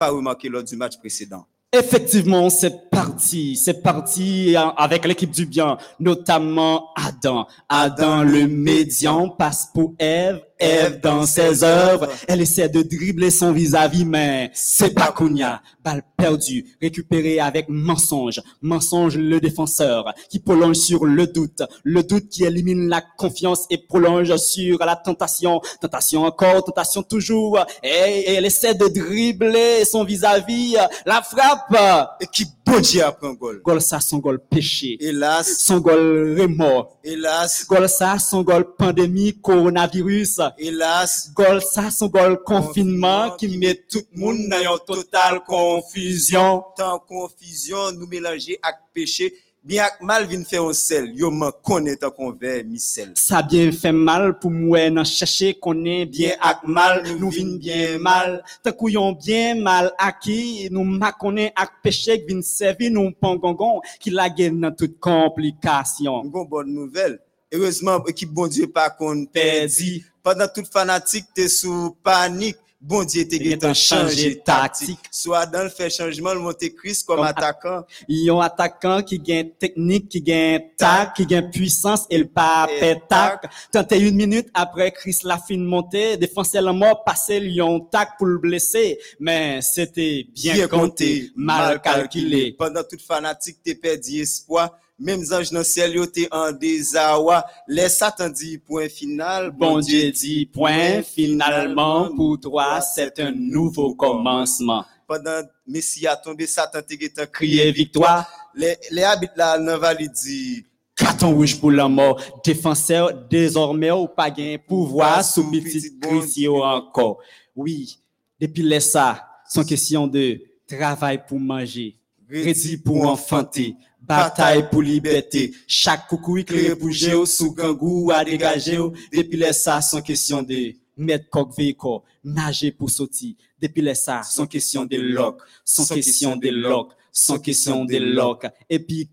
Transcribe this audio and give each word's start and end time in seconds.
pas 0.00 0.10
remarqué 0.10 0.48
lors 0.48 0.64
du 0.64 0.76
match 0.76 0.96
précédent. 0.98 1.46
Effectivement, 1.72 2.48
c'est 2.50 2.90
parti. 2.90 3.54
C'est 3.54 3.82
parti 3.82 4.56
avec 4.56 5.04
l'équipe 5.04 5.30
du 5.30 5.46
bien, 5.46 5.76
notamment 6.00 6.88
Adam. 6.96 7.46
Adam, 7.68 8.24
le 8.24 8.48
médian, 8.48 9.28
passe 9.28 9.68
pour 9.72 9.94
Eve. 9.98 10.40
Eve, 10.60 11.00
dans 11.00 11.24
ses 11.24 11.64
œuvres, 11.64 12.08
elle 12.28 12.42
essaie 12.42 12.68
de 12.68 12.82
dribbler 12.82 13.30
son 13.30 13.52
vis-à-vis, 13.52 14.04
mais 14.04 14.50
c'est 14.54 14.94
pas 14.94 15.12
Kounia. 15.12 15.62
Balle 15.82 16.02
perdue, 16.16 16.76
récupérée 16.80 17.40
avec 17.40 17.66
mensonge. 17.68 18.42
Mensonge, 18.60 19.16
le 19.16 19.40
défenseur, 19.40 20.12
qui 20.28 20.38
prolonge 20.38 20.76
sur 20.76 21.06
le 21.06 21.26
doute. 21.26 21.62
Le 21.82 22.02
doute 22.02 22.28
qui 22.28 22.44
élimine 22.44 22.88
la 22.88 23.00
confiance 23.00 23.64
et 23.70 23.78
prolonge 23.78 24.36
sur 24.36 24.78
la 24.78 24.96
tentation. 24.96 25.60
Tentation 25.80 26.24
encore, 26.24 26.64
tentation 26.64 27.02
toujours. 27.02 27.64
Et, 27.82 28.34
elle 28.34 28.44
essaie 28.44 28.74
de 28.74 28.86
dribbler 28.86 29.84
son 29.84 30.04
vis-à-vis. 30.04 30.76
La 31.06 31.22
frappe. 31.22 31.74
Et 32.20 32.26
qui 32.26 32.44
bon 32.66 32.80
Dieu 32.80 33.02
après 33.02 33.28
un 33.28 33.32
goal? 33.32 33.62
Goal 33.64 33.80
ça, 33.80 34.00
son 34.00 34.18
goal 34.18 34.38
péché. 34.38 34.98
Hélas. 35.00 35.56
Son 35.60 35.78
goal 35.78 36.38
remords. 36.38 36.98
Hélas. 37.02 37.64
Goal 37.66 37.88
ça, 37.88 38.18
son 38.18 38.42
goal 38.42 38.66
pandémie, 38.76 39.40
coronavirus. 39.40 40.40
Hélas. 40.58 41.30
Gol 41.34 41.62
ça, 41.62 41.90
son 41.90 42.08
gol 42.08 42.42
confinement 42.44 43.30
qui 43.36 43.58
met 43.58 43.74
tout 43.88 44.02
le 44.12 44.20
monde 44.20 44.48
dans 44.48 44.58
une 44.58 44.78
totale 44.86 45.40
confusion. 45.46 46.64
Tant 46.76 46.98
confusion, 46.98 47.92
nous 47.92 48.06
mélanger 48.06 48.58
avec 48.62 48.80
péché. 48.92 49.32
Bien 49.62 49.84
que 49.88 50.02
mal 50.02 50.26
vient 50.26 50.42
faire 50.42 50.64
un 50.64 50.72
sel, 50.72 51.12
yo 51.14 51.30
m'en 51.30 51.50
connaît 51.50 51.96
tant 51.96 52.10
qu'on 52.10 52.32
veut 52.32 52.62
mi 52.62 52.78
sel. 52.78 53.12
Ça 53.14 53.42
bien 53.42 53.70
fait 53.70 53.92
mal 53.92 54.38
pour 54.38 54.50
moi 54.50 54.88
nan 54.88 55.04
chercher 55.04 55.52
qu'on 55.52 55.84
est 55.84 56.06
bien 56.06 56.32
ak 56.40 56.64
mal, 56.64 57.04
nous 57.18 57.30
vin 57.30 57.58
bien 57.58 57.98
mal. 57.98 58.42
Tant 58.62 58.72
qu'on 58.72 59.12
bien 59.12 59.56
mal 59.56 59.92
acquis, 59.98 60.68
nous 60.70 60.84
ma 60.84 61.12
connaît 61.12 61.52
ak 61.54 61.72
péché 61.82 62.24
qui 62.24 62.32
vin 62.32 62.40
servir 62.40 62.90
nous 62.90 63.12
pangongon 63.12 63.82
qui 63.98 64.08
la 64.08 64.30
gagne 64.30 64.58
dans 64.58 64.72
toute 64.74 64.98
complication. 64.98 66.24
Une 66.24 66.30
bonne 66.30 66.72
nouvelle. 66.72 67.20
Heureusement, 67.52 68.02
équipe 68.06 68.30
bon 68.30 68.46
Dieu 68.46 68.66
pas 68.66 68.88
qu'on 68.88 69.26
perdu. 69.26 70.09
Pendant 70.22 70.48
toute 70.48 70.72
fanatique, 70.72 71.26
t'es 71.34 71.48
sous 71.48 71.96
panique. 72.02 72.56
Bon 72.82 73.04
Dieu, 73.04 73.28
t'es 73.28 73.38
Gen 73.44 73.74
changé 73.74 74.38
tactique. 74.38 75.00
Soit 75.10 75.44
dans 75.44 75.64
le 75.64 75.68
fait 75.68 75.90
changement, 75.90 76.32
le 76.32 76.40
monter 76.40 76.74
Christ 76.74 77.06
comme 77.06 77.16
Comme 77.16 77.26
attaquant. 77.26 77.84
Yon 78.08 78.40
attaquant 78.40 79.02
qui 79.02 79.18
gagne 79.18 79.50
technique, 79.50 80.08
qui 80.08 80.22
gagne 80.22 80.62
tac, 80.78 81.12
qui 81.14 81.26
gagne 81.26 81.50
puissance 81.50 82.06
et 82.08 82.16
le 82.16 82.26
pas 82.26 82.66
Et 82.70 82.94
pétac. 82.94 83.52
31 83.70 84.12
minutes 84.12 84.48
après 84.54 84.92
Chris 84.92 85.18
la 85.24 85.36
fin 85.36 85.58
monter, 85.58 86.16
défenseur 86.16 86.62
la 86.62 86.72
mort 86.72 87.04
passé 87.04 87.38
yon 87.38 87.80
tac 87.80 88.16
pour 88.16 88.28
le 88.28 88.38
blesser. 88.38 88.98
Mais 89.18 89.60
c'était 89.60 90.26
bien, 90.34 90.66
compté, 90.66 91.32
mal 91.36 91.82
calculé. 91.82 92.54
Pendant 92.58 92.82
toute 92.82 93.02
fanatique, 93.02 93.58
t'es 93.62 93.74
perdu 93.74 94.22
espoir. 94.22 94.70
Même 95.00 95.22
ange 95.32 95.50
dans 95.50 95.64
ciel, 95.64 95.94
yo 95.94 96.04
en 96.30 96.52
désarroi. 96.52 97.42
Laisse 97.66 97.96
Satan 97.96 98.28
dit 98.28 98.58
point 98.58 98.88
final. 98.90 99.50
Bon 99.50 99.78
Dieu 99.80 100.10
dit 100.10 100.44
point, 100.44 101.02
finalement, 101.02 102.14
pour 102.14 102.38
toi, 102.38 102.82
c'est 102.82 103.18
un 103.18 103.32
nouveau 103.32 103.94
commencement. 103.94 104.84
Pendant 105.06 105.40
Messie 105.66 106.06
a 106.06 106.16
tombé, 106.16 106.46
Satan 106.46 106.80
guettant 106.86 107.24
Crier 107.32 107.72
victoire, 107.72 108.28
Les, 108.54 108.76
les 108.90 109.02
habitants 109.02 109.56
là, 109.56 109.78
vallée 109.78 110.08
dit, 110.08 110.66
carton 110.94 111.34
rouge 111.34 111.58
pour 111.58 111.70
la 111.70 111.88
mort. 111.88 112.20
Défenseur, 112.44 113.26
désormais, 113.28 113.90
ou 113.90 114.06
pas 114.06 114.30
gain 114.30 114.56
pouvoir 114.68 115.24
sous 115.24 115.50
petit 115.50 115.98
Christ 115.98 116.46
encore. 116.46 117.18
Oui, 117.56 117.98
depuis 118.38 118.62
les 118.62 118.80
ça, 118.80 119.26
sans 119.48 119.64
question 119.64 120.06
de 120.06 120.40
travail 120.66 121.22
pour 121.26 121.40
manger, 121.40 121.96
crédit 122.28 122.76
pour 122.76 123.06
enfanter, 123.06 123.74
bataille 124.16 124.68
pour 124.70 124.82
liberté. 124.82 125.52
Chaque 125.66 126.06
coucou 126.08 126.38
éclairé 126.38 126.76
pour 126.76 126.90
géo, 126.90 127.26
sous 127.26 127.52
gangou 127.54 128.10
à 128.12 128.24
dégager. 128.24 128.78
Depuis 129.12 129.38
les 129.38 129.52
ça, 129.52 129.80
sans 129.80 130.02
question 130.02 130.42
de 130.42 130.72
mettre 130.96 131.28
coq 131.30 131.50
véhicule, 131.56 132.00
nager 132.24 132.72
pour 132.72 132.90
sortir. 132.90 133.34
Depuis 133.60 133.82
les 133.82 133.94
ça, 133.94 134.22
sans 134.22 134.46
question 134.46 134.84
de 134.84 134.96
loc, 134.96 135.40
sans 135.64 135.86
question 135.86 136.36
de 136.36 136.48
loc, 136.48 136.92
sans 137.12 137.38
question 137.38 137.84
de 137.84 137.96
loc. 137.96 138.46
Et 138.68 138.78
puis, 138.78 139.08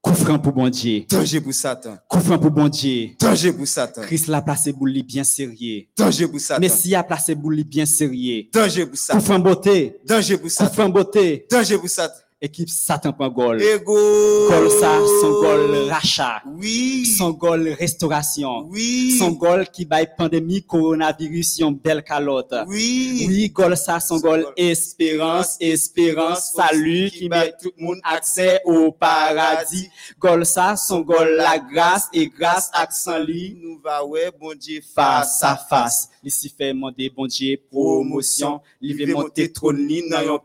coup 0.00 0.14
franc 0.14 0.38
pour 0.38 0.52
bon 0.52 0.68
Dieu. 0.68 1.04
danger 1.08 1.40
pour 1.40 1.54
Satan. 1.54 1.96
Coup 2.08 2.20
franc 2.20 2.38
pour 2.38 2.50
bon 2.50 2.68
Dieu. 2.68 3.10
Danger 3.20 3.52
pour 3.52 3.68
Satan. 3.68 4.02
Christ 4.02 4.26
l'a 4.28 4.42
placé 4.42 4.72
pour 4.72 4.86
lui 4.86 5.02
bien 5.02 5.22
sérieux. 5.24 5.84
Danger 5.96 6.26
pour 6.26 6.40
Satan. 6.40 6.60
Messie 6.60 6.94
a 6.94 7.04
placé 7.04 7.36
pour 7.36 7.50
lui 7.50 7.62
bien 7.64 7.86
sérieux. 7.86 8.44
Danger 8.52 8.82
pour 8.86 8.92
Coup 8.92 8.96
Satan. 8.96 9.20
franc 9.20 9.38
beauté. 9.38 9.96
Danger 10.04 10.34
pour 10.36 10.44
Coup 10.44 10.50
Satan. 10.50 10.72
franc 10.72 10.88
beauté. 10.88 11.46
Danger 11.50 11.78
pour 11.78 11.88
Satan. 11.88 12.14
Équipe 12.44 12.68
Satan 12.68 13.12
prend 13.12 13.28
goal. 13.28 13.62
Ego. 13.62 13.94
Goal 14.48 14.68
ça, 14.68 14.98
son 15.20 15.40
goal 15.40 15.88
rachat. 15.88 16.42
Oui. 16.58 17.06
Son 17.06 17.30
goal 17.30 17.68
restauration. 17.78 18.66
Oui. 18.68 19.16
Son 19.16 19.30
goal 19.30 19.68
qui 19.72 19.84
baille 19.84 20.08
pandémie 20.18 20.60
coronavirus 20.60 21.58
yon 21.60 21.70
belle 21.70 22.02
calotte. 22.02 22.52
Oui. 22.66 23.26
Oui, 23.28 23.48
goal 23.50 23.76
ça, 23.76 24.00
son 24.00 24.16
Son 24.16 24.20
goal 24.20 24.46
espérance, 24.56 25.56
espérance, 25.60 26.52
salut 26.54 27.10
qui 27.10 27.28
met 27.28 27.54
tout 27.62 27.70
le 27.78 27.84
monde 27.84 28.00
accès 28.02 28.60
au 28.64 28.90
paradis. 28.90 29.88
Goal 30.18 30.44
ça, 30.44 30.74
son 30.76 31.02
goal 31.02 31.36
la 31.36 31.60
grâce 31.60 32.08
et 32.12 32.26
grâce 32.26 32.70
accent 32.72 33.18
li 33.18 33.56
Nous 33.62 33.78
va 33.78 34.04
ouais, 34.04 34.32
bon 34.40 34.52
Dieu 34.58 34.80
face 34.94 35.44
à 35.44 35.56
face. 35.56 36.08
Ici 36.24 36.52
fait 36.56 36.72
demander 36.72 37.08
bon 37.08 37.26
Dieu 37.26 37.56
promotion, 37.70 38.60
li 38.80 38.94
veut 38.94 39.12
monter 39.12 39.52
trône 39.52 39.88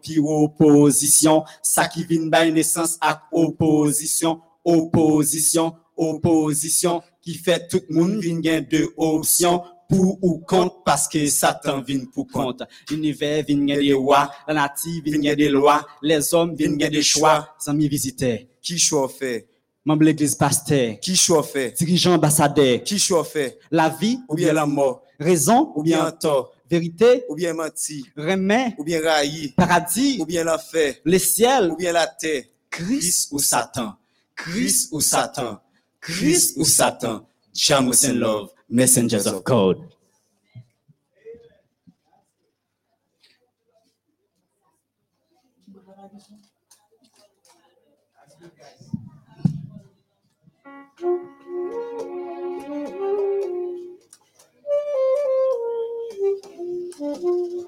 pire 0.01 0.25
opposition. 0.25 1.43
Ça 1.61 1.86
qui 1.87 2.03
vient 2.05 2.27
bay 2.27 2.51
naissance 2.51 2.97
à 3.01 3.23
opposition, 3.31 4.41
opposition, 4.63 5.73
opposition 5.95 7.01
qui 7.21 7.33
fait 7.35 7.67
tout 7.67 7.81
le 7.89 7.95
monde 7.95 8.19
vient 8.19 8.61
deux 8.61 8.89
options 8.97 9.63
pour 9.89 10.17
ou 10.21 10.39
contre 10.39 10.83
parce 10.83 11.07
que 11.07 11.25
Satan 11.27 11.81
vient 11.81 12.03
pour 12.13 12.27
contre. 12.27 12.67
L'univers 12.89 13.43
vient 13.47 13.57
des 13.77 13.93
rois, 13.93 14.29
la 14.47 14.53
nature 14.53 15.01
vient 15.05 15.33
des 15.35 15.49
lois, 15.49 15.85
les 16.01 16.33
hommes 16.33 16.55
viennent 16.55 16.77
des 16.77 17.01
choix. 17.01 17.55
Amis 17.67 17.87
visiteurs, 17.87 18.39
Qui 18.61 18.77
choix 18.77 19.07
fait? 19.07 19.47
membre 19.85 20.01
de 20.01 20.05
l'église 20.07 20.35
pasteur, 20.35 20.99
Qui 20.99 21.15
choix 21.15 21.41
fait? 21.43 21.73
dirigeant 21.77 22.15
ambassadeur, 22.15 22.83
Qui 22.83 22.99
choix 22.99 23.23
fait? 23.23 23.57
la 23.71 23.87
vie 23.89 24.19
Ou 24.27 24.35
bien 24.35 24.51
la 24.51 24.65
mort? 24.65 25.03
raison 25.19 25.71
Ou 25.75 25.83
bien 25.83 26.11
tort? 26.11 26.51
Vérité, 26.69 27.23
Ou 27.29 27.35
bien 27.35 27.53
menti? 27.53 28.05
remède, 28.15 28.73
Ou 28.77 28.83
bien 28.83 29.01
railli? 29.01 29.49
paradis, 29.55 30.17
Ou 30.19 30.25
bien 30.25 30.43
l'enfer? 30.43 30.95
le 31.03 31.17
ciel, 31.19 31.71
Ou 31.71 31.75
bien 31.75 31.93
la 31.93 32.07
terre? 32.07 32.43
Christ 32.69 33.29
ou 33.31 33.39
Satan, 33.39 33.93
Christ 34.35 34.89
ou 34.91 35.01
Satan, 35.01 35.59
Christ 36.01 36.57
ou 36.57 36.65
Satan, 36.65 37.25
Jamus 37.53 38.03
and 38.05 38.13
love, 38.19 38.49
messengers 38.69 39.25
of 39.25 39.43
God. 39.43 39.77
Mm-hmm. 56.99 57.67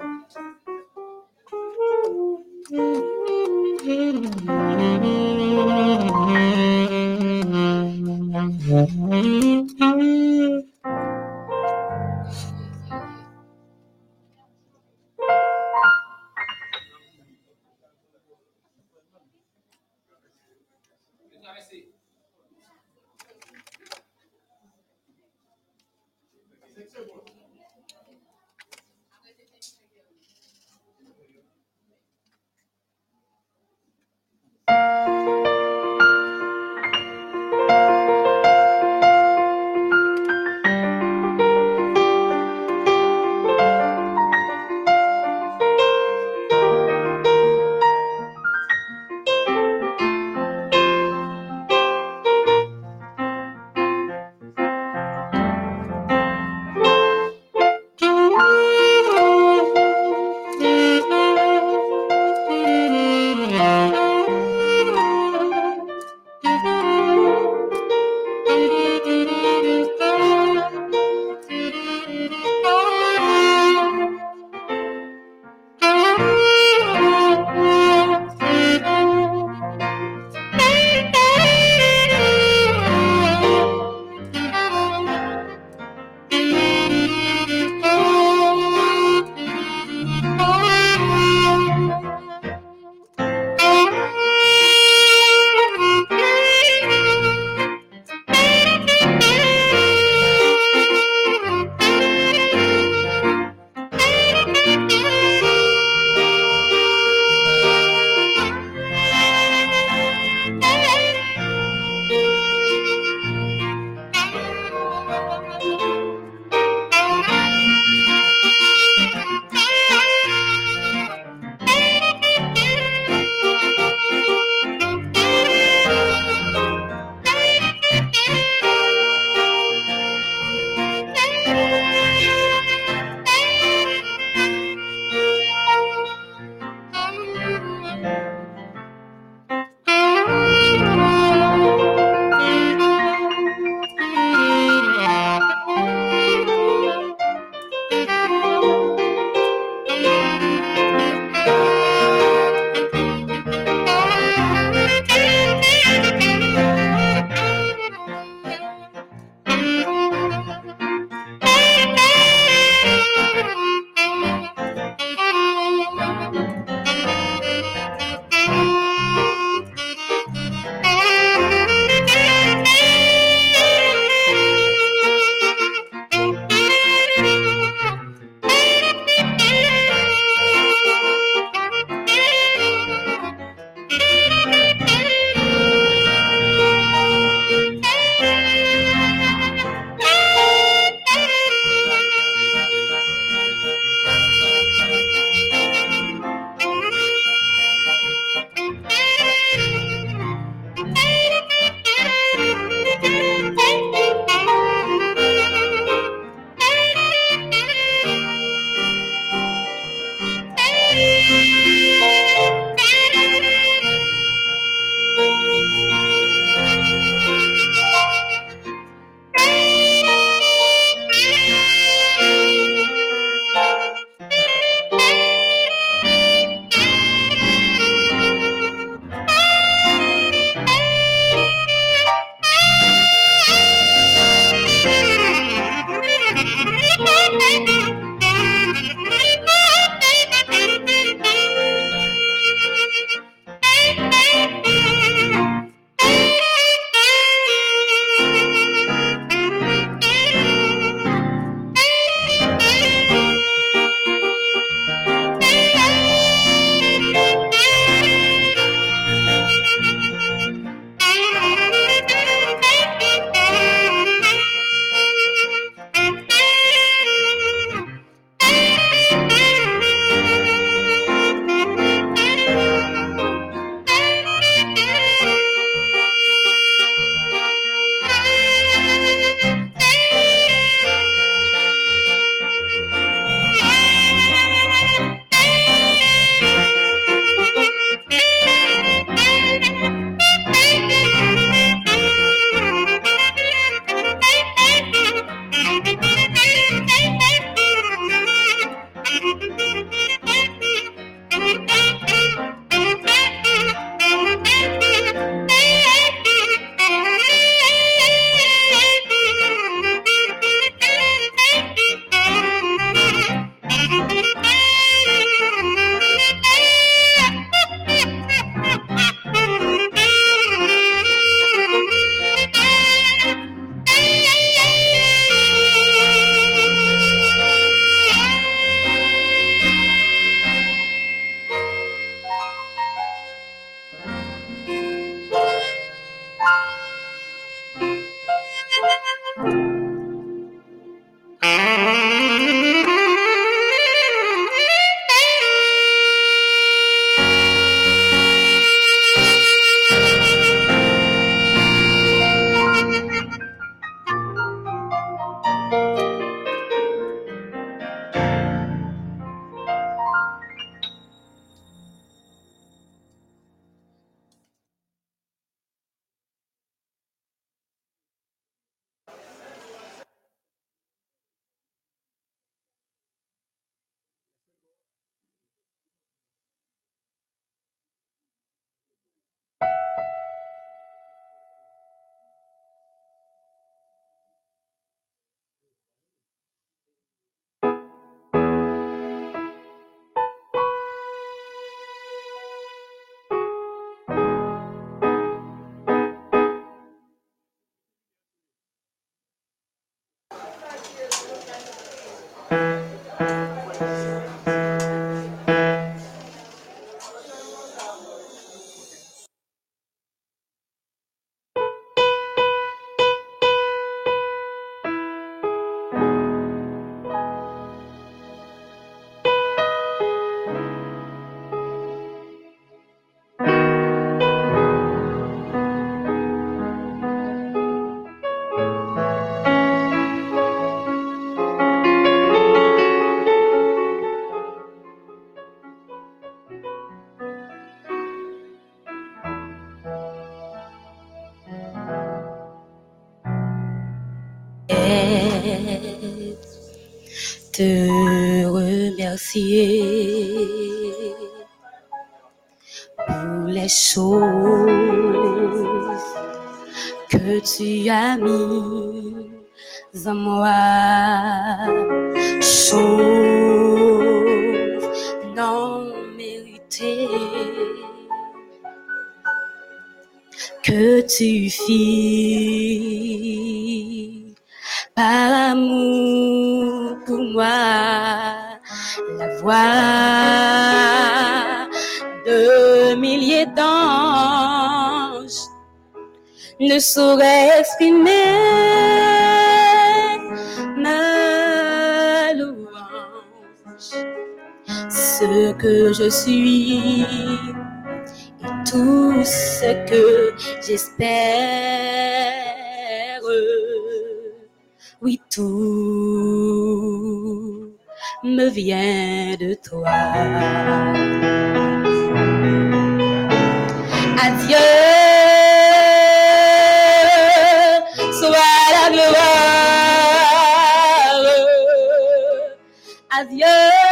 suffit. 471.19 472.85
Par 474.95 475.51
amour 475.51 476.95
pour 477.05 477.21
moi, 477.35 477.65
la 479.17 479.27
voix 479.39 479.57
de 482.25 482.95
milliers 482.95 483.49
d'anges 483.57 485.41
ne 486.61 486.79
saurait 486.79 487.59
exprimer 487.59 488.31
ma 490.77 492.33
louange, 492.33 493.91
ce 494.89 495.51
que 495.53 495.75
je 495.93 496.09
suis 496.09 497.05
tout 498.69 499.23
ce 499.23 499.73
que 499.89 500.33
j'espère. 500.61 501.09
Oui, 505.01 505.19
tout 505.33 506.35
me 508.23 508.49
vient 508.49 509.35
de 509.39 509.55
toi. 509.55 509.89
Adieu, 514.21 514.57
sois 518.11 518.55
la 518.73 518.85
gloire. 518.91 519.79
Adieu. 523.09 523.88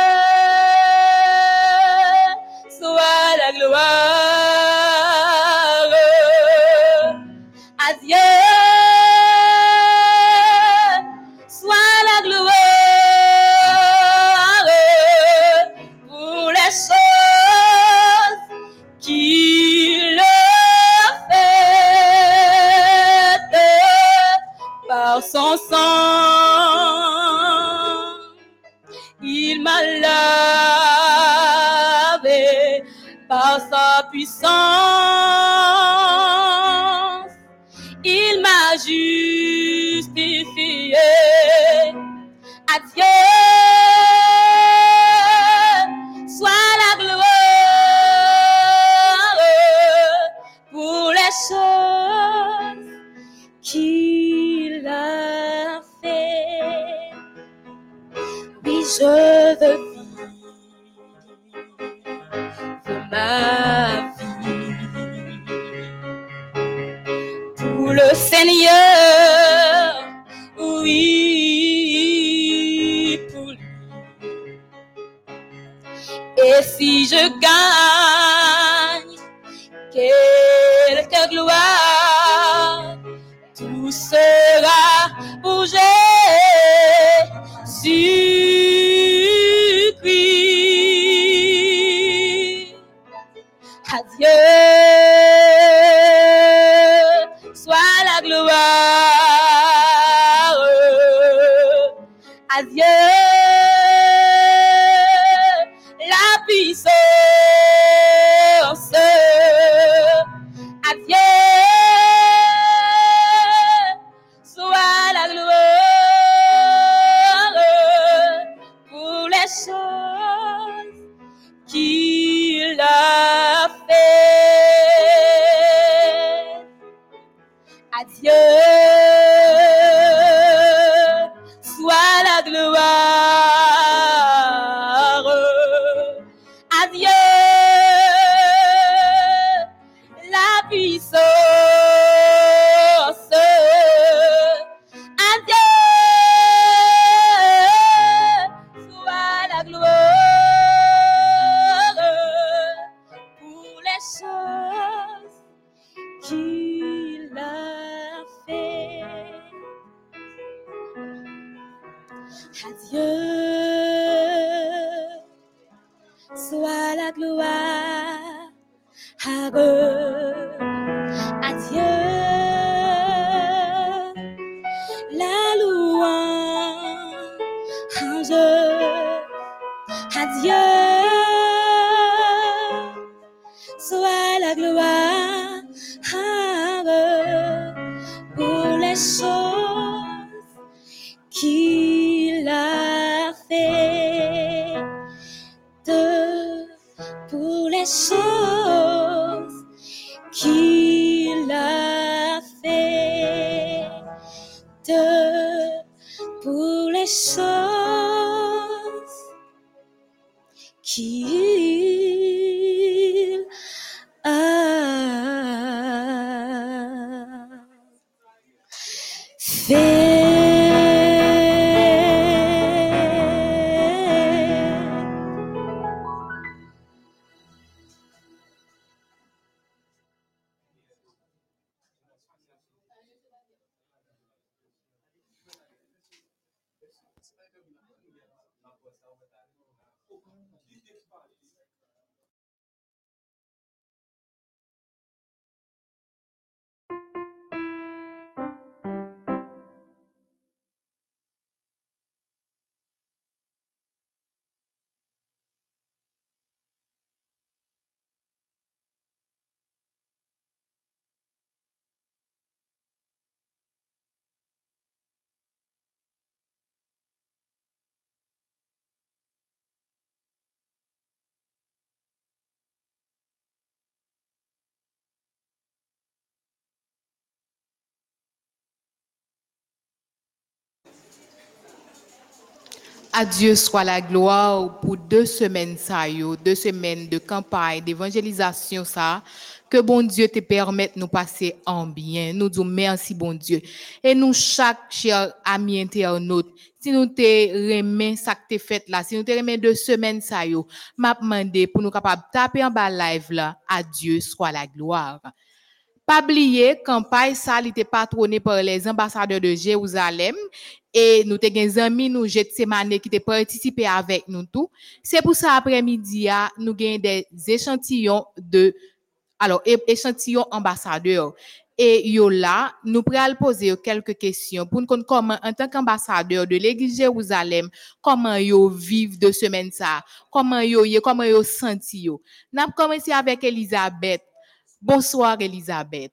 À 283.20 283.26
Dieu 283.26 283.56
soit 283.56 283.84
la 283.84 284.00
gloire 284.00 284.80
pour 284.80 284.96
deux 284.96 285.26
semaines, 285.26 285.76
ça, 285.76 286.08
yo, 286.08 286.36
deux 286.36 286.54
semaines 286.54 287.10
de 287.10 287.18
campagne, 287.18 287.84
d'évangélisation, 287.84 288.86
ça. 288.86 289.24
Que 289.68 289.82
bon 289.82 290.04
Dieu 290.04 290.28
te 290.28 290.38
permette 290.38 290.94
de 290.94 291.00
nous 291.00 291.08
passer 291.08 291.56
en 291.66 291.88
bien. 291.88 292.32
Nous 292.34 292.48
disons 292.48 292.64
merci, 292.64 293.16
bon 293.16 293.34
Dieu. 293.34 293.60
Et 294.04 294.14
nous, 294.14 294.34
chaque 294.34 294.92
cher 294.92 295.34
ami 295.44 295.82
internaute, 295.82 296.46
si 296.80 296.92
nous 296.92 297.08
te 297.08 297.80
remet 297.80 298.16
ça 298.18 298.36
que 298.36 298.56
te 298.56 298.62
fait 298.62 298.88
là, 298.88 299.02
si 299.02 299.18
nous 299.18 299.24
te 299.24 299.32
remet 299.32 299.58
deux 299.58 299.74
semaines, 299.74 300.22
ça, 300.22 300.46
yo, 300.46 300.68
m'a 300.96 301.18
demandé 301.20 301.66
pour 301.66 301.82
nous 301.82 301.90
capables 301.90 302.22
taper 302.32 302.64
en 302.64 302.70
bas 302.70 302.92
live 302.92 303.32
là. 303.32 303.58
À 303.68 303.82
Dieu 303.82 304.20
soit 304.20 304.52
la 304.52 304.68
gloire. 304.68 305.20
Pas 306.08 306.24
oublier, 306.24 306.82
campagne 306.86 307.36
ça, 307.36 307.60
était 307.60 307.84
patronné 307.84 308.40
par 308.40 308.64
les 308.64 308.88
ambassadeurs 308.88 309.42
de 309.42 309.54
Jérusalem 309.54 310.36
et 310.94 311.26
nous 311.26 311.38
te 311.38 311.48
gen 311.54 311.80
amis 311.80 312.10
nous 312.10 312.26
jet 312.28 312.50
semaine 312.56 312.98
qui 312.98 313.10
te 313.10 313.18
participé 313.20 313.86
avec 313.86 314.26
nous 314.30 314.46
tout. 314.46 314.70
C'est 315.04 315.22
pour 315.22 315.36
ça 315.36 315.58
après-midi 315.58 316.30
ah, 316.30 316.50
nous 316.58 316.74
gain 316.74 316.98
des 316.98 317.28
échantillons 317.48 318.26
de 318.38 318.74
alors 319.38 319.62
échantillons 319.66 320.46
ambassadeurs 320.50 321.34
et 321.78 322.10
yo 322.10 322.30
là 322.30 322.74
nous 322.86 323.04
pral 323.04 323.36
poser 323.36 323.76
quelques 323.84 324.18
questions 324.18 324.66
pour 324.66 324.80
nous 324.80 325.04
comment 325.04 325.38
en 325.44 325.52
tant 325.52 325.68
qu'ambassadeur 325.68 326.48
de 326.48 326.56
l'église 326.56 326.96
Jérusalem 326.96 327.70
comment 328.02 328.38
yo 328.38 328.70
vivent 328.70 329.20
de 329.20 329.30
semaine 329.34 329.74
ça 329.74 330.06
comment 330.32 330.62
yo 330.62 330.86
comment 331.04 331.24
yo 331.24 331.44
senti 331.44 332.04
yo. 332.04 332.22
N'a 332.54 332.66
commencé 332.68 333.12
avec 333.12 333.44
Elisabeth. 333.44 334.22
Bonsoir 334.82 335.38
Elisabeth. 335.40 336.12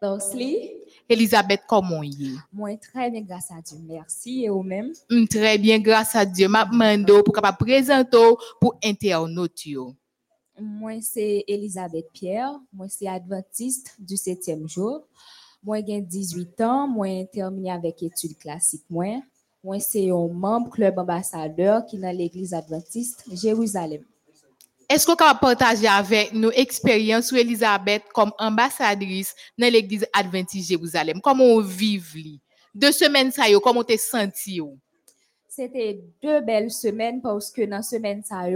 Dorsley, 0.00 0.82
Elisabeth 1.08 1.62
comment 1.66 2.02
y 2.02 2.34
est? 2.34 2.38
moi 2.52 2.76
très 2.76 3.10
bien 3.10 3.22
grâce 3.22 3.50
à 3.50 3.60
Dieu. 3.62 3.78
Merci 3.88 4.44
et 4.44 4.50
au 4.50 4.62
même? 4.62 4.92
Mm, 5.10 5.26
Très 5.26 5.56
bien, 5.56 5.78
grâce 5.78 6.14
à 6.14 6.26
Dieu. 6.26 6.46
M'a 6.46 6.66
demandé 6.66 7.22
pour 7.24 7.32
capable 7.34 7.56
présenter 7.58 8.18
pour 8.60 8.76
internautes 8.84 9.64
yo. 9.66 9.94
Moi 10.60 11.00
c'est 11.00 11.44
Elisabeth 11.48 12.06
Pierre, 12.12 12.52
moi 12.72 12.86
c'est 12.88 13.08
adventiste 13.08 13.94
du 13.98 14.16
septième 14.16 14.68
jour. 14.68 15.06
Moi 15.62 15.78
j'ai 15.86 16.00
18 16.02 16.60
ans, 16.60 16.86
moi 16.86 17.08
terminé 17.32 17.70
avec 17.72 18.02
études 18.02 18.36
classiques 18.38 18.84
moi. 18.90 19.20
Moi 19.64 19.80
c'est 19.80 20.10
un 20.10 20.28
membre 20.28 20.70
club 20.70 20.98
ambassadeur 20.98 21.86
qui 21.86 21.98
dans 21.98 22.14
l'église 22.14 22.52
adventiste 22.52 23.24
Jérusalem. 23.32 24.04
Est-ce 24.88 25.06
qu'on 25.06 25.16
peut 25.16 25.24
partager 25.40 25.86
avec 25.86 26.32
nous 26.32 26.50
expérience 26.50 27.32
ou 27.32 27.36
Elisabeth 27.36 28.02
comme 28.12 28.32
ambassadrice 28.38 29.34
dans 29.58 29.70
l'église 29.72 30.06
Adventiste 30.12 30.68
Jérusalem? 30.68 31.20
Comment 31.20 31.44
on 31.44 31.60
li? 31.60 32.40
Deux 32.74 32.92
semaines 32.92 33.30
ça 33.30 33.48
yo, 33.48 33.60
comment 33.60 33.84
t'es 33.84 33.96
senti? 33.96 34.60
C'était 35.48 36.00
deux 36.22 36.40
belles 36.40 36.72
semaines 36.72 37.22
parce 37.22 37.50
que 37.50 37.62
dans 37.62 37.82
semaine 37.82 38.22
ça 38.24 38.48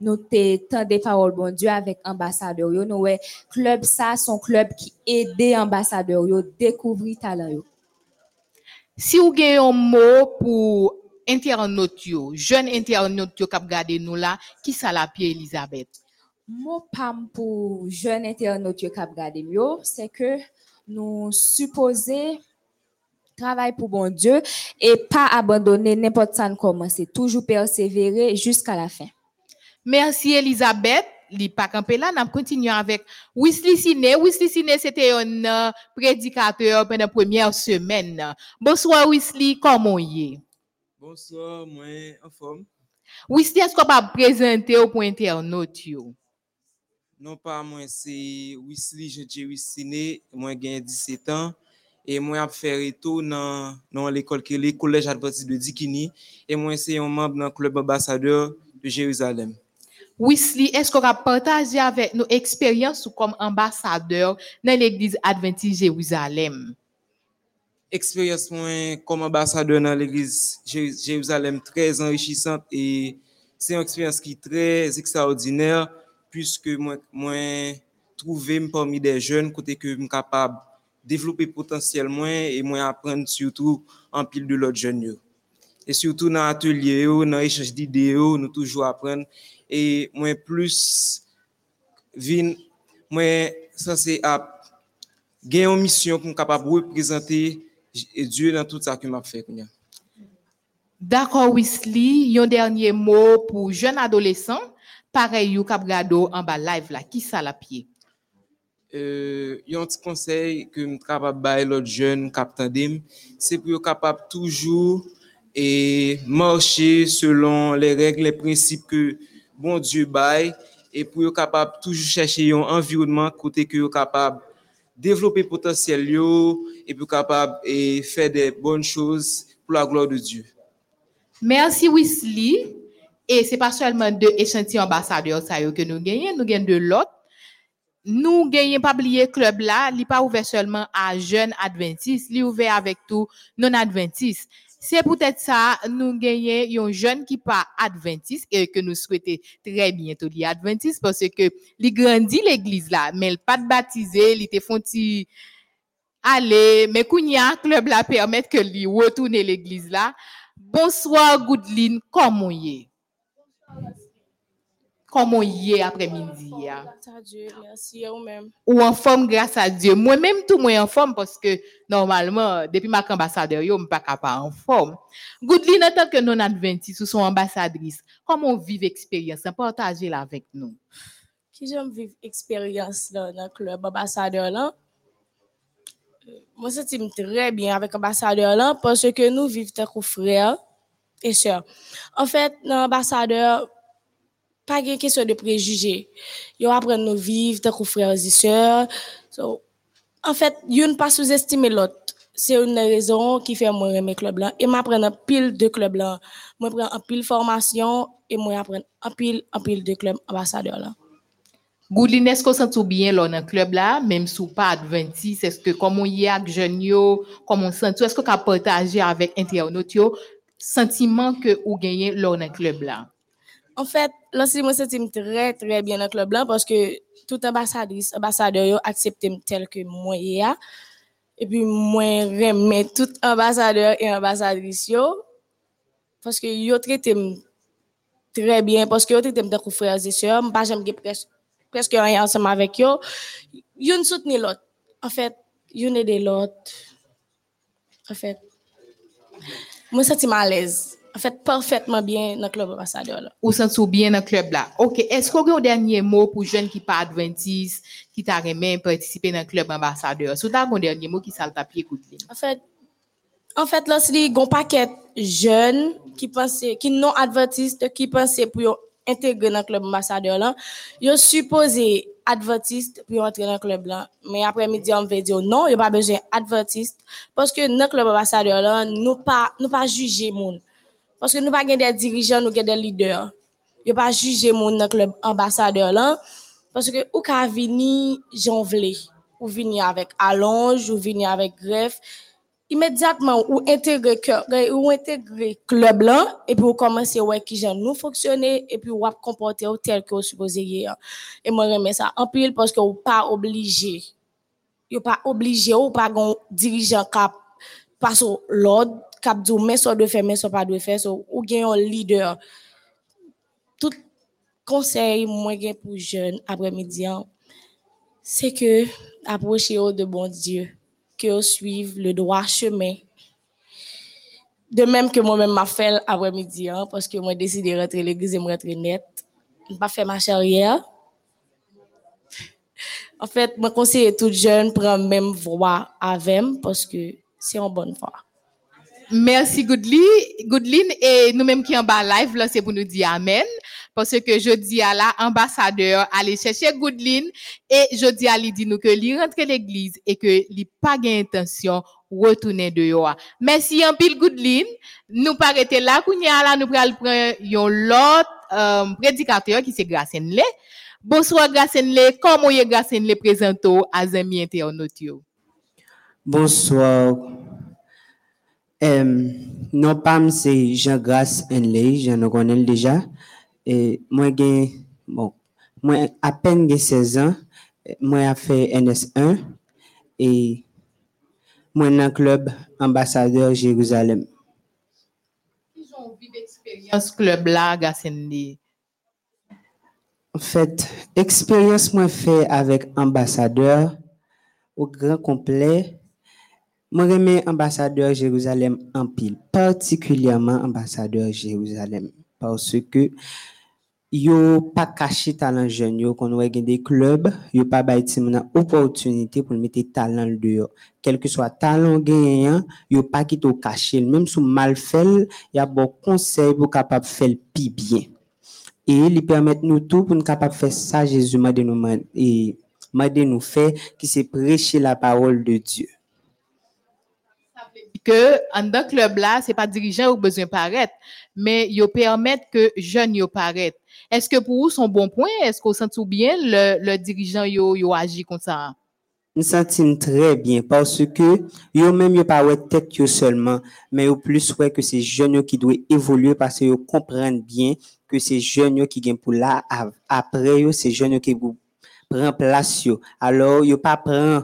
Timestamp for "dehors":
352.70-353.16, 410.36-410.70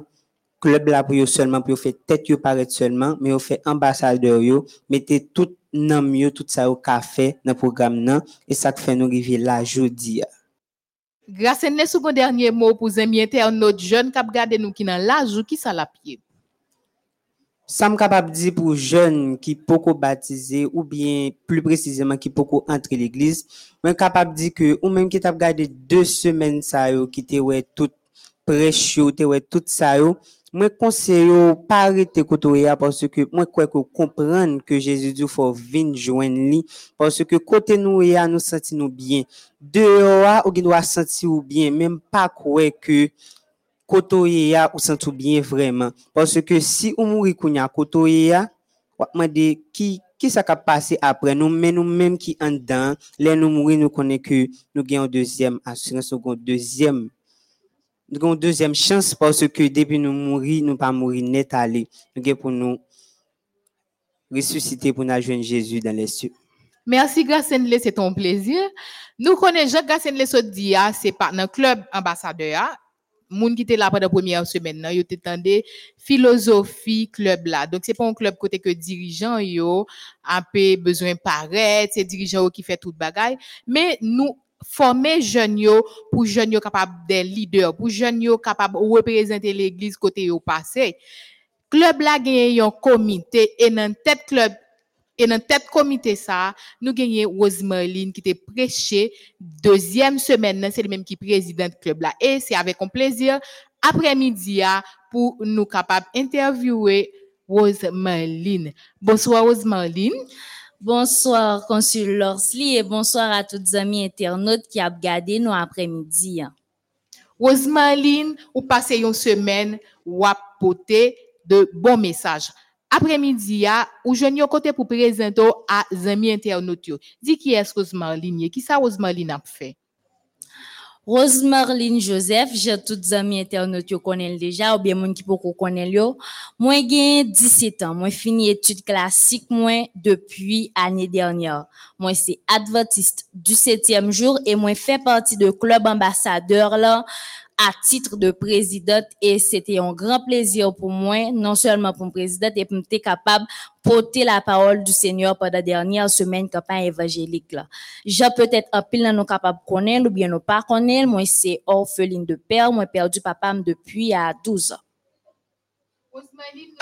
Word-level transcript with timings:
club 0.60 0.88
là 0.88 1.02
pour 1.02 1.28
seulement 1.28 1.62
pour 1.62 1.78
faire 1.78 1.94
tête 2.06 2.28
yo 2.28 2.36
paraître 2.38 2.72
seulement 2.72 3.16
mais 3.20 3.30
yo 3.30 3.38
fait 3.38 3.62
ambassadeur 3.66 4.42
yo 4.42 4.66
mettez 4.88 5.26
tout 5.26 5.56
nan 5.72 6.06
mieux 6.06 6.30
tout 6.30 6.44
ça 6.46 6.70
au 6.70 6.76
café 6.76 7.36
dans 7.44 7.54
programme 7.54 8.00
nan 8.00 8.20
et 8.46 8.54
ça 8.54 8.72
fait 8.72 8.94
nous 8.96 9.06
arriver 9.06 9.38
là 9.38 9.64
jodi. 9.64 10.22
Grâce 11.28 11.62
à 11.62 11.86
sous 11.86 12.04
un 12.04 12.12
dernier 12.12 12.50
mot 12.50 12.74
pour 12.74 12.90
amis 12.98 13.22
internautes 13.22 13.78
jeunes 13.78 14.10
qui 14.10 14.18
regardent 14.18 14.58
nous 14.58 14.72
qui 14.72 14.84
dans 14.84 15.00
l'âge 15.00 15.36
ou 15.36 15.44
qui 15.44 15.56
ça 15.56 15.72
la 15.72 15.86
pied. 15.86 16.18
Ça 17.68 17.88
me 17.88 17.96
capable 17.96 18.32
dire 18.32 18.52
pour 18.52 18.74
jeunes 18.74 19.38
qui 19.38 19.54
beaucoup 19.54 19.94
baptisés 19.94 20.66
ou 20.72 20.82
bien 20.82 21.30
plus 21.46 21.62
précisément 21.62 22.16
qui 22.16 22.28
beaucoup 22.28 22.64
entrer 22.66 22.96
l'église, 22.96 23.46
moi 23.84 23.94
capable 23.94 24.34
dire 24.34 24.52
que 24.52 24.76
ou 24.82 24.88
même 24.88 25.08
qui 25.08 25.20
t'a 25.20 25.30
regardé 25.30 25.68
deux 25.68 26.04
semaines 26.04 26.62
ça 26.62 26.90
yo 26.90 27.06
qui 27.06 27.24
te 27.24 27.36
ouais 27.36 27.64
tout 27.76 27.90
prêche 28.44 28.96
yo, 28.96 29.12
te 29.12 29.22
ouais 29.22 29.40
tout 29.40 29.62
ça 29.66 29.98
yo, 29.98 30.16
moi 30.52 30.68
conseille 30.68 31.28
yo 31.28 31.54
pas 31.54 31.82
arrêter 31.84 32.24
côté 32.24 32.62
ya 32.62 32.76
parce 32.76 33.06
que 33.06 33.28
moi 33.32 33.46
crois 33.46 33.68
que 33.68 33.78
comprendre 33.78 34.62
que 34.64 34.80
Jésus 34.80 35.12
dit 35.12 35.28
faut 35.28 35.52
venir 35.52 35.94
joindre 35.94 36.36
lui 36.36 36.66
parce 36.98 37.22
que 37.24 37.36
côté 37.36 37.78
nous 37.78 38.02
ya 38.02 38.26
nous 38.26 38.40
senti 38.40 38.76
bien. 38.88 39.22
Dehors 39.60 40.42
ou 40.46 40.50
doit 40.50 40.82
sentir 40.82 41.30
ou 41.30 41.42
bien 41.42 41.70
même 41.70 42.00
pas 42.00 42.28
croire 42.28 42.70
que 42.80 43.08
côté 43.86 44.48
ya 44.48 44.70
ou 44.74 44.78
senti 44.80 45.12
bien 45.12 45.40
vraiment 45.40 45.90
parce 46.12 46.40
que 46.40 46.58
si 46.58 46.94
ou 46.98 47.04
mourir 47.04 47.36
kounya 47.36 47.68
côté 47.68 48.26
ya 48.26 48.50
moi 49.14 49.28
de 49.28 49.56
qui 49.72 50.00
qui 50.18 50.30
ça 50.30 50.44
va 50.46 50.56
passer 50.56 50.98
après 51.00 51.36
nous 51.36 51.48
mais 51.48 51.70
nous 51.70 51.84
même 51.84 52.18
qui 52.18 52.36
en 52.40 52.50
dedans 52.50 52.94
les 53.20 53.36
nous 53.36 53.50
mourir 53.50 53.78
nous 53.78 53.88
connaît 53.88 54.18
que 54.18 54.48
nous 54.74 54.82
gagnons 54.82 55.06
deuxième 55.06 55.60
assurance 55.64 56.10
ou 56.10 56.34
deuxième 56.34 57.08
nous 58.10 58.18
avons 58.18 58.34
une 58.34 58.40
deuxième 58.40 58.74
chance 58.74 59.14
parce 59.14 59.46
que 59.46 59.68
depuis 59.68 59.98
nous 59.98 60.12
mourir, 60.12 60.64
nous 60.64 60.76
pas 60.76 60.90
mourir 60.90 61.24
net 61.24 61.54
aller. 61.54 61.88
Nous 62.14 62.22
avons 62.26 62.36
pour 62.40 62.50
nous 62.50 62.78
ressusciter 64.30 64.92
pour 64.92 65.04
nous 65.04 65.20
joindre 65.20 65.44
Jésus 65.44 65.80
dans 65.80 65.94
les 65.94 66.06
cieux. 66.06 66.32
Merci 66.86 67.24
Gassenle, 67.24 67.78
c'est 67.80 67.92
ton 67.92 68.12
plaisir. 68.12 68.60
Nous 69.18 69.36
connaissons 69.36 69.72
Jacques 69.72 69.86
Gassenle 69.86 70.26
ce 70.26 70.38
dia, 70.38 70.92
c'est 70.92 71.12
par 71.12 71.32
le 71.32 71.46
club 71.46 71.84
ambassadeur. 71.92 72.76
Moun 73.32 73.54
qui 73.54 73.62
était 73.62 73.76
là 73.76 73.90
pendant 73.90 74.06
la 74.06 74.08
première 74.08 74.44
semaine, 74.44 74.84
yo 74.92 75.04
t'étendé 75.04 75.64
philosophie 75.96 77.08
club 77.08 77.46
là. 77.46 77.64
Donc 77.64 77.82
c'est 77.84 77.94
pas 77.94 78.04
un 78.04 78.12
club 78.12 78.34
côté 78.36 78.58
que 78.58 78.70
dirigeant 78.70 79.38
yo 79.38 79.86
a 80.24 80.42
peu 80.52 80.74
besoin 80.74 81.14
paraître, 81.14 81.92
c'est 81.94 82.02
dirigeant 82.02 82.48
qui 82.48 82.64
fait 82.64 82.76
toute 82.76 82.96
bagaille, 82.96 83.38
mais 83.68 83.98
nous 84.00 84.36
former 84.68 85.20
jeunes 85.20 85.64
pour 86.10 86.24
jeunes 86.24 86.52
yo 86.52 86.60
capable 86.60 86.92
des 87.08 87.22
leaders, 87.24 87.74
pour 87.74 87.88
jeunes 87.88 88.22
yo 88.22 88.38
capable 88.38 88.76
représenter 88.76 89.52
l'église 89.52 89.96
côté 89.96 90.24
yo 90.24 90.40
passé. 90.40 90.96
Club 91.70 92.00
là 92.00 92.18
gagne 92.18 92.60
un 92.60 92.70
comité 92.70 93.52
et 93.58 93.70
dans 93.70 93.94
tête 94.04 94.26
club 94.26 94.52
et 95.16 95.26
dans 95.26 95.38
tête 95.38 95.66
comité 95.70 96.16
ça, 96.16 96.54
nous 96.80 96.92
gagnons 96.92 97.30
Rosemarine 97.38 98.12
qui 98.12 98.20
était 98.20 98.34
prêché 98.34 99.12
deuxième 99.38 100.18
semaine, 100.18 100.70
c'est 100.72 100.82
le 100.82 100.88
même 100.88 101.04
qui 101.04 101.16
président 101.16 101.68
club 101.80 102.00
là. 102.02 102.12
Et 102.20 102.40
c'est 102.40 102.54
avec 102.54 102.76
un 102.80 102.88
plaisir 102.88 103.38
après-midi 103.82 104.62
pour 105.10 105.36
nous 105.40 105.66
capable 105.66 106.06
interviewer 106.14 107.12
Rosemarine. 107.48 108.72
Bonsoir 109.00 109.44
Rosemarine. 109.44 110.14
Bonsoir, 110.82 111.66
consul 111.66 112.16
Lorsly, 112.16 112.78
et 112.78 112.82
bonsoir 112.82 113.30
à 113.30 113.44
toutes 113.44 113.60
les 113.60 113.76
amis 113.76 114.02
internautes 114.06 114.66
qui 114.66 114.80
ont 114.80 114.86
regardé 114.86 115.38
nous 115.38 115.52
après-midi. 115.52 116.40
Rosemarine, 117.38 118.34
ou 118.54 118.62
passez 118.62 118.96
une 118.96 119.12
semaine 119.12 119.78
ou 120.06 120.24
apporter 120.24 121.18
de 121.44 121.70
bons 121.74 121.98
messages. 121.98 122.50
Après-midi, 122.88 123.66
ou 124.06 124.14
jeune 124.14 124.40
côté 124.46 124.72
pour 124.72 124.86
présenter 124.88 125.50
à 125.68 125.84
amis 126.06 126.32
internautes. 126.32 126.98
Dis 127.20 127.36
qui 127.36 127.52
est 127.52 127.72
Rosemarine, 127.72 128.48
qui 128.48 128.62
ça 128.62 128.78
Rosemarine 128.78 129.32
a 129.32 129.42
fait? 129.44 129.76
Rosemarline 131.06 131.98
Joseph, 131.98 132.50
j'ai 132.52 132.76
toutes 132.76 133.12
amis 133.12 133.40
internautes 133.40 133.86
qui 133.86 133.94
connaissent 133.98 134.38
déjà, 134.38 134.76
ou 134.76 134.78
bien 134.78 134.94
moun 134.94 135.14
qui 135.14 135.22
beaucoup 135.22 135.52
connaissent 135.54 135.90
yo. 135.90 136.18
Moi, 136.58 136.82
j'ai 136.88 137.24
17 137.24 137.82
ans. 137.82 137.94
Moi, 137.94 138.10
fini 138.10 138.50
études 138.50 138.84
classiques, 138.84 139.50
moi, 139.50 139.88
depuis 139.94 140.70
année 140.74 141.08
dernière. 141.08 141.64
Moi, 141.98 142.14
c'est 142.14 142.40
adventiste 142.46 143.26
du 143.32 143.54
septième 143.54 144.12
jour 144.12 144.38
et 144.44 144.54
moi, 144.54 144.74
fait 144.74 145.02
partie 145.02 145.38
de 145.38 145.50
club 145.50 145.86
ambassadeur 145.86 146.76
là, 146.76 147.04
à 147.62 147.72
titre 147.84 148.16
de 148.16 148.30
présidente 148.30 149.04
et 149.20 149.38
c'était 149.38 149.78
un 149.78 149.92
grand 149.92 150.24
plaisir 150.24 150.74
pour 150.74 150.88
moi, 150.88 151.30
non 151.30 151.54
seulement 151.54 151.92
pour 151.92 152.06
me 152.06 152.10
présidente 152.10 152.54
et 152.56 152.64
pour 152.64 152.78
être 152.78 153.04
capable 153.04 153.44
de 153.44 153.90
porter 153.90 154.24
la 154.24 154.40
parole 154.40 154.82
du 154.82 154.92
Seigneur 154.92 155.36
pendant 155.36 155.52
la 155.52 155.62
dernière 155.62 156.08
semaine 156.08 156.48
campagne 156.48 156.84
évangélique 156.84 157.52
là. 157.52 157.68
J'ai 158.06 158.28
peut-être 158.34 158.66
un 158.72 158.80
pile 158.80 159.10
nous 159.14 159.24
capable 159.24 159.58
connaître 159.66 160.06
ou 160.06 160.10
bien 160.10 160.28
nous 160.28 160.40
pas 160.40 160.62
connaître, 160.62 161.06
moi 161.06 161.22
c'est 161.26 161.62
orpheline 161.66 162.24
de 162.24 162.36
père, 162.36 162.72
moi 162.72 162.86
perdu 162.86 163.20
papa 163.20 163.52
depuis 163.52 164.14
à 164.14 164.32
12 164.42 164.72
ans. 164.72 164.76
On 166.12 166.22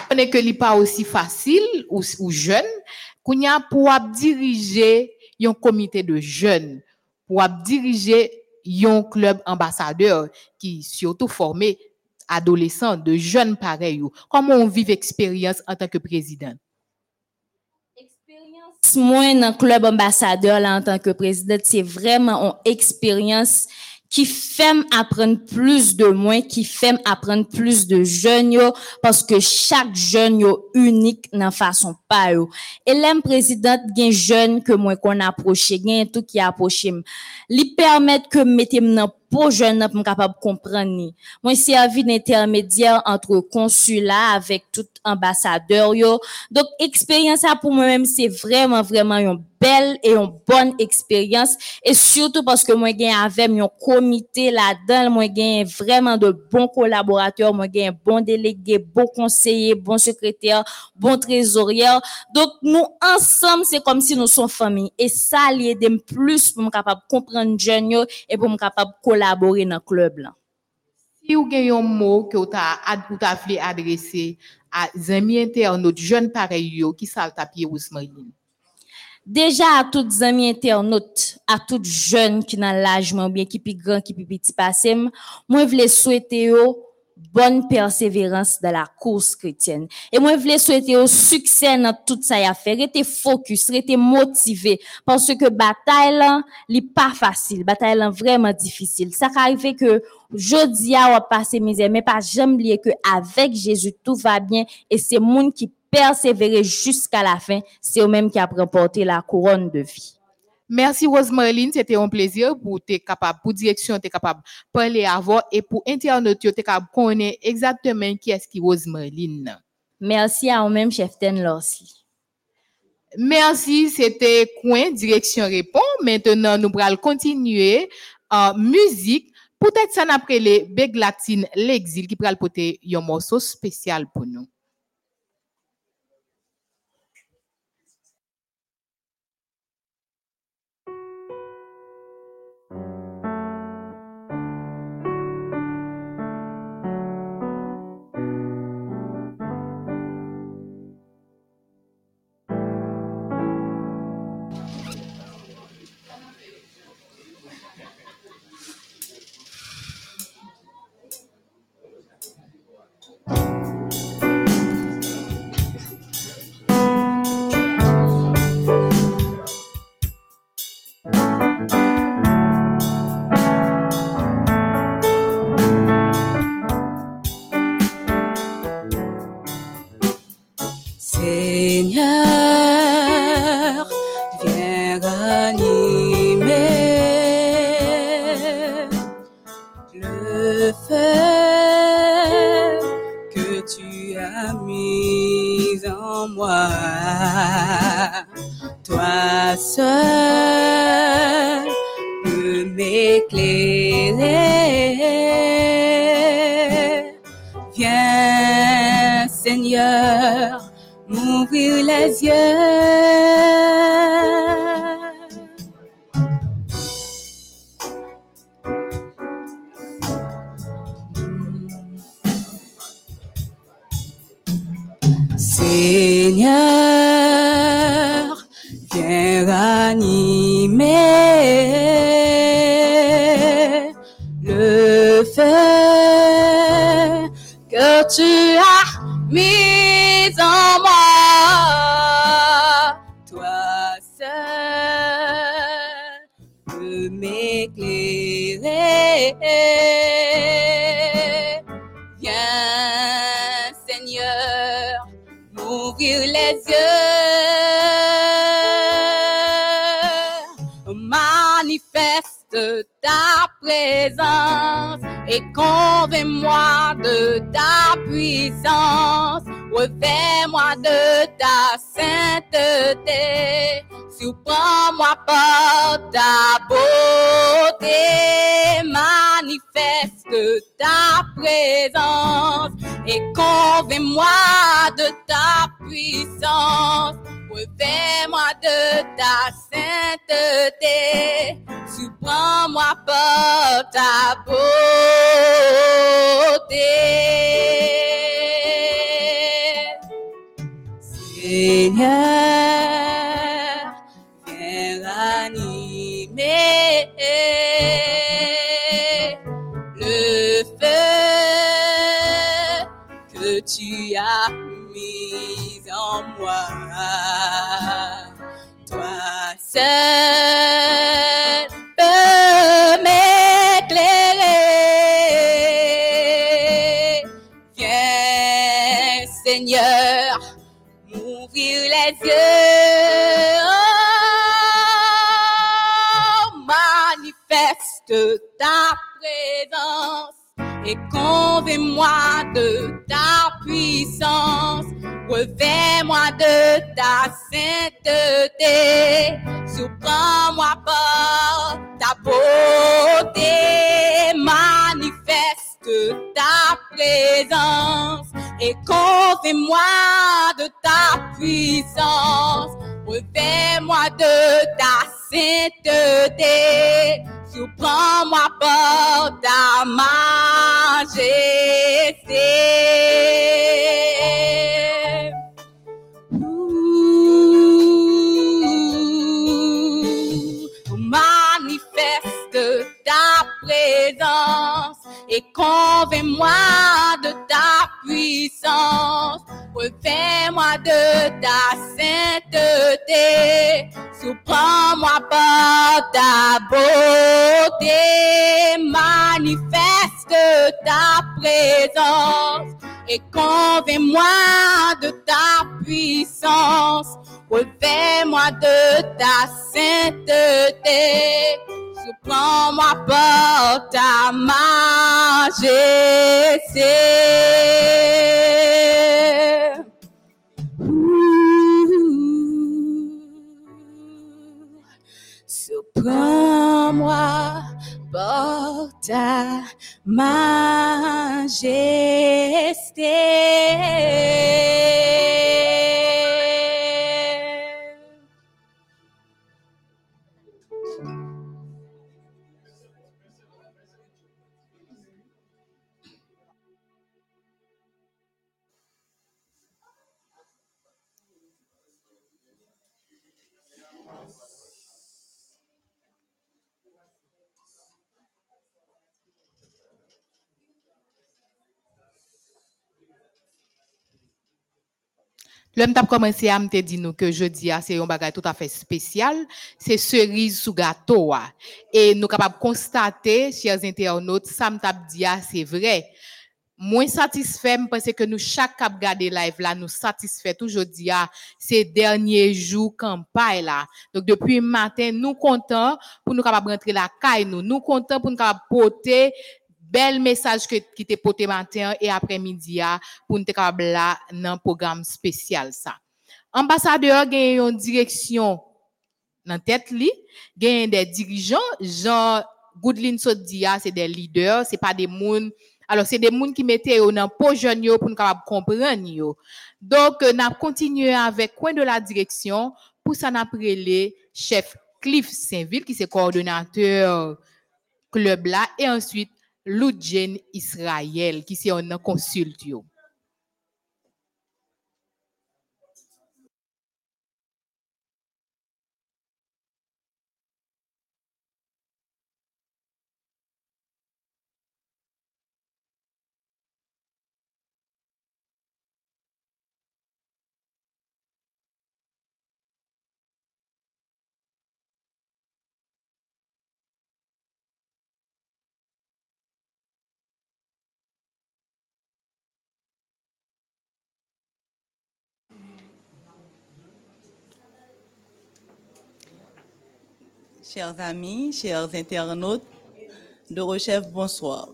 connaît 0.09 0.31
que 0.31 0.39
n'est 0.39 0.55
pas 0.55 0.77
aussi 0.77 1.03
facile 1.03 1.87
ou, 1.91 2.03
ou 2.21 2.31
jeune, 2.31 2.65
qu'on 3.25 3.43
a 3.45 3.61
pour 3.69 3.91
diriger 4.15 5.13
un 5.45 5.55
comité 5.55 6.05
de 6.05 6.19
jeunes, 6.19 6.83
pour 7.27 7.43
diriger 7.65 8.31
un 8.85 9.03
club 9.03 9.41
ambassadeur 9.47 10.29
qui 10.59 10.83
surtout 10.83 11.29
formé 11.29 11.79
adolescents, 12.29 12.97
de 12.97 13.17
jeunes 13.17 13.57
pareils. 13.57 14.03
Comment 14.29 14.55
on 14.55 14.69
vit 14.69 14.85
l'expérience 14.85 15.63
en 15.67 15.75
tant 15.75 15.89
que 15.89 15.99
président? 15.99 16.55
Moi, 18.95 19.35
dans 19.35 19.49
le 19.49 19.57
club 19.57 19.85
ambassadeur, 19.85 20.65
en 20.65 20.83
tant 20.83 20.99
que 20.99 21.11
président, 21.11 21.59
c'est 21.63 21.83
vraiment 21.83 22.59
une 22.65 22.73
expérience 22.73 23.67
qui 24.11 24.25
fait 24.25 24.75
apprendre 24.99 25.39
plus 25.47 25.95
de 25.97 26.07
moi, 26.07 26.41
qui 26.41 26.65
fait 26.65 26.95
apprendre 27.05 27.47
plus 27.47 27.87
de 27.87 28.05
jeunes, 28.05 28.59
parce 29.03 29.23
que 29.23 29.39
chaque 29.39 29.95
jeune 29.95 30.43
unique 30.75 31.29
dans 31.33 31.51
façon 31.51 31.95
pas. 32.09 32.33
Et 32.87 32.95
l'un 32.95 33.21
président 33.21 33.77
gen 33.95 34.11
jeune 34.11 34.63
que 34.63 34.73
moi 34.73 34.97
qu'on 34.97 35.21
approche, 35.21 35.69
gen 35.69 36.07
tout 36.07 36.23
qui 36.23 36.41
approche, 36.41 36.87
li 37.51 37.75
permettre 37.75 38.29
que 38.29 38.39
mettez 38.41 38.81
dans 38.81 39.13
pour 39.31 39.51
jeune 39.51 39.87
pour 39.91 40.03
capable 40.03 40.35
comprendre. 40.41 41.13
Moi 41.43 41.55
servi 41.55 42.05
d'intermédiaire 42.05 43.03
entre 43.05 43.41
consulat 43.41 44.33
avec 44.35 44.65
tout 44.73 44.87
ambassadeur 45.05 45.95
yo. 45.95 46.19
Donc 46.51 46.67
expérience 46.79 47.41
ça 47.41 47.55
pour 47.61 47.73
moi-même 47.73 48.05
c'est 48.05 48.29
vraiment 48.29 48.83
vraiment 48.83 49.17
une 49.19 49.43
belle 49.61 49.99
et 50.05 50.13
une 50.13 50.33
bonne 50.47 50.75
expérience 50.79 51.57
et 51.83 51.93
surtout 51.93 52.45
parce 52.45 52.63
que 52.63 52.73
moi 52.73 52.93
gagne 52.93 53.15
avec 53.15 53.51
un 53.51 53.69
comité 53.81 54.53
là-dedans, 54.53 55.11
moi 55.11 55.27
gagne 55.27 55.65
vraiment 55.67 56.17
de 56.17 56.31
bons 56.31 56.69
collaborateurs, 56.69 57.53
moi 57.53 57.67
gagne 57.67 57.97
bon 58.05 58.21
délégué, 58.21 58.79
bon 58.79 59.07
conseiller, 59.07 59.75
bon 59.75 59.99
secrétaire, 59.99 60.63
bon 60.95 61.19
trésorier. 61.19 61.89
Donc 62.33 62.51
nous 62.63 62.87
ensemble 63.03 63.65
c'est 63.65 63.83
comme 63.83 64.01
si 64.01 64.15
nous 64.17 64.29
sommes 64.29 64.49
famille 64.49 64.93
et 64.97 65.09
ça 65.09 65.51
l'aide 65.53 66.03
plus 66.07 66.53
pour 66.53 66.63
me 66.63 66.71
capable 66.71 67.01
comprendre 67.09 67.59
jeune 67.59 67.91
yo 67.91 68.05
et 68.29 68.37
pour 68.37 68.49
me 68.49 68.57
capable 68.57 68.93
collaborer 69.03 69.18
dans 69.19 69.77
le 69.77 69.81
club 69.81 70.19
là. 70.19 70.35
Si 71.25 71.35
vous 71.35 71.47
avez 71.53 71.71
un 71.71 71.83
mot 71.83 72.25
que 72.25 72.39
vous 72.39 72.49
avez 73.21 73.61
adressé 73.61 74.39
à 74.73 74.89
amis 75.09 75.41
internautes, 75.41 75.99
jeunes 75.99 76.33
pareils, 76.33 76.83
qui 76.97 77.07
savent 77.07 77.35
taper 77.35 77.67
Ousmane 77.67 78.33
Déjà 79.27 79.65
à 79.79 79.85
toutes 79.85 80.11
les 80.11 80.23
amis 80.23 80.49
internautes, 80.49 81.39
à 81.47 81.59
toutes 81.59 81.85
jeunes 81.85 82.43
qui 82.43 82.57
dans 82.57 82.73
l'âge, 82.73 83.15
bien 83.31 83.45
qui 83.45 83.59
plus 83.59 83.75
grand, 83.75 84.01
qui 84.01 84.15
plus 84.15 84.25
petit 84.25 84.55
passé, 84.55 84.95
moi 84.95 85.65
je 85.65 85.71
voulais 85.71 85.89
souhaiter 85.89 86.51
bonne 87.33 87.69
persévérance 87.69 88.61
dans 88.61 88.73
la 88.73 88.87
course 88.99 89.37
chrétienne. 89.37 89.87
Et 90.13 90.19
moi, 90.19 90.33
je 90.35 90.39
voulais 90.39 90.59
souhaiter 90.59 90.97
au 90.97 91.07
succès 91.07 91.79
dans 91.79 91.97
tout 92.07 92.19
ça 92.21 92.37
à 92.37 92.55
faire. 92.55 92.77
Restez 92.77 93.05
focus, 93.05 93.71
restez 93.71 93.97
motivé. 93.97 94.81
Parce 95.05 95.27
que 95.35 95.49
bataille 95.49 96.17
là, 96.17 96.43
n'est 96.69 96.83
pas 96.83 97.11
facile. 97.15 97.65
Bataille 97.65 97.97
là, 97.97 98.11
vraiment 98.11 98.53
difficile. 98.53 99.15
Ça 99.15 99.29
arrive 99.37 99.75
que, 99.75 100.03
jeudi 100.35 100.95
à 100.95 101.11
va 101.11 101.21
passer 101.21 101.61
mes 101.61 101.89
mais 101.89 102.03
pas 102.03 102.21
jamais 102.21 102.55
oublier 102.55 102.79
que 102.79 102.91
avec 103.15 103.55
Jésus, 103.55 103.93
tout 104.03 104.15
va 104.15 104.41
bien. 104.41 104.65
Et 104.91 104.99
c'est 104.99 105.19
monde 105.19 105.55
qui 105.55 105.71
persévérer 105.91 106.65
jusqu'à 106.65 107.23
la 107.23 107.39
fin. 107.39 107.61
C'est 107.81 108.01
eux-mêmes 108.01 108.31
qui 108.31 108.39
a 108.39 108.47
remporté 108.47 109.05
la 109.05 109.23
couronne 109.23 109.71
de 109.71 109.81
vie. 109.81 110.18
Merci 110.69 111.07
Rosemarine, 111.07 111.73
c'était 111.73 111.97
un 111.97 112.09
plaisir 112.09 112.59
pour 112.59 112.81
t'es 112.85 113.01
capable, 113.01 113.39
pour 113.43 113.55
direction 113.55 113.99
t'es 113.99 114.11
capable 114.11 114.43
parler 114.71 115.07
et 115.51 115.63
pour 115.63 115.83
internaute 115.87 116.39
t'es 116.41 116.63
capable 116.63 116.89
connaître 116.93 117.39
exactement 117.43 118.15
qui 118.17 118.31
est-ce 118.31 118.47
qui 118.49 118.61
Rosemarine. 118.61 119.59
Merci 120.01 120.51
à 120.51 120.63
vous-même, 120.63 120.93
chef 120.93 121.19
Ten 121.19 121.43
Lorsi. 121.43 122.05
Merci, 123.17 123.89
c'était 123.89 124.51
Coin, 124.61 124.91
direction 124.93 125.45
répond. 125.47 125.81
Maintenant, 126.03 126.59
nous 126.59 126.71
allons 126.79 126.97
continuer 126.97 127.89
en 128.31 128.55
musique. 128.57 129.33
Peut-être 129.59 129.93
ça 129.93 130.05
n'a 130.05 130.19
pas 130.19 130.39
les 130.39 130.65
Beglantine 130.65 131.47
l'exil, 131.55 132.07
qui 132.07 132.15
pourra 132.15 132.35
porter 132.37 132.79
un 132.95 133.01
morceau 133.01 133.41
spécial 133.41 134.07
pour 134.13 134.27
nous. 134.27 134.47
seule 199.59 199.85
peut 202.25 202.65
m'éclairer. 202.77 203.35
Viens, 207.75 209.27
Seigneur, 209.29 210.71
m'ouvrir 211.09 211.85
les 211.85 212.25
yeux. 212.25 212.33
Seigneur. 225.37 226.78
Oh. 276.71 277.38
majesté. 369.97 371.49
Manifeste 381.15 382.59
ta 383.05 383.29
présence 383.63 384.99
et 385.29 385.43
convainc-moi 385.55 386.49
de 387.23 387.33
ta 387.49 387.89
puissance. 388.05 389.43
Revêt-moi 389.75 390.79
de 390.79 391.29
ta 391.41 391.63
sainteté. 391.97 393.27
Surprends-moi 394.21 395.21
par 395.31 396.11
ta 396.13 396.59
beauté. 396.71 397.28
et 403.09 403.21
convainc-moi 403.33 404.95
de 405.03 405.11
ta 405.25 405.65
puissance. 405.83 407.17
Revêt-moi 407.51 408.51
de 408.61 409.03
ta 409.17 409.47
sainteté. 409.73 411.07
Souprends-moi 412.05 412.93
par 413.07 413.89
ta 413.91 414.33
majesté. 414.33 415.79
Surprends-moi 425.47 427.17
par 428.13 428.89
ta 429.07 429.63
majestade. 430.09 431.69
L'homme 465.79 465.95
t'a 465.95 466.03
commencé 466.03 466.49
à 466.49 466.59
me 466.59 466.67
dire 466.67 466.99
nous 466.99 467.13
que 467.13 467.31
jeudi 467.31 467.71
c'est 467.83 467.97
un 467.99 468.05
bagage 468.05 468.33
tout 468.33 468.43
à 468.45 468.53
fait 468.53 468.67
spécial, 468.67 469.37
c'est 469.79 469.97
cerise 469.97 470.61
sous 470.61 470.75
gâteau 470.75 471.33
et 471.93 472.17
nous 472.17 472.27
capables 472.27 472.57
constater 472.59 473.53
chers 473.53 473.79
internautes 473.85 474.47
ça 474.47 474.71
me 474.71 474.79
dit 475.09 475.25
c'est 475.49 475.63
vrai. 475.63 476.05
Moins 476.77 477.07
satisfait 477.07 477.77
parce 477.89 478.11
que 478.13 478.25
nous 478.25 478.39
chaque 478.39 478.77
cap 478.77 479.01
garder 479.01 479.31
live 479.31 479.55
là 479.61 479.73
nous 479.77 479.87
satisfait 479.87 480.55
toujours 480.55 480.83
ah, 481.13 481.31
ces 481.57 481.85
derniers 481.85 482.53
jours 482.55 482.97
campagne 482.97 483.65
là. 483.65 483.87
Donc 484.13 484.25
depuis 484.25 484.61
matin 484.61 485.13
nous 485.13 485.35
contents 485.35 485.97
pour 486.25 486.35
nous 486.35 486.43
capable 486.43 486.73
rentrer 486.73 486.93
la 486.93 487.09
caille 487.21 487.45
nous, 487.45 487.63
nous 487.63 487.81
contents 487.81 488.19
pour 488.19 488.33
nous 488.33 488.37
capable 488.37 488.63
porter 488.69 489.33
bel 489.91 490.21
message 490.21 490.67
que 490.67 490.77
qui 490.95 491.07
t'est 491.07 491.17
porté 491.17 491.47
matin 491.47 491.95
et 492.01 492.11
après-midi 492.11 492.81
ah, 492.81 493.01
pour 493.27 493.39
nous 493.39 493.45
capable 493.45 493.85
là 493.85 494.19
dans 494.33 494.59
programme 494.59 495.05
spécial 495.05 495.73
ça. 495.73 495.97
Ambassadeur 496.53 497.27
gagne 497.27 497.61
une 497.61 497.77
direction 497.77 498.61
dans 499.45 499.59
tête 499.59 499.91
li, 499.91 500.11
gagne 500.57 500.91
des 500.91 501.07
dirigeants, 501.07 501.57
Jean 501.81 502.43
Goodlin 502.77 503.17
Sodia, 503.17 503.79
c'est 503.79 503.91
des 503.91 504.07
leaders, 504.07 504.67
c'est 504.67 504.77
pas 504.77 504.95
des 504.95 505.07
moun 505.07 505.51
alors 505.89 506.07
c'est 506.07 506.19
des 506.19 506.31
moun 506.31 506.53
qui 506.53 506.63
mettaient 506.63 506.99
yo 506.99 507.11
dans 507.11 507.29
po 507.29 507.55
jeune 507.55 507.83
pour 507.99 508.11
nous 508.11 508.15
capable 508.15 508.43
comprendre 508.47 509.09
yo. 509.09 509.37
Donc 509.81 510.23
euh, 510.23 510.35
n'a 510.35 510.51
continué 510.51 511.15
avec 511.15 511.55
coin 511.55 511.73
de 511.73 511.83
la 511.83 511.99
direction 511.99 512.75
pour 513.03 513.17
ça 513.17 513.31
n'a 513.31 513.47
prélé 513.47 514.15
chef 514.35 514.77
Cliff 515.01 515.31
Saint-Ville 515.31 515.87
qui 515.87 515.95
c'est 515.95 516.07
coordonnateur 516.07 517.39
club 518.13 518.47
là 518.47 518.67
et 518.79 518.89
ensuite 518.89 519.31
Loudjen 519.69 520.39
Israël 520.55 521.45
qui 521.45 521.55
c'est 521.55 521.71
un 521.71 521.99
consulte 521.99 522.65
Chers 560.79 561.01
amis, 561.01 561.53
chers 561.53 561.93
internautes, 561.93 562.63
de 563.51 563.61
Rechef, 563.61 564.07
bonsoir. 564.13 564.69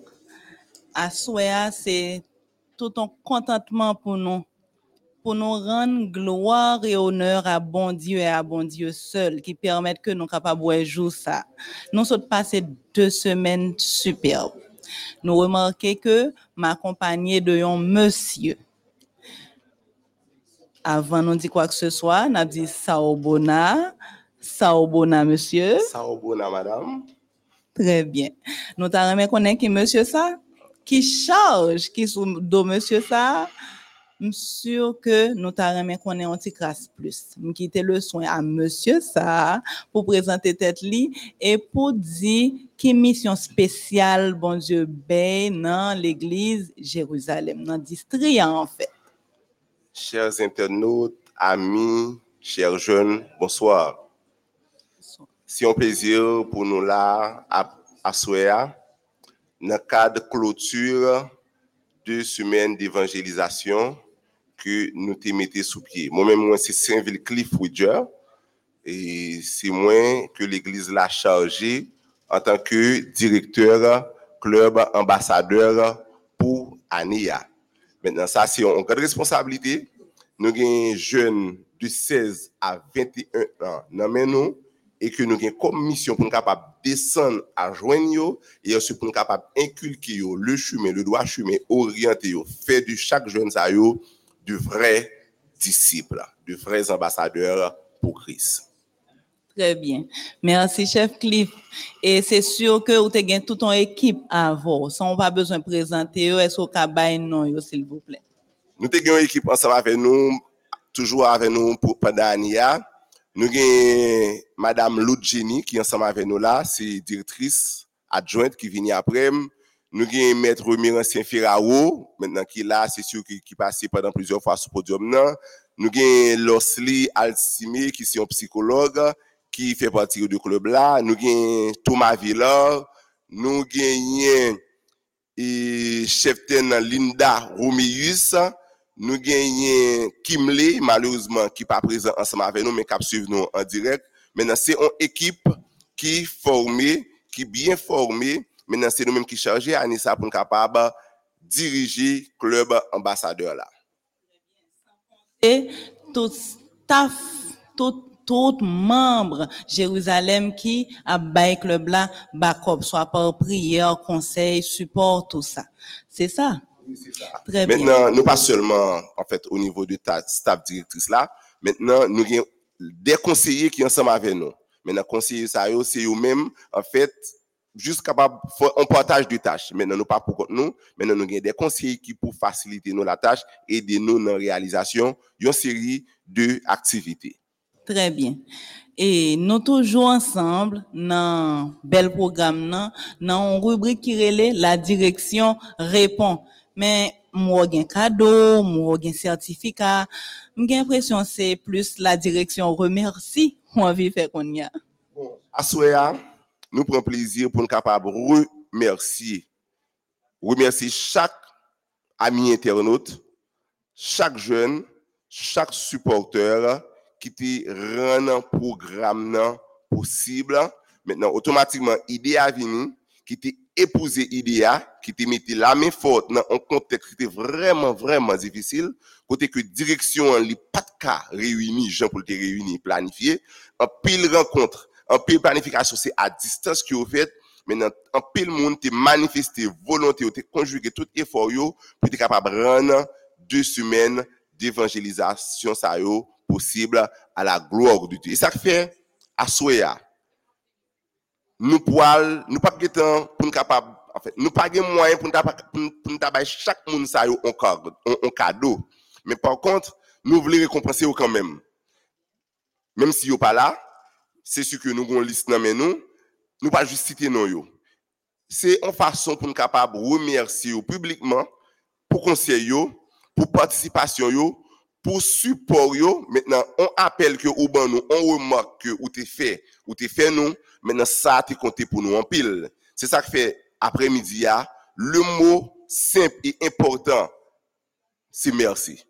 À 0.92 1.08
Souéa, 1.08 1.70
c'est 1.70 2.22
tout 2.76 2.92
un 2.98 3.08
contentement 3.22 3.94
pour 3.94 4.18
nous, 4.18 4.44
pour 5.22 5.34
nous 5.34 5.54
rendre 5.54 6.12
gloire 6.12 6.84
et 6.84 6.94
honneur 6.94 7.46
à 7.46 7.58
bon 7.58 7.94
Dieu 7.94 8.18
et 8.18 8.26
à 8.26 8.42
bon 8.42 8.64
Dieu 8.64 8.92
seul, 8.92 9.40
qui 9.40 9.54
permettent 9.54 10.02
que 10.02 10.10
nous 10.10 10.26
capables 10.26 10.84
jouer 10.84 11.10
ça. 11.10 11.46
Nous 11.90 12.04
sommes 12.04 12.28
passé 12.28 12.62
deux 12.92 13.08
semaines 13.08 13.72
superbes. 13.78 14.52
Nous 15.22 15.34
remarquons 15.34 15.94
que 15.94 16.34
m'accompagner 16.54 17.40
de 17.40 17.62
un 17.62 17.78
monsieur. 17.78 18.58
Avant 20.84 21.22
nous 21.22 21.36
dire 21.36 21.50
quoi 21.50 21.66
que 21.66 21.72
ce 21.72 21.88
soit, 21.88 22.28
nous 22.28 22.36
avons 22.36 22.50
dit 22.50 22.66
Saobona, 22.66 23.94
Saobona, 24.44 25.24
monsieur. 25.24 25.78
Saobona, 25.90 26.50
madame. 26.50 27.02
Très 27.74 28.04
bien. 28.04 28.28
Nous 28.76 28.88
t'avons 28.88 29.26
connaître 29.26 29.58
qui 29.60 29.68
monsieur 29.68 30.04
ça, 30.04 30.38
qui 30.84 31.02
charge, 31.02 31.90
qui 31.90 32.06
sous 32.06 32.40
do 32.40 32.62
monsieur 32.62 33.00
ça? 33.00 33.48
Je 34.20 34.30
suis 34.30 34.46
sûr 34.70 35.00
que 35.00 35.34
nous 35.34 35.50
connaître 35.50 36.30
un 36.30 36.36
petit 36.36 36.52
classe 36.52 36.88
plus. 36.94 37.30
Je 37.42 37.50
quitte 37.52 37.76
le 37.76 38.00
soin 38.00 38.26
à 38.28 38.40
monsieur 38.42 39.00
ça 39.00 39.60
pour 39.92 40.06
présenter 40.06 40.54
tête 40.54 40.82
li 40.82 41.12
et 41.40 41.58
pour 41.58 41.92
dire 41.92 42.52
qui 42.76 42.94
mission 42.94 43.34
spéciale, 43.34 44.34
bon 44.34 44.56
Dieu, 44.56 44.86
ben 44.86 45.60
dans 45.60 45.98
l'église 45.98 46.72
Jérusalem, 46.78 47.64
dans 47.64 47.76
le 47.76 47.82
district 47.82 48.40
en 48.40 48.66
fait. 48.66 48.90
Chers 49.92 50.40
internautes, 50.40 51.16
amis, 51.36 52.18
chers 52.40 52.78
jeunes, 52.78 53.24
bonsoir. 53.40 54.03
C'est 55.56 55.68
un 55.68 55.72
plaisir 55.72 56.44
pour 56.50 56.64
nous 56.64 56.80
là 56.80 57.46
à, 57.48 57.78
à 58.02 58.10
dans 58.10 58.74
le 59.60 59.78
cadre 59.88 60.16
de 60.16 60.28
clôture 60.28 61.30
de 62.04 62.24
semaine 62.24 62.76
d'évangélisation 62.76 63.96
que 64.56 64.90
nous 64.94 65.16
mettons 65.32 65.62
sous 65.62 65.80
pied. 65.80 66.08
Moi-même, 66.10 66.40
moi, 66.40 66.58
c'est 66.58 66.72
Saint-Ville 66.72 67.22
Cliff 67.22 67.52
Widger 67.52 68.00
et 68.84 69.40
c'est 69.44 69.70
moi 69.70 70.26
que 70.34 70.42
l'Église 70.42 70.90
l'a 70.90 71.08
chargé 71.08 71.86
en 72.28 72.40
tant 72.40 72.58
que 72.58 72.98
directeur, 73.12 74.08
club, 74.40 74.84
ambassadeur 74.92 76.02
pour 76.36 76.76
ANIA. 76.90 77.46
Maintenant, 78.02 78.26
ça, 78.26 78.48
c'est 78.48 78.62
une 78.62 78.82
grande 78.82 78.98
responsabilité. 78.98 79.88
Nous 80.36 80.48
avons 80.48 80.96
jeunes 80.96 81.58
de 81.80 81.86
16 81.86 82.50
à 82.60 82.82
21 82.92 83.68
ans 83.68 83.84
dans 83.92 84.26
nous 84.26 84.63
et 85.04 85.10
que 85.10 85.22
nous 85.22 85.34
avons 85.34 85.50
comme 85.50 85.86
mission 85.86 86.16
pour 86.16 86.24
nous 86.24 86.30
capable 86.30 86.62
descendre 86.82 87.42
à 87.54 87.70
joindre 87.74 88.38
et 88.64 88.74
aussi 88.74 88.96
pour 88.96 89.04
nous 89.04 89.12
capable 89.12 89.44
inculquer 89.54 90.14
yo, 90.14 90.34
le 90.34 90.56
chemin, 90.56 90.92
le 90.92 91.04
droit 91.04 91.26
chemin, 91.26 91.56
orienter 91.68 92.32
faire 92.64 92.80
de 92.88 92.94
chaque 92.94 93.28
jeune 93.28 93.50
ça 93.50 93.70
de 93.70 94.54
vrais 94.54 95.10
disciples, 95.60 96.24
de 96.48 96.54
vrais 96.54 96.90
ambassadeurs 96.90 97.76
pour 98.00 98.22
Christ. 98.22 98.70
Très 99.54 99.74
bien. 99.74 100.04
Merci, 100.42 100.86
chef 100.86 101.18
Cliff. 101.18 101.50
Et 102.02 102.22
c'est 102.22 102.42
sûr 102.42 102.82
que 102.82 102.92
vous 102.92 103.10
avez 103.14 103.44
toute 103.44 103.62
une 103.62 103.72
équipe 103.72 104.22
à 104.30 104.54
vous. 104.54 104.88
Sans 104.88 105.14
pas 105.16 105.30
besoin 105.30 105.58
de 105.58 105.64
présenter, 105.64 106.28
est-ce 106.28 106.56
que 106.56 106.62
vous 106.62 106.68
avez 106.74 107.18
non, 107.18 107.60
s'il 107.60 107.84
vous 107.84 108.00
plaît? 108.00 108.22
Nous 108.80 108.88
avons 108.92 109.18
une 109.18 109.24
équipe 109.24 109.46
ensemble 109.48 109.74
avec 109.74 109.96
nous, 109.96 110.40
toujours 110.94 111.26
avec 111.26 111.50
nous 111.50 111.76
pour 111.76 111.98
pendant 111.98 112.34
Nou 113.34 113.50
gen 113.50 114.38
Madame 114.62 115.02
Loudjeni 115.02 115.58
ki 115.66 115.80
ansama 115.82 116.06
ave 116.12 116.22
nou 116.22 116.38
la, 116.38 116.60
se 116.62 116.86
direktris 117.02 117.56
adjointe 118.14 118.54
ki 118.60 118.70
vini 118.70 118.94
aprem. 118.94 119.48
Nou 119.94 120.06
gen 120.10 120.38
Mètre 120.38 120.76
Miransien 120.78 121.26
Ferrao, 121.26 121.80
mètenan 122.22 122.46
ki 122.46 122.62
la, 122.66 122.84
se 122.90 123.02
sou 123.02 123.26
ki, 123.26 123.40
ki 123.42 123.58
pase 123.58 123.90
padan 123.90 124.14
plizyon 124.14 124.42
fwa 124.42 124.54
sou 124.58 124.70
podium 124.74 125.08
nan. 125.10 125.34
Nou 125.74 125.90
gen 125.94 126.44
Losli 126.46 127.08
Altsime 127.18 127.88
ki 127.94 128.06
se 128.06 128.20
yon 128.20 128.30
psikolog 128.30 129.00
ki 129.54 129.72
fe 129.78 129.90
pati 129.94 130.22
yo 130.22 130.30
de 130.30 130.38
klub 130.42 130.70
la. 130.70 131.00
Nou 131.02 131.18
gen 131.18 131.74
Thomas 131.82 132.14
Villard, 132.22 132.86
nou 133.34 133.66
gen 133.66 133.98
eh, 134.22 134.22
yon 134.22 134.60
e, 135.34 135.48
cheften 136.06 136.70
Linda 136.86 137.40
Romeus, 137.56 138.30
Nous 138.96 139.18
gagnons 139.18 140.10
Kimley, 140.22 140.78
malheureusement, 140.80 141.48
qui 141.48 141.62
n'est 141.62 141.66
pas 141.66 141.80
présent 141.80 142.12
ensemble 142.16 142.44
avec 142.44 142.64
nous, 142.64 142.72
mais 142.72 142.84
qui 142.84 143.06
suivre 143.06 143.28
nous 143.28 143.46
en 143.52 143.64
direct. 143.64 144.04
Maintenant, 144.34 144.54
c'est 144.56 144.72
une 144.74 144.88
équipe 145.00 145.48
qui 145.96 146.18
est 146.18 146.24
formée, 146.24 147.08
qui 147.32 147.42
est 147.42 147.46
bien 147.46 147.76
formée. 147.76 148.46
Maintenant, 148.66 148.88
c'est 148.90 149.04
nous-mêmes 149.04 149.24
qui 149.26 149.36
chargons 149.36 149.74
Anissa 149.74 150.14
pour 150.14 150.24
nous 150.24 150.30
capable 150.30 150.78
de 150.78 150.90
diriger 151.48 152.20
le 152.20 152.38
club 152.38 152.80
ambassadeur 152.92 153.54
là. 153.54 153.68
Et 155.42 155.68
tout 156.14 156.30
staff, 156.30 157.12
tout 157.76 158.14
tout 158.26 158.56
membre 158.60 159.48
Jérusalem 159.68 160.54
qui 160.54 160.88
a 161.04 161.18
bail 161.18 161.58
club 161.58 161.88
là, 161.88 162.10
backup, 162.32 162.82
soit 162.82 163.06
par 163.06 163.36
prière, 163.38 164.00
conseil, 164.00 164.62
support, 164.62 165.28
tout 165.28 165.42
ça. 165.42 165.64
C'est 166.08 166.28
ça. 166.28 166.60
Très 167.46 167.66
bien. 167.66 167.76
Maintenant, 167.78 168.10
nous 168.10 168.22
pas 168.22 168.36
seulement, 168.36 169.00
en 169.16 169.24
fait, 169.28 169.42
au 169.50 169.58
niveau 169.58 169.86
de 169.86 169.96
ta 169.96 170.22
staff 170.22 170.62
directrice 170.64 171.08
là, 171.08 171.30
maintenant, 171.62 172.08
nous 172.08 172.24
avons 172.24 172.44
des 172.78 173.16
conseillers 173.16 173.70
qui 173.70 173.80
sont 173.80 173.86
ensemble 173.86 174.10
avec 174.10 174.34
nous. 174.34 174.52
Maintenant, 174.84 175.02
conseillers, 175.02 175.46
ça, 175.46 175.66
c'est 175.84 176.04
eux-mêmes, 176.04 176.48
en 176.72 176.82
fait, 176.82 177.12
juste 177.74 178.02
capable, 178.02 178.36
faire 178.58 178.70
un 178.76 178.84
partage 178.84 179.26
de 179.26 179.36
tâches. 179.36 179.72
Maintenant, 179.72 179.96
nous 179.96 180.04
pas 180.04 180.20
pour 180.20 180.36
contre 180.36 180.52
nous, 180.52 180.74
maintenant, 180.96 181.16
nous 181.16 181.24
avons 181.24 181.40
des 181.40 181.52
conseillers 181.52 181.98
qui 181.98 182.14
pour 182.14 182.34
faciliter 182.34 182.92
nous 182.92 183.04
la 183.04 183.16
tâche, 183.16 183.40
aider 183.68 183.98
nous 183.98 184.18
dans 184.18 184.32
la 184.32 184.38
réalisation 184.38 185.16
d'une 185.38 185.52
série 185.52 186.04
d'activités. 186.26 187.38
Très 187.86 188.10
bien. 188.10 188.36
Et 188.96 189.36
nous 189.36 189.58
toujours 189.58 190.06
ensemble 190.06 190.84
dans 190.94 191.74
bel 191.82 192.10
programme 192.12 192.90
dans 193.20 193.56
une 193.56 193.64
rubrique 193.64 194.00
qui 194.00 194.14
relève 194.14 194.54
la 194.54 194.76
direction 194.76 195.58
répond. 195.78 196.40
Mais 196.76 197.14
moi 197.32 197.66
gen 197.70 197.86
cadeau, 197.86 198.62
moi 198.62 198.98
gen 199.00 199.12
certificat, 199.12 200.06
j'ai 200.56 200.76
l'impression 200.76 201.22
que 201.22 201.28
c'est 201.28 201.56
plus 201.56 201.98
la 201.98 202.16
direction 202.16 202.74
remercie 202.74 203.56
ou 203.74 203.82
envie 203.82 204.10
faire 204.10 204.30
qu'on 204.30 204.54
y 204.54 204.62
a. 204.62 204.70
À 205.52 205.62
Soya, 205.62 206.14
nous 206.72 206.84
prenons 206.84 207.02
plaisir 207.02 207.50
pour 207.50 207.60
nous 207.60 207.68
capables 207.68 208.06
de 208.06 208.46
remercier, 208.72 209.46
remercier 210.42 210.90
chaque 210.90 211.32
ami 212.18 212.52
internaute, 212.52 213.22
chaque 213.94 214.36
jeune, 214.38 214.84
chaque 215.28 215.72
supporter 215.72 216.80
qui 217.20 217.32
te 217.32 217.70
rend 217.70 218.28
un 218.28 218.40
programme 218.40 219.30
nan 219.30 219.56
possible. 219.88 220.58
Maintenant, 221.04 221.30
automatiquement, 221.30 221.96
idée 222.08 222.36
a 222.36 222.50
venu, 222.50 222.92
qui 223.26 223.38
epouze 223.76 224.24
idea 224.34 224.76
ki 225.04 225.14
te 225.16 225.26
mette 225.28 225.56
la 225.58 225.74
men 225.78 225.92
fote 225.94 226.32
nan 226.34 226.46
an 226.52 226.60
kontek 226.70 227.02
ki 227.04 227.18
te 227.18 227.28
vreman 227.30 227.96
vreman 227.98 228.38
zifisil, 228.40 228.92
kote 229.30 229.48
ke 229.50 229.64
direksyon 229.74 230.44
li 230.46 230.56
pat 230.74 230.92
ka 231.02 231.18
reyuni, 231.32 231.88
jan 231.90 232.10
pou 232.12 232.24
te 232.24 232.36
reyuni 232.38 232.78
planifiye, 232.82 233.38
an 233.82 233.90
pil 234.04 234.28
renkontre, 234.32 234.86
an 235.10 235.20
pil 235.26 235.40
planifikasyon 235.42 236.00
se 236.00 236.12
a 236.16 236.30
distans 236.32 236.84
ki 236.86 236.96
ou 236.96 237.08
fet, 237.08 237.32
men 237.68 237.86
an 237.88 238.24
pil 238.36 238.50
moun 238.52 238.76
te 238.80 238.92
manifeste 238.92 239.66
volonté 239.88 240.26
ou 240.26 240.34
te 240.34 240.44
konjuge 240.44 240.92
tout 240.94 241.08
efor 241.16 241.52
yo 241.54 241.72
pou 241.98 242.12
te 242.12 242.20
kapab 242.20 242.50
renan 242.52 243.06
2 243.50 243.64
semen 243.66 244.22
d'evangelizasyon 244.60 245.76
sa 245.78 245.96
yo 246.00 246.22
posible 246.48 247.02
a 247.34 247.44
la 247.46 247.58
gloa 247.58 247.96
ou 247.96 248.08
du 248.08 248.20
Diyo. 248.20 248.36
E 248.36 248.38
sa 248.38 248.52
fe 248.52 248.84
aswe 249.40 249.80
ya, 249.80 249.94
Nous 251.60 251.80
pouvons, 251.80 252.44
nous 252.48 252.60
pas 252.60 252.70
temps 252.70 253.26
pour 253.26 253.46
nous 253.46 253.50
capable, 253.50 253.94
en 254.14 254.20
fait, 254.20 254.34
nous 254.36 254.50
pas 254.50 254.68
de 254.68 254.80
moyen 254.80 255.16
pour 255.16 255.30
nous 255.74 256.18
tabac 256.18 256.44
chaque 256.44 256.86
monde 256.88 257.06
ça 257.06 257.24
un 257.24 258.30
cadeau. 258.36 258.88
Mais 259.24 259.36
par 259.36 259.60
contre, 259.60 259.96
nous 260.24 260.42
voulons 260.42 260.58
récompenser 260.58 261.06
quand 261.16 261.28
même. 261.28 261.60
Même 262.96 263.12
si 263.12 263.28
yo 263.28 263.38
pas 263.38 263.52
là, 263.52 263.80
c'est 264.42 264.62
sûr 264.62 264.80
que 264.80 264.88
nous 264.88 265.02
avons 265.02 265.22
une 265.22 265.28
liste 265.28 265.48
dans 265.48 265.58
nous, 265.58 266.02
nous 266.62 266.70
pas 266.70 266.84
juste 266.84 267.06
citer 267.06 267.28
non. 267.28 267.66
C'est 268.48 268.78
une 268.84 268.92
façon 268.92 269.36
pour 269.36 269.48
nous 269.48 269.54
capable 269.54 269.94
de 269.94 270.04
remercier 270.04 270.80
publiquement 270.82 271.44
pour 272.08 272.22
conseil 272.22 272.70
pour 273.34 273.50
participation 273.50 274.54
pour 275.04 275.22
support. 275.22 275.94
Maintenant, 276.30 276.64
on 276.78 276.88
appelle 276.96 277.36
que 277.36 277.46
ou 277.46 277.68
ban 277.68 277.86
on 278.10 278.32
remarque 278.32 278.82
que 278.82 278.88
ou 278.98 279.08
t'es 279.08 279.26
fait, 279.26 279.62
ou 279.86 279.94
t'es 279.94 280.08
fait 280.08 280.30
nous, 280.32 280.54
maintenant 280.82 281.04
ça 281.04 281.44
t'es 281.46 281.54
compté 281.54 281.86
pour 281.86 282.02
nous 282.02 282.16
en 282.16 282.24
pile. 282.24 282.68
C'est 282.96 283.06
ça 283.06 283.22
que 283.22 283.30
fait 283.30 283.56
après-midi 283.80 284.46
le 284.96 285.20
mot 285.38 285.72
simple 285.86 286.34
et 286.42 286.56
important, 286.62 287.28
c'est 288.30 288.54
merci. 288.54 289.04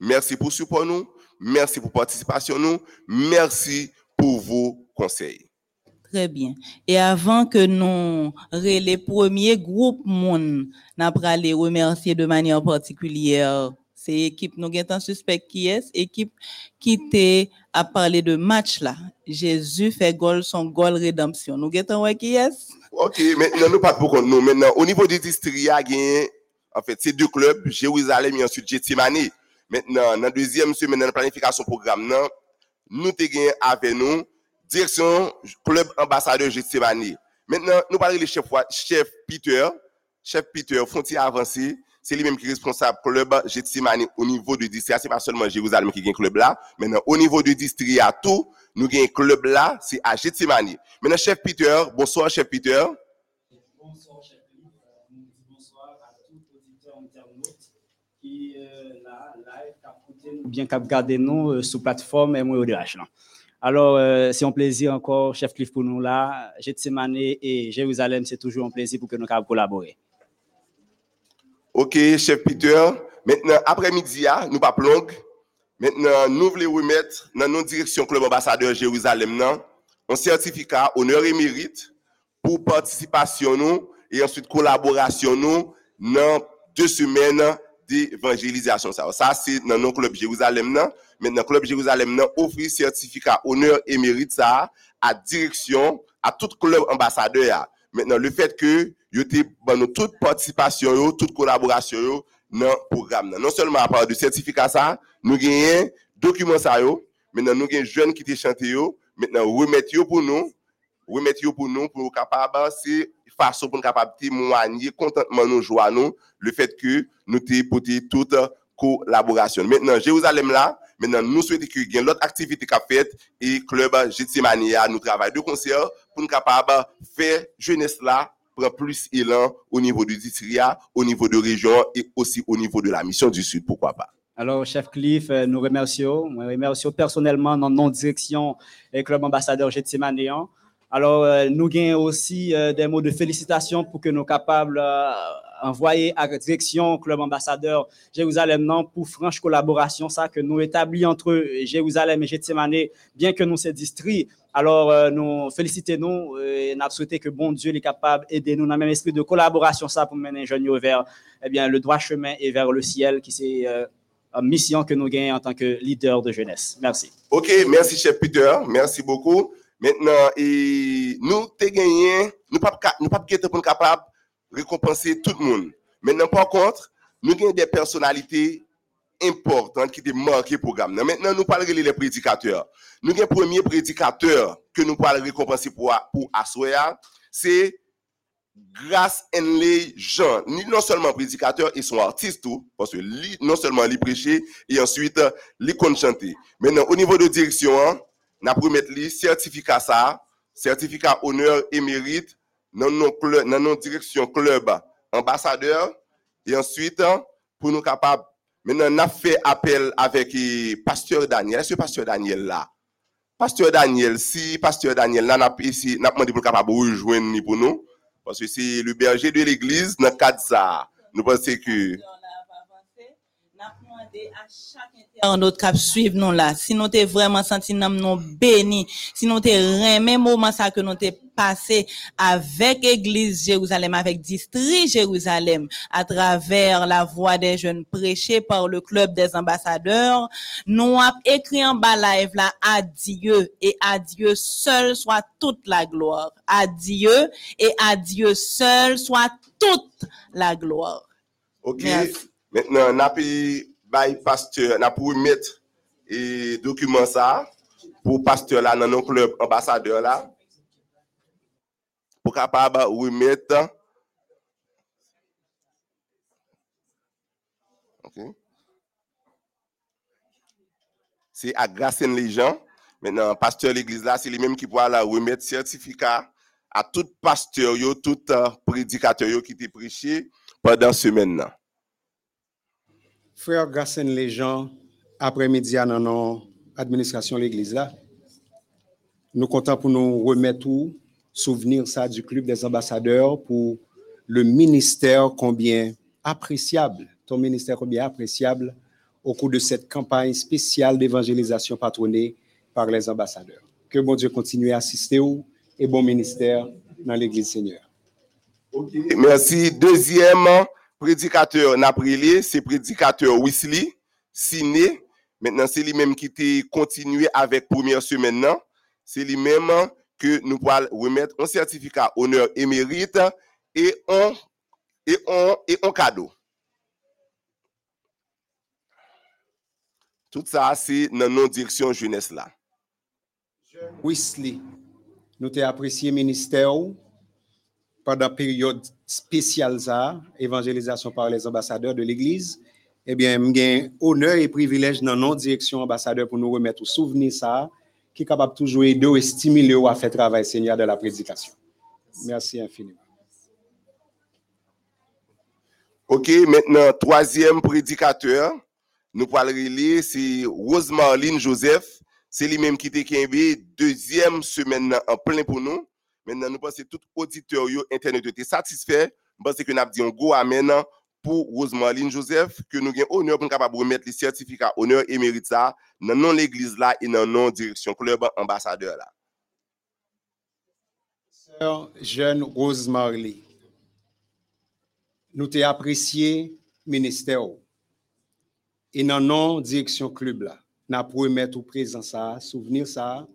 Merci 0.00 0.36
pour 0.36 0.52
support 0.52 0.84
nous, 0.84 1.08
merci 1.40 1.80
pour 1.80 1.92
participation 1.92 2.58
nous, 2.58 2.78
merci 3.06 3.90
pour 4.16 4.40
vos 4.40 4.86
conseils. 4.94 5.48
Très 6.10 6.28
bien. 6.28 6.54
Et 6.86 6.98
avant 6.98 7.46
que 7.46 7.64
nous 7.64 8.32
les 8.52 8.98
premiers 8.98 9.58
groupes 9.58 10.00
moun, 10.04 10.70
n'a 10.96 11.12
pas 11.12 11.36
les 11.36 11.52
remercier 11.52 12.14
de 12.14 12.26
manière 12.26 12.62
particulière. 12.62 13.72
C'est 14.06 14.20
équipe 14.20 14.56
nous 14.56 14.70
en 14.90 15.00
suspect 15.00 15.40
qui 15.40 15.66
est, 15.66 15.82
équipe 15.92 16.32
qui 16.78 16.96
t'est 17.10 17.50
à 17.72 17.82
parler 17.82 18.22
de 18.22 18.36
match 18.36 18.80
là. 18.80 18.94
Jésus 19.26 19.90
fait 19.90 20.14
goal 20.14 20.44
son 20.44 20.66
goal 20.66 20.94
rédemption. 20.94 21.56
Nous 21.56 21.68
guettons 21.70 22.02
ouais 22.02 22.14
qui 22.14 22.36
est? 22.36 22.52
Ok, 22.92 23.20
maintenant, 23.36 23.68
nous 23.68 23.80
pas 23.80 23.94
pour 23.94 24.12
compte 24.12 24.26
nous. 24.26 24.40
Maintenant, 24.40 24.70
au 24.76 24.86
niveau 24.86 25.08
du 25.08 25.18
district, 25.18 25.56
il 25.56 25.64
y 25.64 25.70
a 25.70 25.82
gagné, 25.82 26.30
en 26.72 26.82
fait, 26.82 26.96
c'est 27.02 27.14
deux 27.14 27.26
clubs, 27.26 27.66
Jérusalem 27.66 28.36
et 28.36 28.44
ensuite 28.44 28.68
Gethsemane. 28.68 29.28
Maintenant, 29.68 30.14
dans 30.14 30.22
la 30.22 30.30
deuxième 30.30 30.72
semaine 30.72 31.00
de 31.00 31.10
planification 31.10 31.64
programme, 31.64 32.06
nan, 32.06 32.28
nous 32.88 33.10
te 33.10 33.24
gagné 33.24 33.50
avec 33.60 33.92
nous, 33.92 34.22
direction 34.70 35.32
club 35.64 35.88
ambassadeur 35.98 36.48
Gethsemane. 36.48 37.16
Maintenant, 37.48 37.82
nous 37.90 37.98
parlons 37.98 38.20
le 38.20 38.26
chef, 38.26 38.44
chef 38.70 39.08
Peter, 39.26 39.66
chef 40.22 40.44
Peter, 40.54 40.80
frontière 40.86 41.22
avancée, 41.22 41.76
c'est 42.06 42.14
lui-même 42.14 42.36
qui 42.36 42.46
est 42.46 42.50
responsable 42.50 42.98
club 43.02 43.34
Gethsemane 43.46 44.06
au 44.16 44.24
niveau 44.24 44.56
du 44.56 44.68
district. 44.68 45.00
C'est 45.02 45.08
pas 45.08 45.18
seulement 45.18 45.48
Jérusalem 45.48 45.90
qui 45.90 46.00
gagne 46.00 46.14
club 46.14 46.36
là. 46.36 46.56
Maintenant, 46.78 47.00
au 47.04 47.16
niveau 47.16 47.42
du 47.42 47.56
district, 47.56 47.98
à 48.00 48.12
tout, 48.12 48.48
nous 48.76 48.86
gagnons 48.86 49.08
club 49.08 49.44
là, 49.44 49.76
c'est 49.80 49.98
à 50.04 50.14
Gethsemane. 50.14 50.76
Maintenant, 51.02 51.16
chef 51.16 51.42
Peter, 51.42 51.82
bonsoir, 51.96 52.30
chef 52.30 52.48
Peter. 52.48 52.84
Bonsoir, 53.82 54.22
chef 54.22 54.38
Philippe. 54.48 54.74
Euh, 54.84 55.16
nous 55.16 55.24
disons 55.24 55.34
bonsoir 55.50 55.98
à 56.00 56.14
tous 56.16 56.32
les 56.32 56.44
auditeurs 56.56 56.94
internautes 56.96 57.72
qui 58.22 58.54
euh, 58.56 59.02
là, 59.02 59.34
live, 59.38 59.74
cap 59.82 59.96
écouter 60.08 60.30
nous, 60.44 60.48
bien 60.48 60.66
cap 60.66 60.86
garder 60.86 61.18
nous 61.18 61.54
euh, 61.54 61.62
sous 61.62 61.82
plateforme 61.82 62.40
MODH. 62.40 62.98
là. 62.98 63.08
Alors, 63.60 63.96
euh, 63.96 64.30
c'est 64.30 64.44
un 64.44 64.52
plaisir 64.52 64.94
encore, 64.94 65.34
chef 65.34 65.52
Cliff, 65.52 65.72
pour 65.72 65.82
nous 65.82 66.00
là. 66.00 66.54
Gethsemane 66.60 67.16
et 67.16 67.72
Jérusalem, 67.72 68.24
c'est 68.24 68.36
toujours 68.36 68.66
un 68.66 68.70
plaisir 68.70 69.00
pour 69.00 69.08
que 69.08 69.16
nous 69.16 69.26
puissions 69.26 69.42
collaborer. 69.42 69.96
Ok, 71.78 71.92
chef 72.16 72.42
Peter. 72.42 72.90
Maintenant, 73.26 73.58
après-midi, 73.66 74.26
ah, 74.26 74.48
nous 74.50 74.58
pas. 74.58 74.74
Maintenant, 75.78 76.26
nous 76.30 76.48
voulons 76.48 76.72
remettre 76.72 77.28
dans 77.34 77.48
notre 77.48 77.68
direction 77.68 78.06
Club 78.06 78.22
Ambassadeur 78.22 78.72
Jérusalem 78.72 79.36
nan, 79.36 79.58
un 80.08 80.16
certificat 80.16 80.90
honneur 80.96 81.22
et 81.26 81.34
mérite 81.34 81.92
pour 82.42 82.64
participation 82.64 83.58
nous 83.58 83.90
et 84.10 84.22
ensuite 84.22 84.48
collaboration 84.48 85.36
nous 85.36 85.74
dans 85.98 86.42
deux 86.74 86.88
semaines 86.88 87.42
d'évangélisation. 87.86 88.90
Ça, 88.90 89.12
ça 89.12 89.34
c'est 89.34 89.60
dans 89.60 89.76
notre 89.76 90.00
club 90.00 90.14
Jérusalem 90.14 90.72
nan. 90.72 90.88
Maintenant, 91.20 91.44
Club 91.44 91.66
Jérusalem 91.66 92.14
nan 92.16 92.26
offre 92.38 92.70
certificat 92.70 93.42
honneur 93.44 93.80
et 93.86 93.98
mérite 93.98 94.32
ça 94.32 94.72
à 95.02 95.12
direction 95.12 96.02
à 96.22 96.32
tout 96.32 96.48
club 96.58 96.84
ambassadeur. 96.88 97.44
ya. 97.44 97.68
Maintenant, 97.92 98.16
le 98.16 98.30
fait 98.30 98.58
que 98.58 98.94
yo 99.16 99.24
te 99.24 99.42
ban 99.64 99.86
toute 99.94 100.18
participation 100.20 101.10
toute 101.12 101.32
collaboration 101.32 101.98
yo 101.98 102.26
dans 102.50 102.66
le 102.66 102.74
programme. 102.90 103.34
Non 103.38 103.50
seulement 103.50 103.78
à 103.78 103.88
part 103.88 104.06
de 104.06 104.14
certificat 104.14 104.98
nous 105.22 105.38
gagnons 105.38 105.90
document 106.16 106.58
ça 106.58 106.80
yo, 106.80 107.02
maintenant 107.32 107.54
nous 107.54 107.66
gagnons 107.66 107.86
jeunes 107.86 108.12
qui 108.12 108.22
te 108.22 108.34
chanté 108.34 108.74
maintenant 109.16 109.50
remettre 109.50 110.04
pour 110.04 110.20
nous, 110.20 110.52
remettre 111.08 111.50
pour 111.54 111.68
nous 111.68 111.88
pour 111.88 112.12
capable 112.12 112.70
façon 113.38 113.68
pour 113.68 113.80
capable 113.80 114.12
témoigner 114.18 114.90
contentement 114.90 115.46
nous 115.46 115.62
joie 115.62 115.90
le 115.90 116.52
fait 116.52 116.76
que 116.78 117.06
nous 117.26 117.40
te 117.40 117.62
porté 117.68 118.06
toute 118.08 118.34
collaboration. 118.78 119.64
Maintenant 119.64 119.98
Jérusalem 119.98 120.52
nous 120.98 121.42
souhaitons 121.42 121.66
que 121.66 121.80
gagne 121.88 122.04
l'autre 122.04 122.20
activité 122.22 122.66
qu'a 122.66 122.80
fait 122.86 123.10
et 123.40 123.60
club 123.66 123.92
Gethsemane 124.10 124.74
a 124.74 124.88
nous 124.88 124.98
travaille 124.98 125.32
de 125.32 125.40
concert 125.40 125.88
pour 126.14 126.22
nous 126.22 126.28
capable 126.28 126.84
faire 127.16 127.44
jeunesse 127.58 127.96
là 128.02 128.30
prend 128.56 128.70
plus 128.70 129.08
élan 129.12 129.54
au 129.70 129.80
niveau 129.80 130.04
du 130.04 130.16
district, 130.16 130.58
au 130.94 131.04
niveau 131.04 131.28
de 131.28 131.36
région 131.36 131.84
et 131.94 132.10
aussi 132.16 132.42
au 132.46 132.56
niveau 132.56 132.80
de 132.80 132.90
la 132.90 133.04
mission 133.04 133.28
du 133.28 133.42
Sud, 133.42 133.64
pourquoi 133.64 133.92
pas. 133.92 134.08
Alors, 134.38 134.66
chef 134.66 134.90
Cliff, 134.90 135.30
euh, 135.30 135.46
nous 135.46 135.60
remercions. 135.60 136.28
Nous 136.28 136.46
remercions 136.46 136.92
personnellement 136.92 137.56
dans 137.56 137.70
notre 137.70 137.96
direction 137.96 138.56
et 138.92 139.02
Club 139.02 139.24
Ambassadeur 139.24 139.70
Gethsemane. 139.70 140.18
Alors, 140.90 141.24
euh, 141.24 141.48
nous 141.50 141.68
gagnons 141.68 142.02
aussi 142.02 142.54
euh, 142.54 142.72
des 142.72 142.86
mots 142.86 143.02
de 143.02 143.10
félicitations 143.10 143.84
pour 143.84 144.00
que 144.00 144.08
nous 144.08 144.20
soyons 144.20 144.24
capables 144.24 144.82
d'envoyer 145.62 146.12
à 146.16 146.26
la 146.26 146.38
direction 146.38 146.98
Club 146.98 147.20
Ambassadeur 147.20 147.88
Jérusalem 148.12 148.62
non, 148.62 148.84
pour 148.84 149.08
franche 149.08 149.40
collaboration, 149.40 150.08
ça 150.08 150.28
que 150.28 150.40
nous 150.40 150.60
établis 150.60 151.04
entre 151.04 151.44
Jérusalem 151.64 152.22
et 152.22 152.26
Gethsemane, 152.26 152.86
bien 153.14 153.32
que 153.32 153.44
nous 153.44 153.56
sommes 153.56 153.72
districts. 153.72 154.30
Alors, 154.54 154.90
euh, 154.90 155.10
nous 155.10 155.50
félicitons-nous 155.50 156.38
et 156.38 156.74
nous 156.74 157.18
que 157.18 157.28
bon 157.28 157.52
Dieu 157.52 157.74
est 157.74 157.80
capable 157.80 158.26
d'aider 158.28 158.56
nous 158.56 158.66
dans 158.66 158.74
le 158.74 158.78
même 158.78 158.88
esprit 158.88 159.12
de 159.12 159.22
collaboration 159.22 159.88
ça 159.88 160.06
pour 160.06 160.16
mener 160.16 160.46
jeunes 160.46 160.78
vers 160.78 161.04
eh 161.44 161.50
bien, 161.50 161.68
le 161.68 161.80
droit 161.80 161.98
chemin 161.98 162.34
et 162.40 162.50
vers 162.52 162.72
le 162.72 162.80
ciel 162.80 163.20
qui 163.20 163.32
c'est 163.32 163.66
euh, 163.66 163.84
euh, 164.36 164.42
mission 164.42 164.84
que 164.84 164.94
nous 164.94 165.08
gagnons 165.08 165.34
en 165.34 165.40
tant 165.40 165.54
que 165.54 165.78
leader 165.80 166.22
de 166.22 166.32
jeunesse. 166.32 166.78
Merci. 166.80 167.10
Ok, 167.30 167.50
merci, 167.68 167.96
chef 167.96 168.18
Peter. 168.18 168.52
Merci 168.66 169.02
beaucoup. 169.02 169.52
Maintenant, 169.78 170.30
et 170.36 171.18
nous, 171.20 171.46
te 171.58 171.66
gagné, 171.66 172.32
nous 172.50 172.58
pas 172.58 172.78
nous 173.00 173.08
pas 173.08 173.24
pour 173.50 173.62
capable 173.62 174.02
de 174.50 174.56
récompenser 174.56 175.20
tout 175.20 175.34
le 175.38 175.44
monde. 175.44 175.70
Maintenant, 176.00 176.28
par 176.28 176.48
contre, 176.48 176.90
nous 177.22 177.32
avons 177.32 177.50
des 177.50 177.66
personnalités 177.66 178.66
importantes 179.22 179.90
qui 179.90 180.02
ont 180.10 180.16
marqué 180.16 180.54
le 180.54 180.60
programme. 180.60 180.94
Maintenant, 180.94 181.34
nous 181.34 181.44
parlons 181.44 181.66
les 181.66 181.92
prédicateurs. 181.92 182.66
Nous 183.02 183.12
avons 183.12 183.22
un 183.22 183.26
premier 183.26 183.62
prédicateur 183.62 184.56
que 184.72 184.82
nous 184.82 184.96
parlons 184.96 185.22
récompenser 185.22 185.70
pour, 185.70 185.92
pour 186.12 186.30
c'est 187.30 187.78
grâce 188.88 189.24
Henley 189.34 189.92
Jean, 189.96 190.42
non 190.46 190.80
seulement 190.80 191.12
prédicateur, 191.12 191.70
ils 191.74 191.82
sont 191.82 191.98
artistes 191.98 192.42
tout, 192.42 192.66
parce 192.76 192.92
que 192.92 193.44
non 193.44 193.56
seulement 193.56 193.84
lui 193.84 193.98
prêcher, 193.98 194.42
et 194.68 194.80
ensuite, 194.80 195.20
lui 195.60 195.74
chanter. 195.96 196.34
Maintenant, 196.60 196.84
au 196.88 196.96
niveau 196.96 197.18
de 197.18 197.28
direction, 197.28 197.78
hein, 197.78 198.00
n'a 198.40 198.54
mettre 198.70 198.90
lui 198.90 199.10
certificat 199.10 199.80
ça, 199.80 200.20
certificat 200.54 201.18
honneur 201.22 201.62
et 201.72 201.80
mérite, 201.80 202.36
dans 202.72 202.90
nos 202.90 203.76
direction 203.76 204.26
club 204.26 204.70
ambassadeur, 205.12 205.94
et 206.46 206.54
ensuite, 206.54 207.02
pour 207.58 207.72
nous 207.72 207.82
capables, 207.82 208.22
maintenant, 208.64 208.86
on 208.90 208.98
a 208.98 209.08
fait 209.08 209.38
appel 209.44 209.92
avec 209.96 210.36
pasteur 210.84 211.26
Daniel. 211.26 211.60
Est-ce 211.60 211.70
que 211.70 211.78
pasteur 211.78 212.04
Daniel 212.04 212.44
là? 212.44 212.68
Pasteur 213.38 213.70
Daniel, 213.70 214.18
si 214.18 214.58
pasteur 214.58 214.94
Daniel 214.94 215.26
là, 215.26 215.36
n'a 215.36 215.54
ici, 215.60 215.98
n'a 215.98 216.10
demandé 216.10 216.32
pour 216.32 216.42
capable 216.42 216.70
rejoindre 216.70 217.42
pour 217.44 217.56
nous, 217.56 217.84
parce 218.24 218.38
que 218.38 218.46
c'est 218.46 218.82
le 218.82 218.94
berger 218.94 219.30
de 219.30 219.42
l'église, 219.42 219.96
dans 219.96 220.14
cadre 220.14 220.40
ça, 220.40 220.88
nous 221.12 221.22
pensons 221.22 221.56
que 221.64 221.96
En 225.22 225.36
notre 225.36 225.56
cap 225.56 225.76
suivre 225.76 226.16
nous 226.16 226.32
là, 226.32 226.54
si 226.54 226.74
nous 226.74 226.88
t'es 226.88 227.04
vraiment 227.04 227.42
senti 227.42 227.72
nous 227.74 228.16
béni, 228.38 228.86
si 229.14 229.26
nous 229.26 229.40
t'es 229.40 229.58
remis 229.58 230.18
moment 230.18 230.52
ça 230.52 230.70
que 230.70 230.80
nous 230.80 230.94
t'es 230.94 231.12
passé 231.36 231.86
avec 232.16 232.84
Église 232.84 233.44
Jérusalem, 233.44 233.94
avec 233.94 234.20
district 234.20 234.88
Jérusalem, 234.88 235.68
à 235.90 236.04
travers 236.04 236.86
la 236.86 237.04
voix 237.04 237.38
des 237.38 237.58
jeunes 237.58 237.84
prêchés 237.84 238.40
par 238.40 238.66
le 238.68 238.80
club 238.80 239.14
des 239.14 239.36
ambassadeurs, 239.36 240.28
nous 240.66 240.98
avons 240.98 241.18
écrit 241.24 241.64
en 241.64 241.74
bas 241.74 241.96
live 241.96 242.30
là, 242.34 242.52
à 242.62 242.82
Dieu 242.82 243.52
et 243.60 243.76
à 243.80 243.98
Dieu 243.98 244.34
seul 244.34 244.96
soit 244.96 245.24
toute 245.38 245.66
la 245.66 245.86
gloire. 245.86 246.32
À 246.46 246.66
Dieu 246.66 247.30
et 247.58 247.72
à 247.78 247.96
Dieu 247.96 248.34
seul 248.34 248.98
soit 248.98 249.30
toute 249.58 250.10
la 250.32 250.56
gloire. 250.56 251.02
Ok, 251.62 251.82
Merci. 251.82 252.30
maintenant, 252.52 252.86
on 252.90 252.98
a 252.98 253.10
pu 253.10 253.75
bay 253.86 254.16
pasteur, 254.16 254.78
pour 254.94 255.16
mettre 255.16 255.62
et 256.08 256.58
document 256.58 257.06
ça 257.06 257.50
pour 258.02 258.22
pasteur 258.22 258.62
là 258.62 258.76
dans 258.76 258.86
nos 258.86 259.02
club 259.02 259.34
ambassadeur 259.40 260.00
là 260.00 260.30
pour 262.22 262.34
capable 262.34 262.78
remettre 262.82 263.68
OK 268.04 268.34
C'est 271.38 271.54
à 271.54 271.68
Gracien 271.68 272.14
les 272.14 272.30
gens. 272.30 272.58
Maintenant, 273.02 273.34
pasteur 273.34 273.74
l'église 273.74 274.02
là, 274.02 274.16
c'est 274.16 274.30
lui-même 274.30 274.56
qui 274.56 274.66
pourra 274.66 275.02
remettre 275.02 275.42
certificat 275.42 276.32
à 276.70 276.82
tout 276.82 277.06
pasteur, 277.20 277.76
yo, 277.76 277.94
tout 277.94 278.22
euh, 278.30 278.48
prédicateur 278.64 279.42
qui 279.42 279.52
était 279.52 279.68
prêché 279.68 280.30
pendant 280.62 280.94
semaine. 280.94 281.44
Frère 283.36 283.70
Gassen 283.70 284.28
gens, 284.28 284.70
après-midi, 285.20 285.74
dans 285.74 286.00
notre 286.00 286.46
administration 286.74 287.36
l'église 287.36 287.74
là, 287.74 287.92
nous 289.34 289.46
comptons 289.46 289.76
pour 289.76 289.90
nous 289.90 290.24
remettre 290.24 290.66
souvenir 291.34 291.86
ça 291.86 292.08
du 292.08 292.22
club 292.22 292.46
des 292.46 292.64
ambassadeurs 292.64 293.40
pour 293.42 293.76
le 294.26 294.42
ministère 294.42 295.30
combien 295.36 295.92
appréciable, 296.24 297.06
ton 297.26 297.36
ministère 297.36 297.76
combien 297.76 298.06
appréciable 298.06 298.74
au 299.22 299.34
cours 299.34 299.50
de 299.50 299.58
cette 299.58 299.86
campagne 299.88 300.32
spéciale 300.32 300.96
d'évangélisation 300.96 301.76
patronnée 301.76 302.34
par 302.72 302.86
les 302.86 303.06
ambassadeurs. 303.08 303.62
Que 303.90 303.98
bon 303.98 304.14
Dieu 304.14 304.30
continue 304.30 304.72
à 304.72 304.78
assister 304.78 305.18
au 305.18 305.44
et 305.78 305.86
bon 305.86 306.02
ministère 306.02 306.66
dans 307.04 307.14
l'église 307.14 307.50
Seigneur. 307.50 307.80
Merci. 309.16 309.70
Deuxième 309.72 310.66
prédicateur 310.98 311.76
Naprilé, 311.76 312.42
c'est 312.42 312.60
prédicateur 312.60 313.38
Wesley, 313.40 313.92
signé. 314.32 315.02
Maintenant, 315.40 315.66
c'est 315.66 315.82
lui-même 315.82 316.14
qui 316.14 316.32
t'a 316.32 316.68
continué 316.70 317.28
avec 317.34 317.68
première 317.68 318.02
semaine. 318.02 318.46
C'est 319.04 319.24
lui-même 319.24 319.70
que 320.18 320.40
nous 320.44 320.58
pourrons 320.58 320.88
remettre 320.90 321.34
un 321.38 321.46
certificat 321.46 322.12
honneur 322.16 322.48
et 322.56 322.64
mérite 322.66 323.18
et 323.74 323.94
un, 324.08 324.32
et 325.06 325.18
un, 325.28 325.56
et 325.68 325.78
un 325.82 325.92
cadeau. 325.92 326.32
Tout 330.30 330.44
ça, 330.46 330.74
c'est 330.74 331.08
dans 331.08 331.28
nos 331.30 331.48
directions 331.48 331.92
jeunesse 331.92 332.30
là. 332.30 332.50
Nous 335.38 335.50
t'ai 335.50 335.62
apprécié 335.62 336.10
ministère 336.10 336.72
pendant 338.06 338.28
la 338.28 338.30
période 338.30 338.80
spéciale 339.04 339.80
ça, 339.80 340.20
évangélisation 340.38 341.10
par 341.10 341.28
les 341.28 341.44
ambassadeurs 341.44 341.92
de 341.92 342.04
l'Église. 342.04 342.60
Eh 343.04 343.16
bien, 343.16 343.36
j'ai 343.52 343.90
honneur 344.00 344.36
et 344.36 344.46
privilège 344.46 345.02
dans 345.02 345.16
nos 345.16 345.34
directions 345.34 345.82
ambassadeurs 345.82 346.28
pour 346.28 346.38
nous 346.38 346.48
remettre 346.48 346.82
au 346.82 346.84
souvenir 346.84 347.32
ça, 347.32 347.68
qui 348.14 348.22
est 348.22 348.26
capable 348.26 348.54
toujours 348.54 348.84
aider 348.84 349.10
et 349.16 349.20
stimuler 349.20 349.74
à 349.88 349.96
faire 349.96 350.12
travail 350.12 350.44
Seigneur 350.44 350.76
de 350.76 350.84
la 350.84 350.96
prédication. 350.96 351.52
Merci 352.24 352.60
infiniment. 352.60 353.00
OK, 356.06 356.30
maintenant, 356.46 356.92
troisième 357.00 357.60
prédicateur, 357.60 358.52
nous 359.12 359.26
relire, 359.26 360.04
c'est 360.04 360.44
Rosemarline 360.46 361.40
Joseph. 361.40 362.00
C'est 362.30 362.46
lui-même 362.46 362.76
qui 362.76 362.86
était 362.86 363.56
deuxième 363.76 364.44
semaine 364.44 364.94
en 365.08 365.16
plein 365.16 365.42
pour 365.42 365.60
nous. 365.60 365.88
Maintenant, 366.26 366.50
nous 366.50 366.58
pensons 366.58 366.82
que 366.82 366.88
tout 366.88 367.00
auditeur 367.14 367.66
internet 367.92 368.26
était 368.26 368.44
satisfait. 368.44 369.14
Nous 369.38 369.44
pensons 369.44 369.62
que 369.62 369.72
nous 369.72 369.78
avons 369.78 369.90
dit 369.90 370.02
un 370.02 370.08
go 370.08 370.32
amen 370.32 370.70
pour 371.22 371.46
Rosemarline 371.46 372.10
Joseph, 372.10 372.60
que 372.68 372.78
nous 372.78 372.90
avons 372.90 373.06
honneur 373.10 373.38
pour 373.38 373.48
capable 373.48 373.76
remettre 373.76 374.04
les 374.06 374.12
certificats 374.12 374.72
honneur 374.76 375.04
et 375.08 375.18
mérite 375.18 375.46
ça 375.46 375.74
dans 376.00 376.14
non 376.14 376.32
l'église 376.32 376.76
là 376.78 376.96
et 377.00 377.08
dans 377.08 377.26
non 377.26 377.50
direction 377.50 377.94
club 377.94 378.24
ambassadeur 378.36 378.96
là. 378.96 379.12
Sœur 381.30 381.90
jeune 382.00 382.42
Rose 382.42 382.88
Marley, 382.88 383.38
nous 385.32 385.46
t'ai 385.46 385.62
apprécié 385.62 386.56
ministère 386.86 387.40
et 388.92 389.02
dans 389.02 389.20
non 389.20 389.60
direction 389.60 390.10
club 390.10 390.42
là, 390.42 390.58
n'a 390.88 391.02
remettre 391.02 391.58
au 391.58 391.62
présent 391.62 392.02
ça, 392.02 392.38
souvenir 392.40 392.86
ça, 392.86 393.26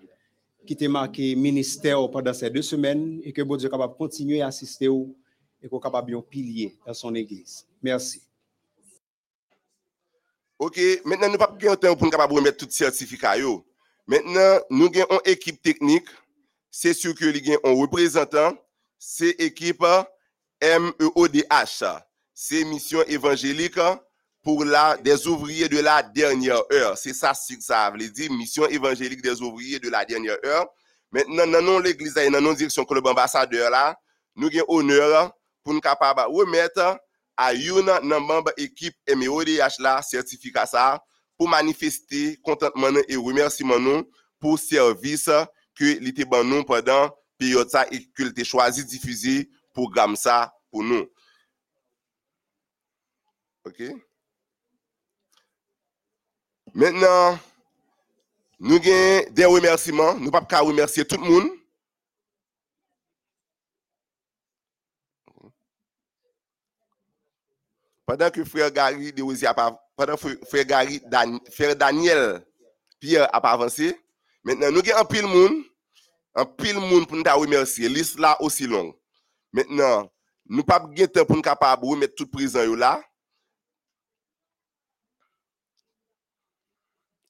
qui 0.65 0.75
t'est 0.75 0.87
marqué 0.87 1.35
ministère 1.35 2.09
pendant 2.09 2.33
ces 2.33 2.49
deux 2.49 2.61
semaines 2.61 3.19
et 3.23 3.33
que 3.33 3.41
bon 3.41 3.55
Dieu 3.55 3.67
est 3.67 3.71
capable 3.71 3.93
de 3.93 3.97
continuer 3.97 4.41
à 4.41 4.47
assister 4.47 4.87
ou 4.87 5.15
et 5.61 5.69
qu'on 5.69 5.79
capable 5.79 6.15
un 6.15 6.21
pilier 6.21 6.77
dans 6.85 6.93
son 6.93 7.13
église. 7.13 7.65
Merci. 7.81 8.21
OK, 10.57 10.79
maintenant 11.05 11.29
nous 11.29 11.37
pas 11.37 11.55
gagner 11.59 11.77
temps 11.77 11.95
pour 11.95 12.05
nous 12.05 12.11
capable 12.11 12.33
remettre 12.33 12.57
tout 12.57 12.71
certificat. 12.71 13.35
Maintenant, 14.07 14.59
nous 14.69 14.87
avons 14.87 15.19
une 15.25 15.31
équipe 15.31 15.61
technique. 15.61 16.07
C'est 16.69 16.93
sûr 16.93 17.15
que 17.15 17.25
nous 17.25 17.53
avons 17.53 17.77
un 17.77 17.81
représentant. 17.81 18.53
C'est 18.97 19.31
équipe 19.39 19.83
MEODH. 20.61 21.83
C'est 22.33 22.63
mission 22.63 23.03
évangélique 23.07 23.79
pour 24.43 24.65
la 24.65 24.97
des 24.97 25.27
ouvriers 25.27 25.69
de 25.69 25.79
la 25.79 26.01
dernière 26.01 26.61
heure. 26.71 26.97
C'est 26.97 27.13
ça 27.13 27.31
que 27.31 27.61
ça 27.61 27.91
veut 27.91 28.09
dire, 28.09 28.31
mission 28.31 28.65
évangélique 28.67 29.21
des 29.21 29.41
ouvriers 29.41 29.79
de 29.79 29.89
la 29.89 30.03
dernière 30.05 30.37
heure. 30.45 30.67
Maintenant, 31.11 31.45
dans 31.47 31.79
l'église 31.79 32.13
dans 32.13 32.41
non 32.41 32.53
direction 32.53 32.85
club 32.85 33.05
ambassadeur 33.05 33.69
là, 33.69 33.99
nous 34.35 34.47
avons 34.47 34.65
honneur 34.67 35.31
pour 35.63 35.73
nous 35.73 35.81
capable 35.81 36.21
de 36.21 36.35
remettre 36.35 36.99
à 37.37 37.53
une 37.53 37.91
membre 38.01 38.51
équipe 38.57 38.95
MEODH 39.13 39.79
là 39.79 40.01
certificat 40.01 40.65
ça 40.65 41.03
pour 41.37 41.49
manifester 41.49 42.37
contentement 42.43 42.89
et 43.07 43.15
remerciement 43.15 43.79
nous 43.79 44.09
pour 44.39 44.57
service 44.57 45.29
que 45.75 45.99
l'été 45.99 46.25
ban 46.25 46.43
nous 46.43 46.63
pendant 46.63 47.09
période 47.37 47.69
ça 47.69 47.85
et 47.91 48.05
que 48.11 48.23
l'été 48.23 48.43
choisi 48.43 48.85
diffuser 48.85 49.49
programme 49.73 50.15
ça 50.15 50.53
pour 50.69 50.83
nous. 50.83 51.05
OK? 53.65 53.81
Mètnen, 56.71 57.35
nou 58.63 58.79
gen 58.79 59.27
de 59.35 59.43
remersiman, 59.43 60.15
nou 60.21 60.31
pap 60.31 60.45
ka 60.47 60.61
remersiye 60.63 61.03
tout 61.03 61.19
moun. 61.19 61.49
Padan 68.07 68.31
ki 68.31 68.45
frè 68.47 68.69
Gary 68.71 69.11
de 69.11 69.25
Ozi 69.25 69.49
ap 69.51 69.59
avansi, 69.59 69.83
padan 69.99 70.21
frè 70.47 70.63
Gary, 70.67 71.01
Dan, 71.11 71.35
frè 71.51 71.73
Daniel 71.75 72.39
Pierre 73.03 73.27
ap 73.35 73.49
avansi, 73.51 73.91
mètnen 74.47 74.71
nou 74.71 74.85
gen 74.85 74.95
an 75.01 75.11
pil 75.11 75.27
moun, 75.27 75.59
an 76.39 76.47
pil 76.55 76.79
moun 76.79 77.03
pou 77.03 77.19
nou 77.19 77.27
ta 77.27 77.35
remersiye, 77.35 77.91
lis 77.91 78.15
la 78.15 78.37
osi 78.39 78.69
long. 78.71 78.93
Mètnen, 79.51 80.07
nou 80.47 80.63
pap 80.63 80.87
gen 80.95 81.11
te 81.11 81.27
pou 81.27 81.35
nou 81.35 81.43
kapab 81.43 81.83
remet 81.83 82.15
tout 82.15 82.31
prizan 82.31 82.63
yo 82.69 82.79
la, 82.79 82.95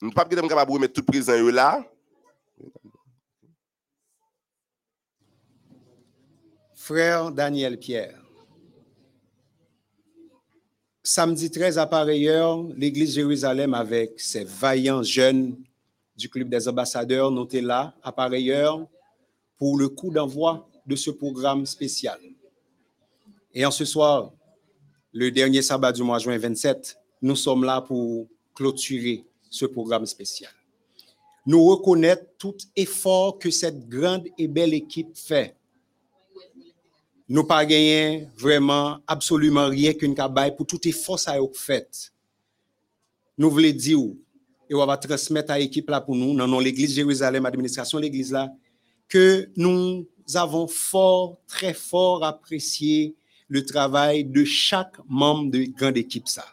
Nous 0.02 0.10
pas 0.12 0.26
capable 0.26 0.90
tout 0.90 1.04
prison 1.04 1.36
yo 1.36 1.52
là. 1.52 1.86
Frère 6.74 7.32
Daniel 7.32 7.78
Pierre. 7.78 8.20
Samedi 11.04 11.52
13 11.52 11.78
à 11.78 11.86
pareille 11.86 12.28
heure, 12.28 12.64
l'Église 12.76 13.14
Jérusalem 13.14 13.76
avec 13.76 14.20
ses 14.20 14.44
vaillants 14.44 15.04
jeunes 15.04 15.56
du 16.16 16.30
Club 16.30 16.50
des 16.50 16.68
ambassadeurs 16.68 17.30
notés 17.30 17.62
là 17.62 17.94
à 18.02 18.12
pareille 18.12 18.52
heure 18.52 18.88
pour 19.60 19.78
le 19.78 19.90
coup 19.90 20.10
d'envoi 20.10 20.68
de 20.88 20.96
ce 20.96 21.12
programme 21.12 21.68
spécial. 21.68 22.20
Et 23.54 23.64
en 23.66 23.72
ce 23.72 23.86
soir, 23.86 24.32
le 25.14 25.30
dernier 25.30 25.62
sabbat 25.62 25.92
du 25.92 26.02
mois 26.02 26.18
de 26.18 26.24
juin 26.24 26.38
27, 26.40 26.98
nous 27.22 27.36
sommes 27.36 27.64
là 27.64 27.82
pour 27.82 28.28
clôturer 28.56 29.26
ce 29.52 29.68
programme 29.68 30.08
spécial. 30.08 30.52
Nous 31.46 31.64
reconnaître 31.64 32.26
tout 32.40 32.58
effort 32.76 33.38
que 33.38 33.52
cette 33.52 33.88
grande 33.88 34.28
et 34.40 34.48
belle 34.48 34.74
équipe 34.74 35.16
fait 35.16 35.56
nous 37.32 37.46
pas 37.46 37.66
gagné 37.66 38.28
vraiment 38.38 39.00
absolument 39.08 39.70
rien 39.70 39.94
qu'une 39.94 40.14
cabaye 40.14 40.54
pour 40.54 40.68
tout 40.68 40.86
effort 40.86 41.18
ça 41.18 41.32
a 41.32 41.48
fait. 41.54 42.12
Nous 43.38 43.50
voulons 43.50 43.72
dire 43.72 44.00
et 44.70 44.76
on 44.76 44.86
va 44.86 44.98
transmettre 44.98 45.54
à 45.54 45.58
l'équipe 45.58 45.90
là 45.90 46.02
pour 46.02 46.14
nous, 46.14 46.36
dans 46.36 46.60
l'église 46.60 46.94
Jérusalem, 46.94 47.46
administration 47.46 48.00
l'église 48.00 48.34
là, 48.34 48.52
que 49.08 49.50
nous 49.56 50.06
avons 50.36 50.68
fort, 50.68 51.38
très 51.48 51.74
fort 51.74 52.26
apprécié 52.26 53.16
le 53.48 53.66
travail 53.66 54.26
de 54.26 54.44
chaque 54.44 54.98
membre 55.08 55.52
de 55.52 55.64
grande 55.64 55.96
équipe 55.96 56.28
ça. 56.28 56.46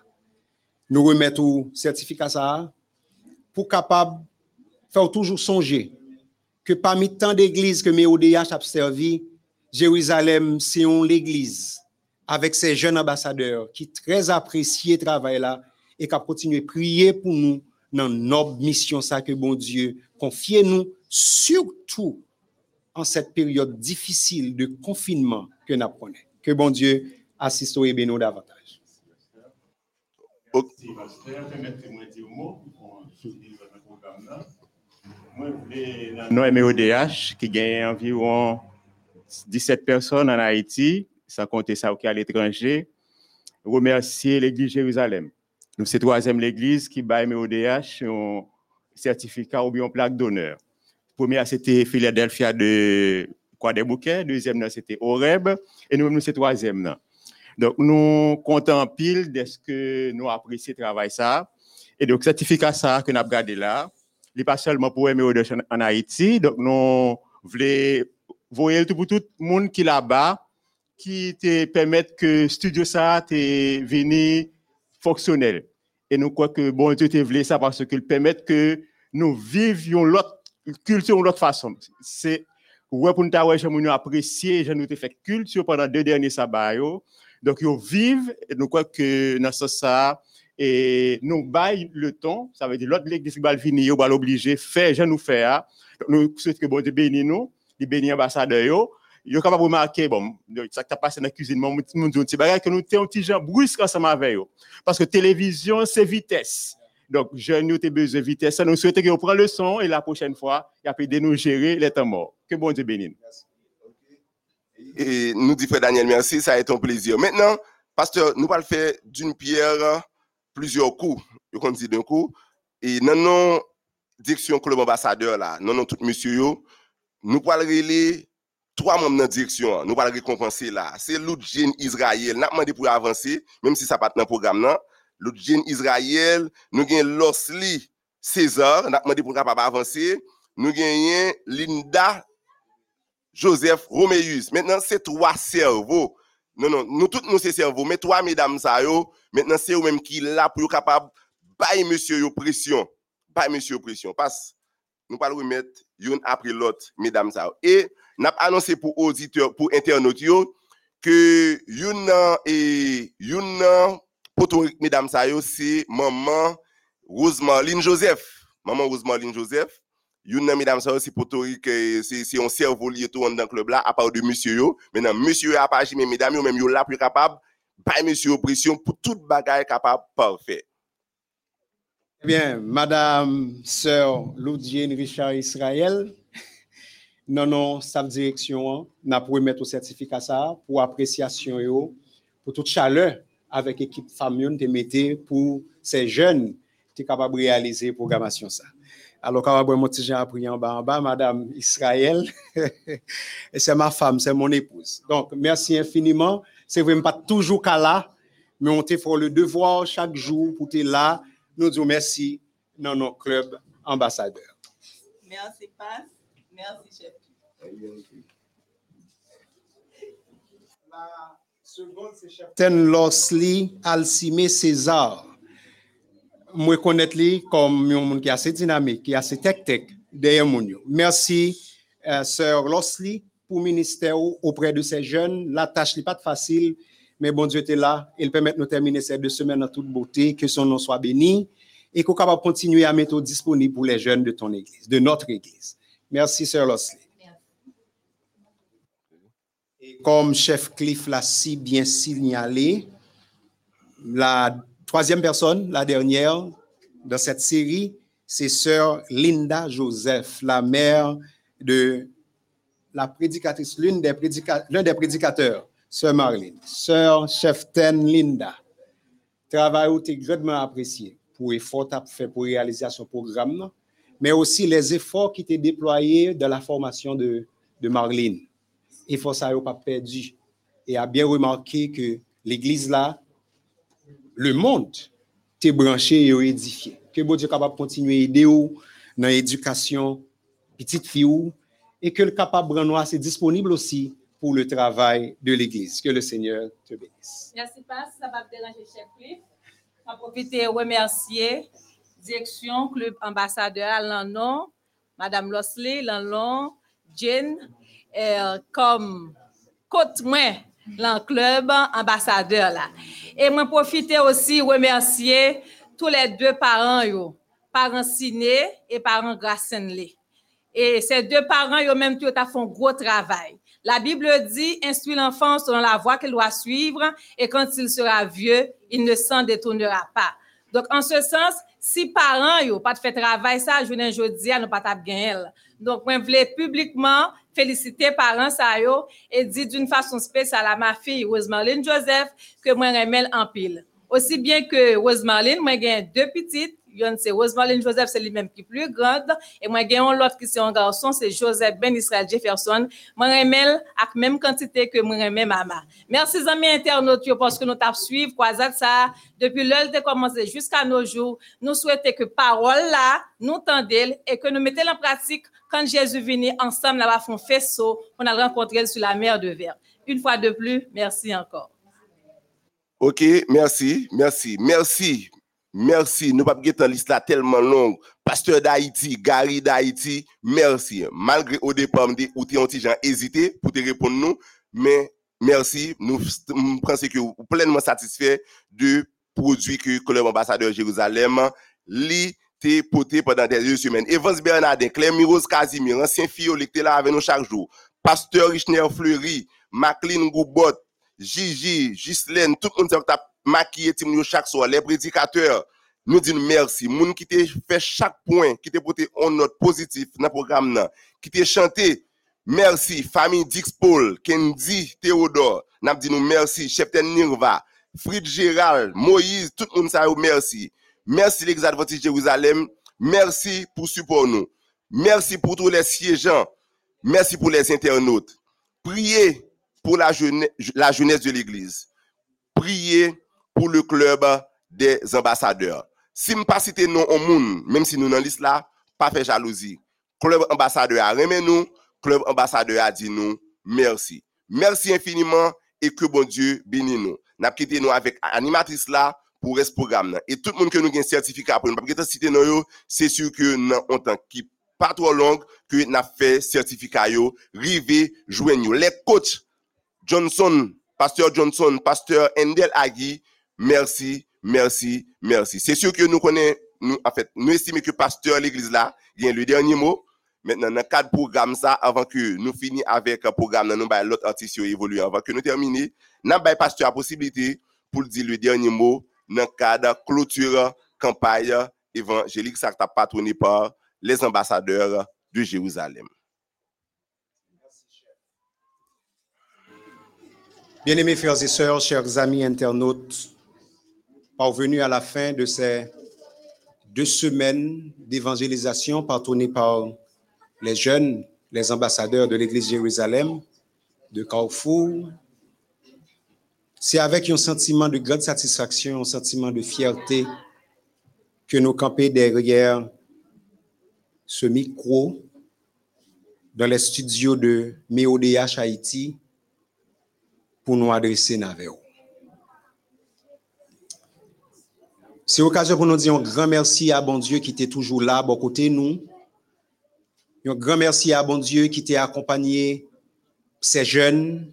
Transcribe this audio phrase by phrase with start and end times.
[0.91, 2.73] Nous remettons certificat ça
[3.59, 4.21] pour capable
[4.89, 5.91] faire toujours songer
[6.63, 9.25] que parmi tant d'églises que mes ODH a servi,
[9.73, 11.77] Jérusalem, c'est l'église
[12.25, 15.61] avec ses jeunes ambassadeurs qui très apprécient le travail là
[15.99, 17.61] et qui continuent à prier pour nous
[17.93, 22.23] dans notre mission ça que bon Dieu confie nous surtout
[22.95, 26.15] en cette période difficile de confinement que nous apprenons.
[26.45, 28.58] Que bon Dieu assiste et bénisse davantage.
[36.31, 38.61] Dans MEODH, qui gagne environ
[39.47, 42.89] 17 personnes en Haïti, sans compter ça qui est à l'étranger,
[43.65, 45.31] remercier l'Église Jérusalem.
[45.79, 48.45] Nous, c'est troisième l'Église qui bat MEODH un
[48.95, 50.59] certificat ou bien une plaque d'honneur.
[51.17, 53.29] Première, c'était Philadelphia de
[53.59, 54.25] Croix des Bouquets.
[54.25, 55.49] Deuxième, c'était Oreb.
[55.91, 56.97] Et nous, nous c'est troisième.
[57.59, 61.51] Donc, nous comptons en pile de ce que nous apprécions le travail ça.
[61.99, 63.91] Et donc, certificat ça que nous avons gardé là,
[64.35, 66.39] il n'est pas seulement pour MEODH en, Haïti.
[66.39, 68.05] Donc, nous voulons
[68.51, 70.41] voyez tout pour tout le monde qui est là-bas,
[70.97, 74.51] qui te permettent que studio ça te venu
[75.01, 75.67] fonctionnel.
[76.11, 78.81] Et nous croyons que bon Dieu te voulu ça parce qu'il permet que
[79.13, 80.39] nous vivions l'autre
[80.85, 81.75] culture de l'autre façon.
[82.01, 82.47] C'est
[82.89, 86.75] pour nous apprécier, je nous fait culture pendant deux derniers sabbats.
[87.43, 90.23] Donc ils vivent nous croyons que dans ce ça
[90.59, 94.09] et nous bail le temps, ça veut dire l'autre l'église qui va le finir, va
[94.09, 95.63] l'obliger faire, je nous faire.
[96.09, 98.93] Nous souhaitons que bon Dieu bénisse nous les bénis ambassadeurs yo.
[99.43, 100.37] Capable remarquer bon
[100.71, 103.23] ça qui passé dans la cuisine mon mon petit bagage que nous t'es un petit
[103.23, 104.51] gens brusque ensemble avec yo.
[104.85, 106.77] Parce que télévision c'est vitesse.
[107.09, 108.59] Donc jeunes yo t'es besoin de vitesse.
[108.61, 111.77] Nous souhaitons que vous prend le son et la prochaine fois il a nous gérer
[111.77, 113.47] les temps morts que bon Dieu bénisse
[114.97, 117.19] Et nous dit Frère Daniel, merci, ça a été un plaisir.
[117.19, 117.57] Maintenant,
[117.97, 120.03] pasteur, nous allons faire d'une pierre
[120.55, 121.23] plusieurs coups.
[121.53, 122.33] Je compte d'un coup.
[122.83, 123.61] Et dans nos
[124.19, 126.37] direction club ambassadeur là, non non tout monsieur
[127.23, 128.29] nous allons relayer
[128.77, 129.85] trois membres dans la direction.
[129.85, 130.95] Nous allons récompenser là.
[130.99, 131.45] C'est l'autre
[131.79, 132.37] Israël.
[132.37, 134.79] Nous demandé pour avancer, même si ça pas dans le programme là.
[135.19, 140.19] L'autre Israël, nous avons Losli César, nous demandé pour avancer.
[140.57, 142.25] Nous avons Linda
[143.39, 144.51] Joseph Romeus.
[144.55, 146.17] Mètnen se 3 servo.
[146.59, 147.87] Non, non, nou tout nou se servo.
[147.87, 149.05] Mè 3 mèdam sa yo.
[149.37, 151.07] Mètnen se yo mèm ki la pou yo kapab
[151.61, 152.89] baye monsye yo presyon.
[153.35, 154.17] Baye monsye yo presyon.
[154.19, 154.35] Pas,
[155.07, 155.71] nou pal remet
[156.03, 157.55] yon apre lot mèdam sa yo.
[157.63, 157.87] E
[158.19, 160.43] nap anonsè pou auditeur, pou internaut yo,
[161.05, 161.15] ke
[161.71, 164.01] yon nan, e, yon nan,
[164.39, 166.59] potorik mèdam sa yo, se maman
[167.09, 168.27] Rosemarline Joseph.
[168.67, 169.79] Maman Rosemarline Joseph.
[170.31, 173.81] Une mesdames ça c'est potorique, c'est c'est un cerveau lié tout dans le club là,
[173.83, 174.77] à part de monsieur yo.
[174.93, 177.37] Maintenant, monsieur a pas agi, mais mesdames yo, même yo là plus capable,
[177.83, 180.67] pas monsieur yo pression pour toute bagaille capable parfait.
[182.23, 186.13] Eh Bien, Madame Sœur Loudienne Richard Israël,
[187.29, 191.95] non, non, staff direction, n'a pour remettre au certificat ça, pour appréciation, yo,
[192.45, 193.17] pour toute chaleur
[193.51, 196.55] avec l'équipe famille, te mettez pour ces jeunes
[196.95, 198.65] qui sont capables de réaliser la programmation ça.
[199.21, 202.23] Alors, quand on mon petit Jean appris en bas, en bas, Madame Israël,
[202.57, 205.03] et c'est ma femme, c'est mon épouse.
[205.09, 206.43] Donc, merci infiniment.
[206.67, 208.11] C'est vraiment pas toujours qu'à là,
[208.61, 211.23] mais on te fait le devoir chaque jour pour te là.
[211.57, 212.41] Nous disons merci
[212.79, 214.57] dans notre club ambassadeur.
[215.27, 216.09] Merci, Passe.
[216.53, 217.13] Merci, chef.
[220.91, 225.25] La seconde, c'est Capitaine Losli Alcime César.
[226.55, 229.83] Moi connaître lui comme un monde qui est assez dynamique, qui est assez tech-tech
[230.13, 230.47] derrière.
[230.87, 231.59] Merci,
[232.07, 235.53] euh, sœur Losli, pour le ministère auprès de ces jeunes.
[235.53, 236.77] La tâche n'est pas facile,
[237.21, 238.13] mais bon Dieu était là.
[238.19, 240.99] Il permet de nous terminer ces deux semaines en toute beauté, que son nom soit
[240.99, 241.49] béni
[241.95, 245.31] et qu'on capable continuer à mettre disponible pour les jeunes de ton église, de notre
[245.31, 245.77] église.
[246.11, 246.99] Merci, sœur Losli.
[249.81, 252.87] Et comme chef Cliff l'a si bien signalé,
[254.05, 254.57] la
[254.89, 256.49] troisième personne, la dernière
[257.05, 257.95] dans cette série,
[258.27, 261.17] c'est sœur Linda Joseph, la mère
[261.61, 262.09] de
[262.95, 264.15] la prédicatrice, l'une des,
[264.71, 268.55] l'un des prédicateurs, sœur Marlene, sœur Cheftaine Linda.
[269.51, 273.71] Travail où tu grandement apprécié pour l'effort que fait pour réaliser ce programme,
[274.21, 277.47] mais aussi les efforts qui étaient déployés dans la formation de,
[277.81, 278.41] de Marlene.
[279.07, 280.35] Effort ça n'a pas perdu.
[280.87, 283.21] Et a bien remarqué que l'église là,
[284.39, 284.97] le monde
[285.59, 287.01] t'es branché et édifié.
[287.13, 290.23] Que bon Dieu capable de continuer à aider dans l'éducation
[290.79, 291.53] petite fille
[292.01, 296.01] et que le capable rendre c'est disponible aussi pour le travail de l'église.
[296.01, 297.53] Que le Seigneur te bénisse.
[297.57, 298.07] Merci, Pas.
[298.21, 299.39] Ça va déranger, chef Cliff.
[300.09, 301.69] Je profiter de remercier
[302.23, 304.69] direction Club Ambassadeur Lanon,
[305.19, 306.75] Madame Losley, Lanon,
[307.13, 307.57] Jane,
[308.71, 309.35] comme
[309.89, 310.23] côte
[310.97, 312.89] moi dans le club ambassadeur là.
[313.37, 315.63] Et moi profiter aussi remercier
[315.97, 317.37] tous les deux parents yo,
[317.73, 320.15] parents Ciné et parents Grassenley.
[320.75, 323.59] Et ces deux parents, eux même, tout font gros travail.
[323.85, 327.03] La Bible dit, instruis l'enfant selon la voie qu'il doit suivre,
[327.37, 330.35] et quand il sera vieux, il ne s'en détournera pas.
[330.73, 334.69] Donc, en ce sens, si parents n'ont pas fait travail, ça, je ne jeudi, nous
[334.69, 335.37] pas gagner.
[335.81, 338.77] Donc, moi, je voulais publiquement féliciter parents ça
[339.31, 342.29] et dire d'une façon spéciale à ma fille, Rosemarlene Joseph,
[342.63, 343.85] que moi, remel en pile.
[344.11, 348.63] Aussi bien que Rosemarlene, moi, j'ai deux petites, Yon c'est Rosemarlene Joseph, c'est lui-même qui
[348.63, 349.37] est plus grande.
[349.61, 352.89] Et moi, j'ai un l'autre qui c'est un garçon, c'est Joseph Ben Israel Jefferson.
[353.17, 355.83] Moi, remel avec même quantité que moi remel maman.
[356.09, 360.85] Merci, amis internautes, parce que nous t'avons suivi, quoi, ça, depuis l'heure de commencer jusqu'à
[360.85, 361.39] nos jours.
[361.61, 366.21] Nous souhaitons que parole là, nous tendez et que nous mettons en pratique quand Jésus
[366.21, 369.77] venu ensemble là-bas, font faisceau, on a rencontré sur la mer de verre.
[370.07, 371.71] Une fois de plus, merci encore.
[373.01, 375.31] OK, merci, merci, merci,
[375.73, 376.33] merci.
[376.33, 377.97] Nous pas une liste là tellement longue.
[378.25, 381.05] Pasteur d'Haïti, Gary d'Haïti, merci.
[381.13, 382.57] Malgré au départ, ou t'es
[383.03, 384.39] hésité pour te répondre nous,
[384.73, 385.95] mais merci.
[386.01, 386.19] Nous
[386.83, 389.05] pensons que vous pleinement satisfait du
[389.35, 391.51] produit que Club Ambassadeur Jérusalem
[391.87, 394.05] li te porté pendant des semaines.
[394.09, 397.69] Evans Bernardin, Claire Miros Casimir, ancien fille qui était là avec nous chaque jour.
[398.03, 400.73] Pasteur Richner Fleury, Maclean Goubot,
[401.19, 403.93] Gigi, Ghislaine, tout le monde qui a maquillé
[404.23, 405.65] chaque soir, les prédicateurs,
[406.07, 406.89] nous disons merci.
[406.89, 407.37] Moun qui te
[407.69, 410.89] fait chaque point, qui te porté une note positive dans le programme,
[411.21, 412.07] qui te chanté,
[412.47, 413.03] merci.
[413.03, 416.69] Famille Dix Paul, Kendi, Théodore, nous merci.
[416.69, 417.63] Chepten Nirva,
[417.97, 420.73] Frid Gérald, Moïse, tout le monde ça merci.
[421.11, 422.69] Merci l'église adventiste Jérusalem.
[423.01, 424.47] Merci pour support nous.
[424.91, 426.47] Merci pour tous les siégeants.
[427.03, 428.37] Merci pour les internautes.
[428.83, 429.51] Priez
[429.83, 431.89] pour la jeunesse, de l'église.
[432.55, 433.15] Priez
[433.55, 434.23] pour le club
[434.71, 435.87] des ambassadeurs.
[436.13, 439.11] Si je ne pas citer non au monde, même si nous dans liste là, pas
[439.11, 439.81] fait jalousie.
[440.21, 441.67] Club ambassadeur a remis nous,
[442.03, 444.23] club ambassadeur a dit nous merci.
[444.47, 447.17] Merci infiniment et que bon Dieu bénisse nous.
[447.39, 450.19] N'a quitté nous avec animatrice là pour ce programme.
[450.29, 453.57] Et tout le monde que nous avons certificat pour nous nous yo, c'est sûr que
[453.69, 458.73] dans un temps qui pas trop long que n'a fait certificat yo, rivé nous.
[458.73, 459.41] Les coachs
[460.05, 463.23] Johnson, pasteur Johnson, pasteur Endel Agui,
[463.59, 465.61] merci, merci, merci.
[465.61, 469.25] C'est sûr que nous connaissons, nous, en fait, nous estimons que pasteur l'église là, il
[469.25, 470.05] y a le dernier mot.
[470.45, 474.09] Maintenant, dans le cadre programme ça, avant que nous finissions avec le programme, nous avons
[474.09, 475.89] l'autre artiste qui évolue, avant que nous terminions,
[476.23, 477.61] nous avons pasteur la possibilité
[477.91, 481.55] pour dire le dernier mot dans le cadre clôture campagne
[481.95, 486.07] évangélique, ça t'a patronné par les ambassadeurs de Jérusalem.
[490.85, 493.31] Bien-aimés frères et sœurs, chers amis internautes,
[494.39, 495.91] parvenus à la fin de ces
[496.87, 499.89] deux semaines d'évangélisation patronnées par
[500.63, 503.41] les jeunes, les ambassadeurs de l'Église Jérusalem,
[504.11, 505.11] de Carrefour,
[506.81, 510.25] c'est avec un sentiment de grande satisfaction, un sentiment de fierté
[511.47, 512.89] que nous campons derrière
[514.27, 515.23] ce micro
[516.55, 519.17] dans les studios de MEODH Haïti
[520.65, 521.79] pour nous adresser Naveo.
[525.25, 528.23] C'est l'occasion pour nous dire un grand merci à bon Dieu qui était toujours là,
[528.23, 529.05] bon côté nous.
[530.47, 532.87] Un grand merci à bon Dieu qui t'a accompagné
[533.61, 534.53] ces jeunes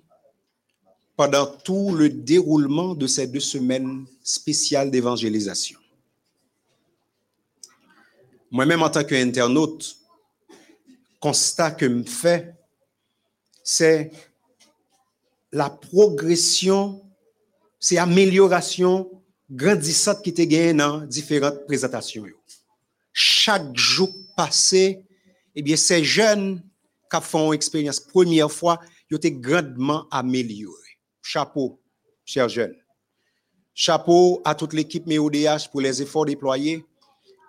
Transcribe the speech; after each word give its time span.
pendant 1.16 1.46
tout 1.46 1.96
le 1.96 2.10
déroulement 2.10 2.94
de 2.94 3.08
ces 3.08 3.28
deux 3.28 3.40
semaines 3.40 4.06
spéciales 4.24 4.92
d'évangélisation. 4.92 5.80
Moi-même, 8.52 8.84
en 8.84 8.90
tant 8.90 9.04
qu'internaute, 9.04 9.98
constat 11.20 11.72
que 11.72 11.86
me 11.86 12.04
fait, 12.04 12.54
c'est 13.64 14.12
la 15.52 15.70
progression, 15.70 17.02
c'est 17.80 17.98
amélioration 17.98 19.10
grandissante 19.50 20.22
qui 20.22 20.32
était 20.32 20.48
gagnée 20.48 20.74
dans 20.74 21.02
différentes 21.02 21.66
présentations. 21.66 22.26
Chaque 23.14 23.76
jour 23.76 24.10
passé, 24.36 25.04
eh 25.56 25.62
bien, 25.62 25.76
ces 25.76 26.04
jeunes 26.04 26.62
qui 27.12 27.22
font 27.22 27.54
expérience 27.54 28.00
première 28.00 28.52
fois, 28.52 28.80
ils 29.10 29.16
ont 29.16 29.18
été 29.18 29.32
grandement 29.32 30.08
améliorés. 30.12 30.85
Chapeau, 31.28 31.82
chers 32.24 32.48
jeunes. 32.50 32.76
Chapeau 33.74 34.44
à 34.46 34.54
toute 34.54 34.74
l'équipe 34.74 35.08
MEODH 35.08 35.72
pour 35.72 35.82
les 35.82 36.00
efforts 36.00 36.26
déployés. 36.26 36.86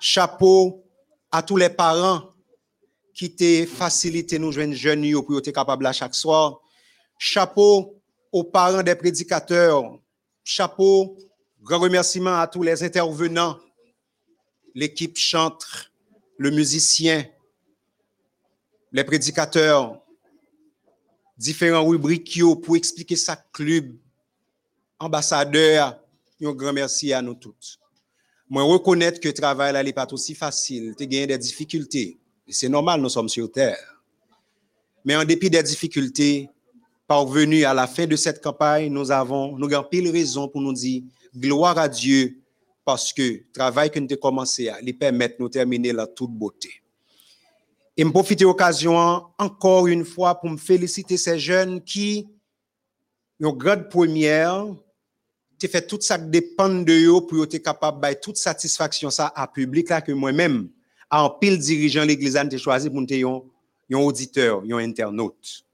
Chapeau 0.00 0.82
à 1.30 1.42
tous 1.42 1.58
les 1.58 1.68
parents 1.68 2.32
qui 3.12 3.36
t'ont 3.36 3.66
facilité 3.66 4.38
nous 4.38 4.50
jeunes 4.50 4.72
jeunes 4.72 5.04
pour 5.22 5.36
être 5.36 5.50
capables 5.50 5.84
à 5.84 5.92
chaque 5.92 6.14
soir. 6.14 6.58
Chapeau 7.18 8.00
aux 8.32 8.44
parents 8.44 8.82
des 8.82 8.94
prédicateurs. 8.94 9.98
Chapeau, 10.42 11.18
grand 11.60 11.80
remerciement 11.80 12.38
à 12.38 12.46
tous 12.46 12.62
les 12.62 12.82
intervenants, 12.82 13.58
l'équipe 14.74 15.18
chantre, 15.18 15.92
le 16.38 16.50
musicien, 16.50 17.26
les 18.90 19.04
prédicateurs, 19.04 20.00
différents 21.36 21.84
rubriques 21.84 22.40
pour 22.62 22.76
expliquer 22.76 23.16
ça 23.16 23.36
club, 23.52 23.94
ambassadeur, 24.98 25.98
un 26.42 26.52
grand 26.52 26.72
merci 26.72 27.12
à 27.12 27.22
nous 27.22 27.34
toutes. 27.34 27.78
Moi, 28.48 28.62
reconnaître 28.62 29.20
que 29.20 29.28
le 29.28 29.34
travail 29.34 29.72
n'est 29.84 29.92
pas 29.92 30.06
aussi 30.12 30.34
facile, 30.34 30.94
tu 30.96 31.06
gagné 31.06 31.26
des 31.26 31.38
difficultés. 31.38 32.18
C'est 32.48 32.68
normal, 32.68 33.00
nous 33.00 33.08
sommes 33.08 33.28
sur 33.28 33.50
terre. 33.50 34.02
Mais 35.04 35.16
en 35.16 35.24
dépit 35.24 35.50
des 35.50 35.62
difficultés, 35.62 36.48
parvenu 37.06 37.64
à 37.64 37.74
la 37.74 37.86
fin 37.86 38.06
de 38.06 38.16
cette 38.16 38.42
campagne, 38.42 38.92
nous 38.92 39.10
avons, 39.10 39.56
nous 39.56 39.72
avons 39.72 39.88
pile 39.88 40.10
raison 40.10 40.48
pour 40.48 40.60
nous 40.60 40.72
dire 40.72 41.02
gloire 41.36 41.78
à 41.78 41.88
Dieu 41.88 42.38
parce 42.84 43.12
que 43.12 43.22
le 43.22 43.44
travail 43.52 43.90
que 43.90 43.98
nous 43.98 44.06
avons 44.10 44.20
commencé 44.20 44.68
à 44.68 44.80
lui 44.80 44.92
de 44.92 45.36
nous 45.38 45.48
terminer 45.48 45.92
la 45.92 46.06
toute 46.06 46.30
beauté. 46.30 46.82
Et 47.96 48.04
me 48.04 48.10
profiter 48.10 48.44
l'occasion 48.44 49.24
encore 49.38 49.86
une 49.86 50.04
fois 50.04 50.34
pour 50.38 50.50
me 50.50 50.56
féliciter 50.56 51.16
ces 51.16 51.38
jeunes 51.38 51.82
qui, 51.82 52.28
ont 53.42 53.52
grande 53.52 53.88
première, 53.88 54.66
tu 55.58 55.68
fait 55.68 55.86
tout 55.86 55.98
ça 56.00 56.18
dépend 56.18 56.68
de 56.68 56.92
eux 56.92 57.26
pour 57.26 57.44
être 57.44 57.56
capable 57.58 58.06
de 58.06 58.14
toute 58.14 58.36
satisfaction 58.36 59.10
ça 59.10 59.32
à 59.34 59.46
public 59.46 59.88
là 59.88 60.00
que 60.02 60.12
moi-même, 60.12 60.68
en 61.10 61.30
pile 61.30 61.58
dirigeant 61.58 62.04
l'église, 62.04 62.38
j'ai 62.50 62.58
choisi 62.58 62.90
pour 62.90 63.00
nous 63.00 63.50
un 63.92 63.96
auditeur, 63.98 64.62
un 64.62 64.78
internaute. 64.78 65.64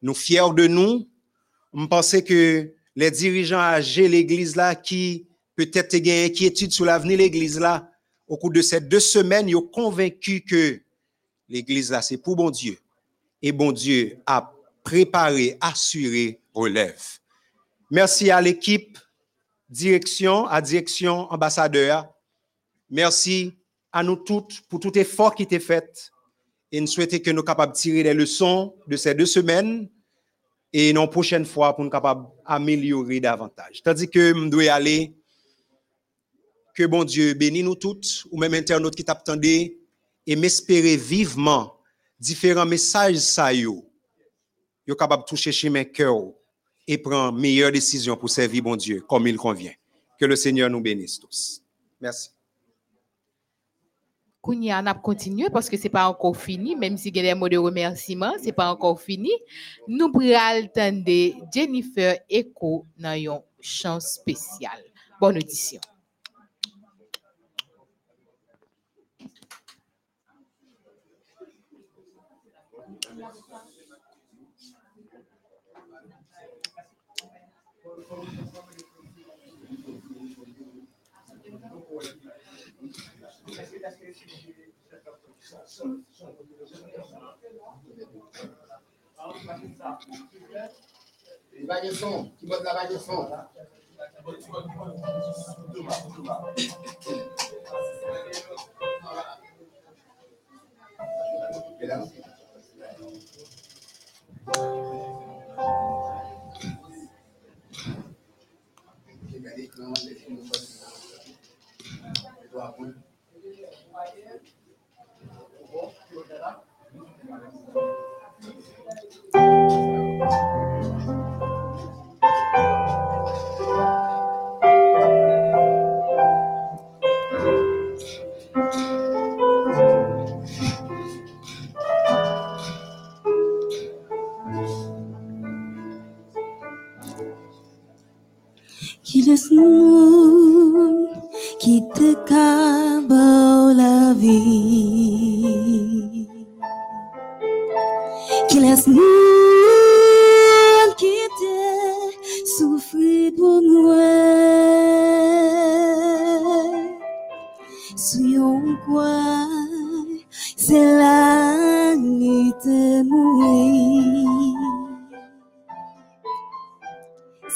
Nous 0.00 0.14
fiers 0.14 0.54
de 0.54 0.66
nous, 0.66 1.08
on 1.72 1.86
pensait 1.86 2.22
que 2.22 2.72
les 2.94 3.10
dirigeants 3.10 3.58
âgés 3.58 4.04
de 4.04 4.12
l'église 4.12 4.56
là 4.56 4.74
qui 4.74 5.26
peut-être 5.56 5.94
ont 5.94 5.98
une 5.98 6.30
inquiétude 6.30 6.72
sur 6.72 6.84
l'avenir 6.84 7.18
de 7.18 7.22
l'église 7.22 7.58
là, 7.58 7.90
au 8.26 8.36
cours 8.36 8.52
de 8.52 8.62
ces 8.62 8.80
deux 8.80 9.00
semaines, 9.00 9.48
ils 9.48 9.56
ont 9.56 9.62
convaincu 9.62 10.42
que 10.42 10.80
l'église 11.52 11.90
là, 11.90 12.02
c'est 12.02 12.16
pour 12.16 12.34
bon 12.34 12.50
Dieu. 12.50 12.78
Et 13.42 13.52
bon 13.52 13.72
Dieu 13.72 14.18
a 14.26 14.52
préparé, 14.82 15.58
assuré 15.60 16.40
relève. 16.54 17.00
Merci 17.90 18.30
à 18.30 18.40
l'équipe, 18.40 18.98
direction, 19.68 20.46
à 20.46 20.60
direction 20.60 21.30
ambassadeur. 21.30 22.08
Merci 22.88 23.54
à 23.92 24.02
nous 24.02 24.16
toutes 24.16 24.62
pour 24.62 24.80
tout 24.80 24.96
effort 24.98 25.34
qui 25.34 25.42
était 25.42 25.60
fait. 25.60 26.10
Et 26.70 26.80
nous 26.80 26.86
souhaitons 26.86 27.18
que 27.18 27.30
nous 27.30 27.42
capables 27.42 27.72
de 27.72 27.76
tirer 27.76 28.02
les 28.02 28.14
leçons 28.14 28.74
de 28.86 28.96
ces 28.96 29.14
deux 29.14 29.26
semaines 29.26 29.90
et 30.72 30.90
une 30.90 31.08
prochaine 31.08 31.44
fois 31.44 31.74
pour 31.74 31.84
nous 31.84 31.90
capables 31.90 32.26
d'améliorer 32.48 33.20
davantage. 33.20 33.82
Tandis 33.82 34.08
que 34.08 34.32
nous 34.32 34.48
devons 34.48 34.72
aller, 34.72 35.14
que 36.74 36.84
bon 36.86 37.04
Dieu 37.04 37.34
bénisse 37.34 37.64
nous 37.64 37.74
toutes, 37.74 38.24
ou 38.30 38.38
même 38.38 38.54
internautes 38.54 38.96
qui 38.96 39.04
t'attendaient, 39.04 39.76
et 40.26 40.36
m'espérer 40.36 40.96
vivement 40.96 41.74
différents 42.18 42.66
messages 42.66 43.16
ça 43.16 43.52
yo, 43.52 43.84
yo 44.86 44.94
capable 44.94 45.24
toucher 45.24 45.52
chez 45.52 45.70
mes 45.70 45.90
cœurs 45.90 46.32
et 46.86 46.98
prendre 46.98 47.38
meilleure 47.38 47.72
décision 47.72 48.16
pour 48.16 48.30
servir 48.30 48.62
bon 48.62 48.76
Dieu 48.76 49.02
comme 49.08 49.26
il 49.26 49.36
convient. 49.36 49.72
Que 50.18 50.26
le 50.26 50.36
Seigneur 50.36 50.70
nous 50.70 50.80
bénisse 50.80 51.18
tous. 51.18 51.62
Merci. 52.00 52.30
Kounia, 54.40 54.80
on 54.82 54.86
a 54.86 54.94
continué 54.94 55.48
parce 55.50 55.70
que 55.70 55.76
c'est 55.76 55.88
pas 55.88 56.08
encore 56.08 56.36
fini, 56.36 56.74
même 56.74 56.96
si 56.96 57.08
il 57.08 57.16
y 57.16 57.20
a 57.20 57.22
des 57.22 57.34
mots 57.34 57.48
de 57.48 57.56
remerciement, 57.56 58.34
c'est 58.42 58.52
pas 58.52 58.72
encore 58.72 59.00
fini. 59.00 59.30
Nous 59.86 60.12
attendre 60.36 61.04
Jennifer 61.54 62.18
Echo 62.28 62.84
dans 62.98 63.10
un 63.10 63.40
chant 63.60 64.00
spécial. 64.00 64.82
Bonne 65.20 65.36
audition. 65.36 65.80
De 91.82 91.90
son, 91.90 92.30
qui 92.38 92.46
botte 92.46 92.62
la 92.62 92.74
vague 92.74 92.92
de 92.92 92.98
son. 92.98 93.28
Qui 139.04 139.22
laisse 139.22 139.50
nous 139.50 140.21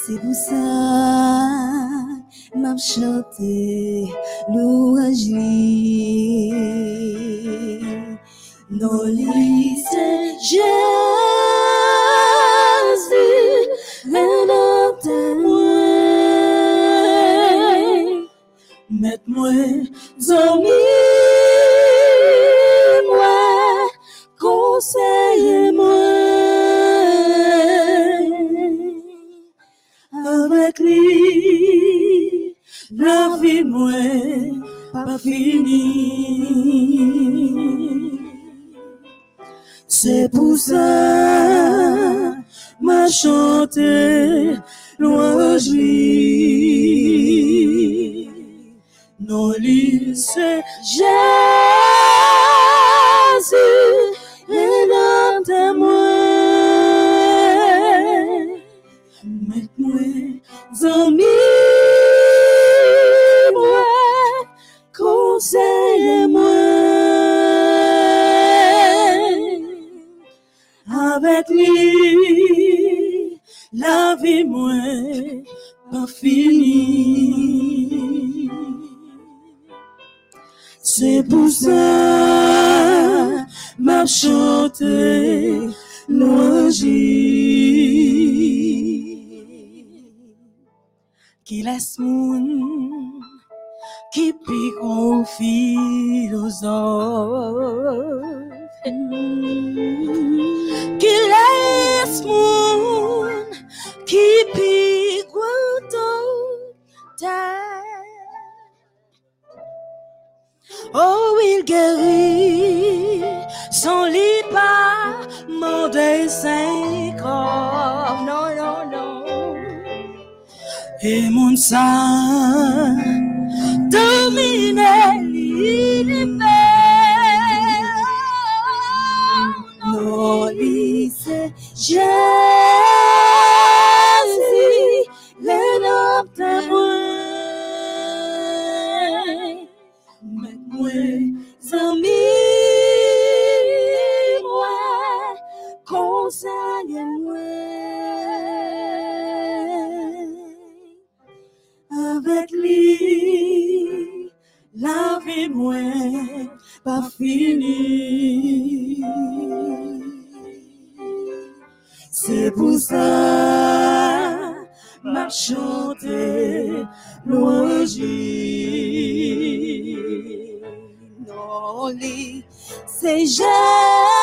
Se 0.06 0.14
pou 0.22 0.30
sa 0.38 0.62
map 2.62 2.78
chante 2.78 3.54
louanj 4.54 5.20
li 5.34 6.54
Non 8.70 9.02
li 9.16 9.74
se 9.82 10.06
jesu 10.46 10.86
Renante 14.12 15.18
mwen 15.42 16.46
Met 19.02 19.22
mwen 19.26 19.90
zomi 20.22 20.95
still. 43.76 44.05
mwen 155.56 156.48
pa 156.84 156.96
fini. 157.14 157.76
Se 162.10 162.50
pou 162.56 162.78
sa 162.78 163.06
ma 165.04 165.24
chante 165.28 166.20
louanji. 167.28 168.18
Non 171.26 171.92
li 172.00 172.44
se 172.98 173.14
jen 173.36 174.15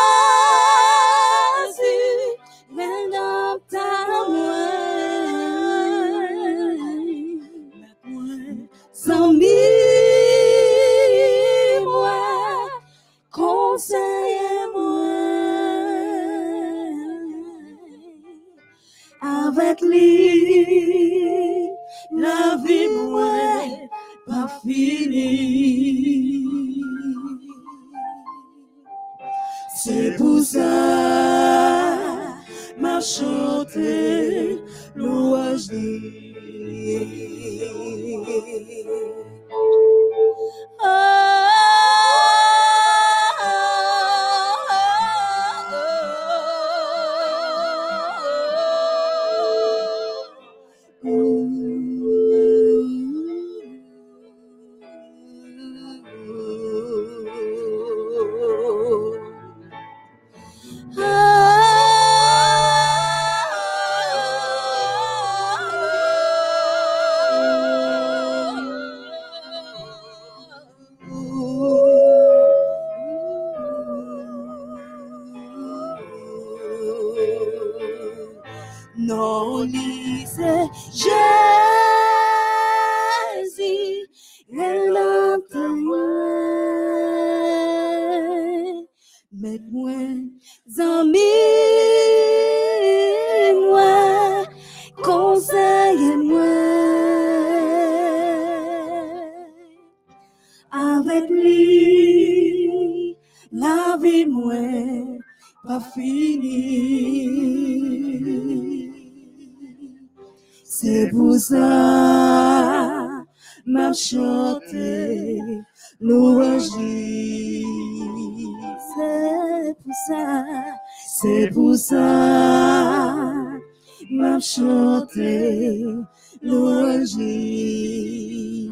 énergie. 126.92 128.70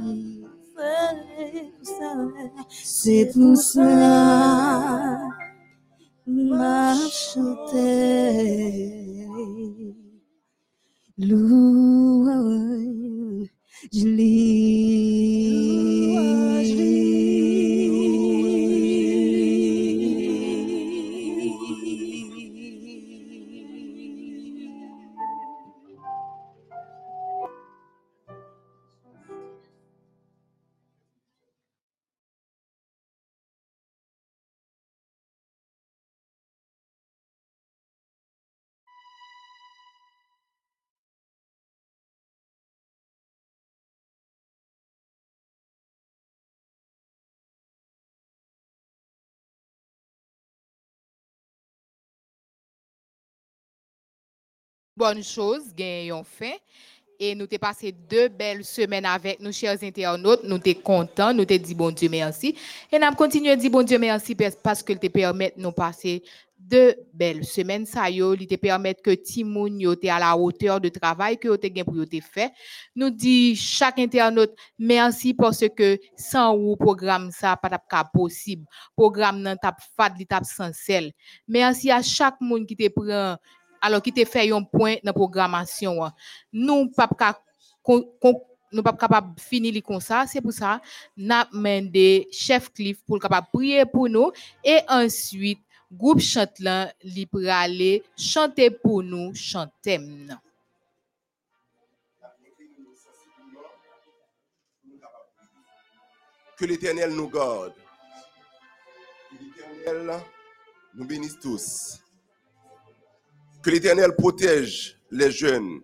C'est 2.83 3.31
pour 3.33 3.57
ça 3.57 5.17
m'a 6.27 6.95
chanté. 7.09 8.61
Bonnes 55.01 55.23
choses, 55.23 55.73
gagnons 55.75 56.23
fin. 56.23 56.53
Et 57.19 57.33
nous 57.35 57.47
t'ai 57.47 57.57
passé 57.59 57.91
deux 57.91 58.29
belles 58.29 58.63
semaines 58.63 59.05
avec 59.05 59.39
nos 59.39 59.51
chers 59.51 59.81
internautes. 59.83 60.43
Nous 60.43 60.57
t'es 60.59 60.75
contents, 60.75 61.33
nous 61.33 61.45
t'ai 61.45 61.59
dit 61.59 61.75
bon 61.75 61.91
Dieu 61.91 62.09
merci. 62.09 62.55
Et 62.91 62.99
nous 62.99 63.15
continuons 63.15 63.53
à 63.53 63.55
dire 63.55 63.71
bon 63.71 63.83
Dieu 63.83 63.97
merci 63.99 64.35
parce- 64.35 64.83
qu'il 64.83 64.99
te 64.99 65.07
permet 65.07 65.53
de 65.55 65.61
nous 65.61 65.71
passer 65.71 66.23
deux 66.57 66.95
belles 67.13 67.45
semaines. 67.45 67.85
Ça 67.85 68.09
il 68.09 68.47
te 68.47 68.55
permet 68.55 68.95
que 68.95 69.11
Timoun 69.11 69.79
yo 69.79 69.93
à 70.09 70.19
la 70.19 70.35
hauteur 70.35 70.79
de 70.81 70.89
travail 70.89 71.37
que 71.37 71.47
yo 71.47 71.57
te 71.57 71.83
pour 71.83 72.07
te 72.07 72.19
fait. 72.21 72.51
Nous 72.95 73.09
dit 73.11 73.55
chaque 73.55 73.99
internaute 73.99 74.53
merci 74.79 75.33
parce 75.33 75.65
que 75.75 75.99
sans 76.15 76.55
ou 76.55 76.75
programme 76.75 77.29
ça 77.31 77.55
pas 77.55 77.69
ka 77.89 78.03
possible. 78.11 78.65
Programme 78.95 79.41
nan 79.41 79.57
tap 79.61 79.77
fad 79.95 80.17
li 80.17 80.25
tap 80.25 80.43
sans. 80.45 80.71
Merci 81.47 81.91
à 81.91 82.01
chaque 82.01 82.39
monde 82.41 82.65
qui 82.67 82.75
te 82.75 82.87
prend 82.89 83.37
alors 83.81 84.01
qui 84.01 84.13
te 84.13 84.23
fait 84.25 84.51
un 84.51 84.63
point 84.63 84.95
dans 85.03 85.13
programmation. 85.13 86.01
an. 86.01 86.11
Nous 86.53 86.89
pas 86.91 87.09
nous 88.71 88.83
pas 88.83 88.93
capable 88.93 89.39
finir 89.39 89.73
li 89.73 89.81
comme 89.81 89.99
ça, 89.99 90.25
c'est 90.27 90.41
pour 90.41 90.53
ça 90.53 90.81
n'a 91.17 91.45
demandé 91.51 92.27
chef 92.31 92.71
Cliff 92.71 93.03
pour 93.05 93.19
capable 93.19 93.47
prier 93.53 93.85
pour 93.85 94.07
nous 94.07 94.31
et 94.63 94.79
ensuite 94.87 95.59
groupe 95.91 96.21
chante 96.21 96.59
là 96.59 96.93
li 97.03 97.25
pour 97.25 97.41
aller 97.47 98.03
chanter 98.17 98.71
pour 98.71 99.03
nous 99.03 99.33
chanter. 99.35 99.99
Que 106.57 106.65
l'Éternel 106.65 107.09
nous 107.09 107.27
garde. 107.27 107.73
Que 109.31 109.73
l'Éternel 109.73 110.19
nous 110.93 111.05
bénisse 111.05 111.39
tous. 111.39 111.99
Que 113.61 113.69
l'Éternel 113.69 114.15
protège 114.15 114.99
les 115.11 115.29
jeunes 115.29 115.81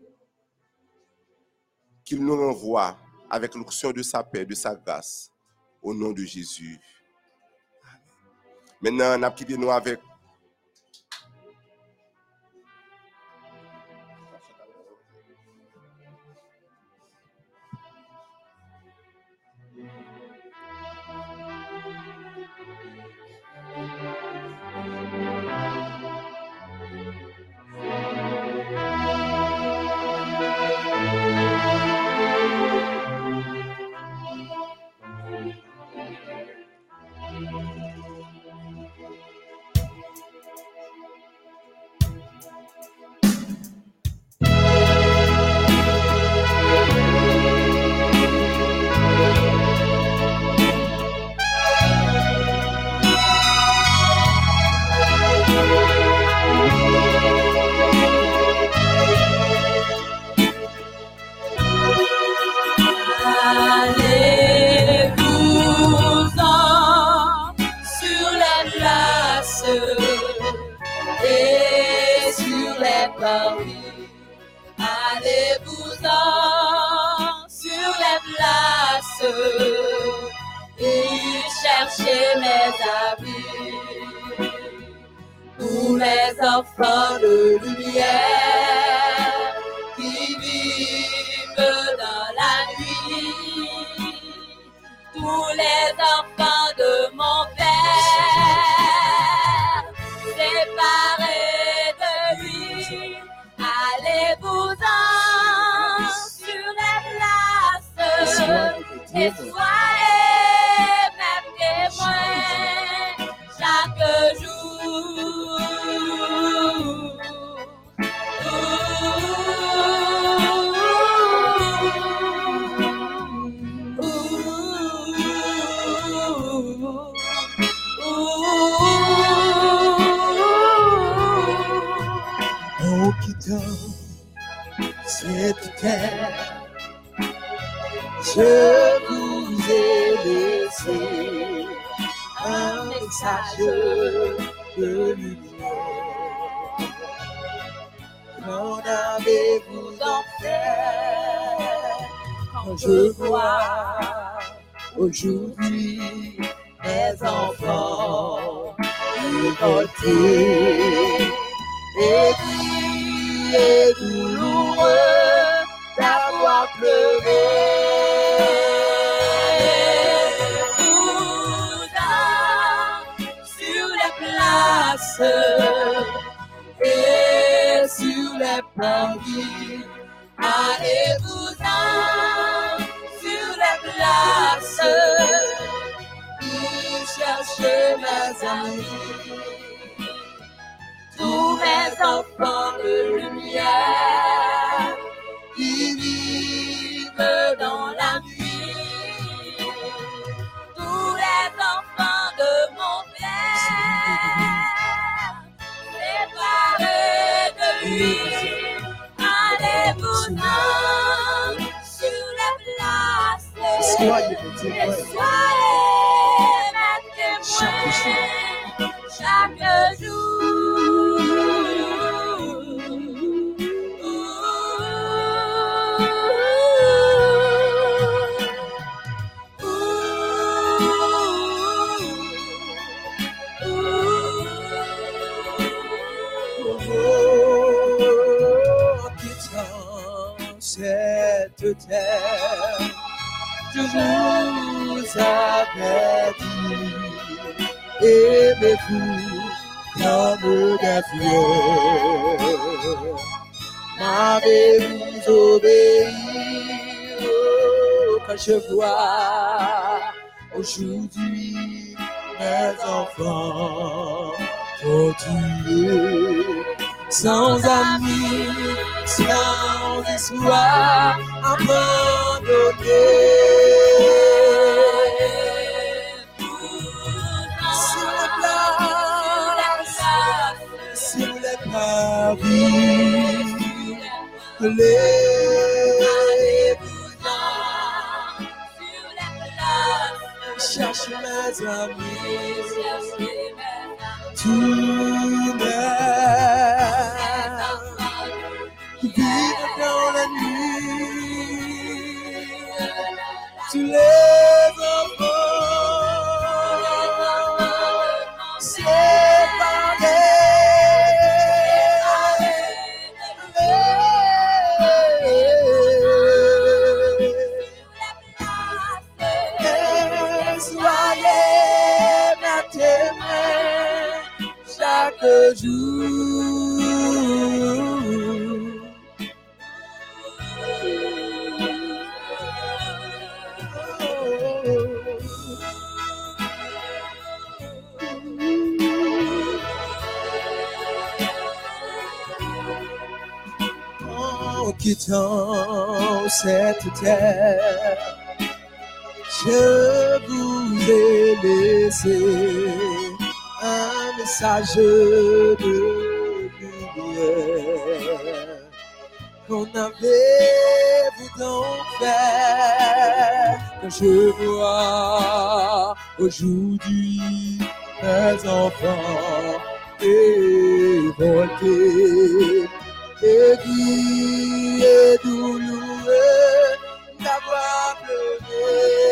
qu'il 2.03 2.23
nous 2.23 2.35
renvoie 2.35 2.97
avec 3.29 3.53
l'onction 3.53 3.91
de 3.91 4.01
sa 4.01 4.23
paix, 4.23 4.45
de 4.45 4.55
sa 4.55 4.75
grâce, 4.75 5.29
au 5.81 5.93
nom 5.93 6.11
de 6.11 6.23
Jésus. 6.23 6.79
Maintenant, 8.81 9.19
on 9.19 9.23
a 9.23 9.31
quitté 9.31 9.57
nous 9.57 9.69
avec 9.69 9.99
mes 187.59 188.47
amis. 188.47 188.85
Tous 191.17 191.57
mes 191.57 191.91
enfants 192.03 192.77
de 192.83 193.17
lumière 193.17 194.95
qui 195.55 195.95
vivent 195.95 197.57
dans 197.59 197.87
la 197.99 198.19
nuit. 198.21 199.57
Tous 200.75 201.15
les 201.15 201.47
enfants 201.73 202.29
de 202.37 202.53
mon 202.77 202.99
père, 203.17 203.59
séparés 205.97 207.51
de 207.59 207.69
lui. 207.87 208.17
Allez-vous-en 209.17 210.61
sur 211.83 212.25
les 212.39 212.55
places. 212.63 213.49
Et 213.57 213.83
soyez 213.97 215.46
vous 241.57 241.73
dit, 241.73 241.95
aimez-vous 248.01 249.36
M'avez-vous 253.99 255.59
quand 258.25 258.37
je 258.37 258.55
vois 258.73 259.99
aujourd'hui 260.57 261.95
mes 262.39 262.73
enfants 262.85 264.31
torturés, 264.81 266.45
sans 267.09 267.57
amis, 267.65 268.47
sans 269.05 270.03
espoir, 270.13 271.17
abandonnés. 271.43 271.77
Parvis, 282.27 283.45
les 284.59 285.17
cherche 290.59 291.07
mes 291.09 291.67
amis, 291.67 292.65
tout 294.35 295.53
vivent 299.03 299.75
dans 299.79 300.07
la 300.17 300.25
nuit, 300.37 300.97
quittant 344.77 346.27
cette 346.29 346.85
terre, 346.99 347.97
je 349.39 350.17
vous 350.27 350.91
ai 350.91 351.35
laissé 351.43 352.17
un 353.61 354.17
message 354.17 354.75
de 354.75 355.57
lumière. 356.59 357.57
Qu'en 359.47 359.63
avez-vous 359.63 361.29
donc 361.39 361.85
fait 361.99 363.57
que 363.81 363.87
je 363.89 364.13
vois 364.43 365.95
aujourd'hui 366.19 367.59
mes 368.03 368.39
enfants 368.47 369.57
révoltés 369.99 371.47
dit 373.65 374.83
et 374.83 375.17
douloureux 375.23 376.77
pleuré. 378.03 379.06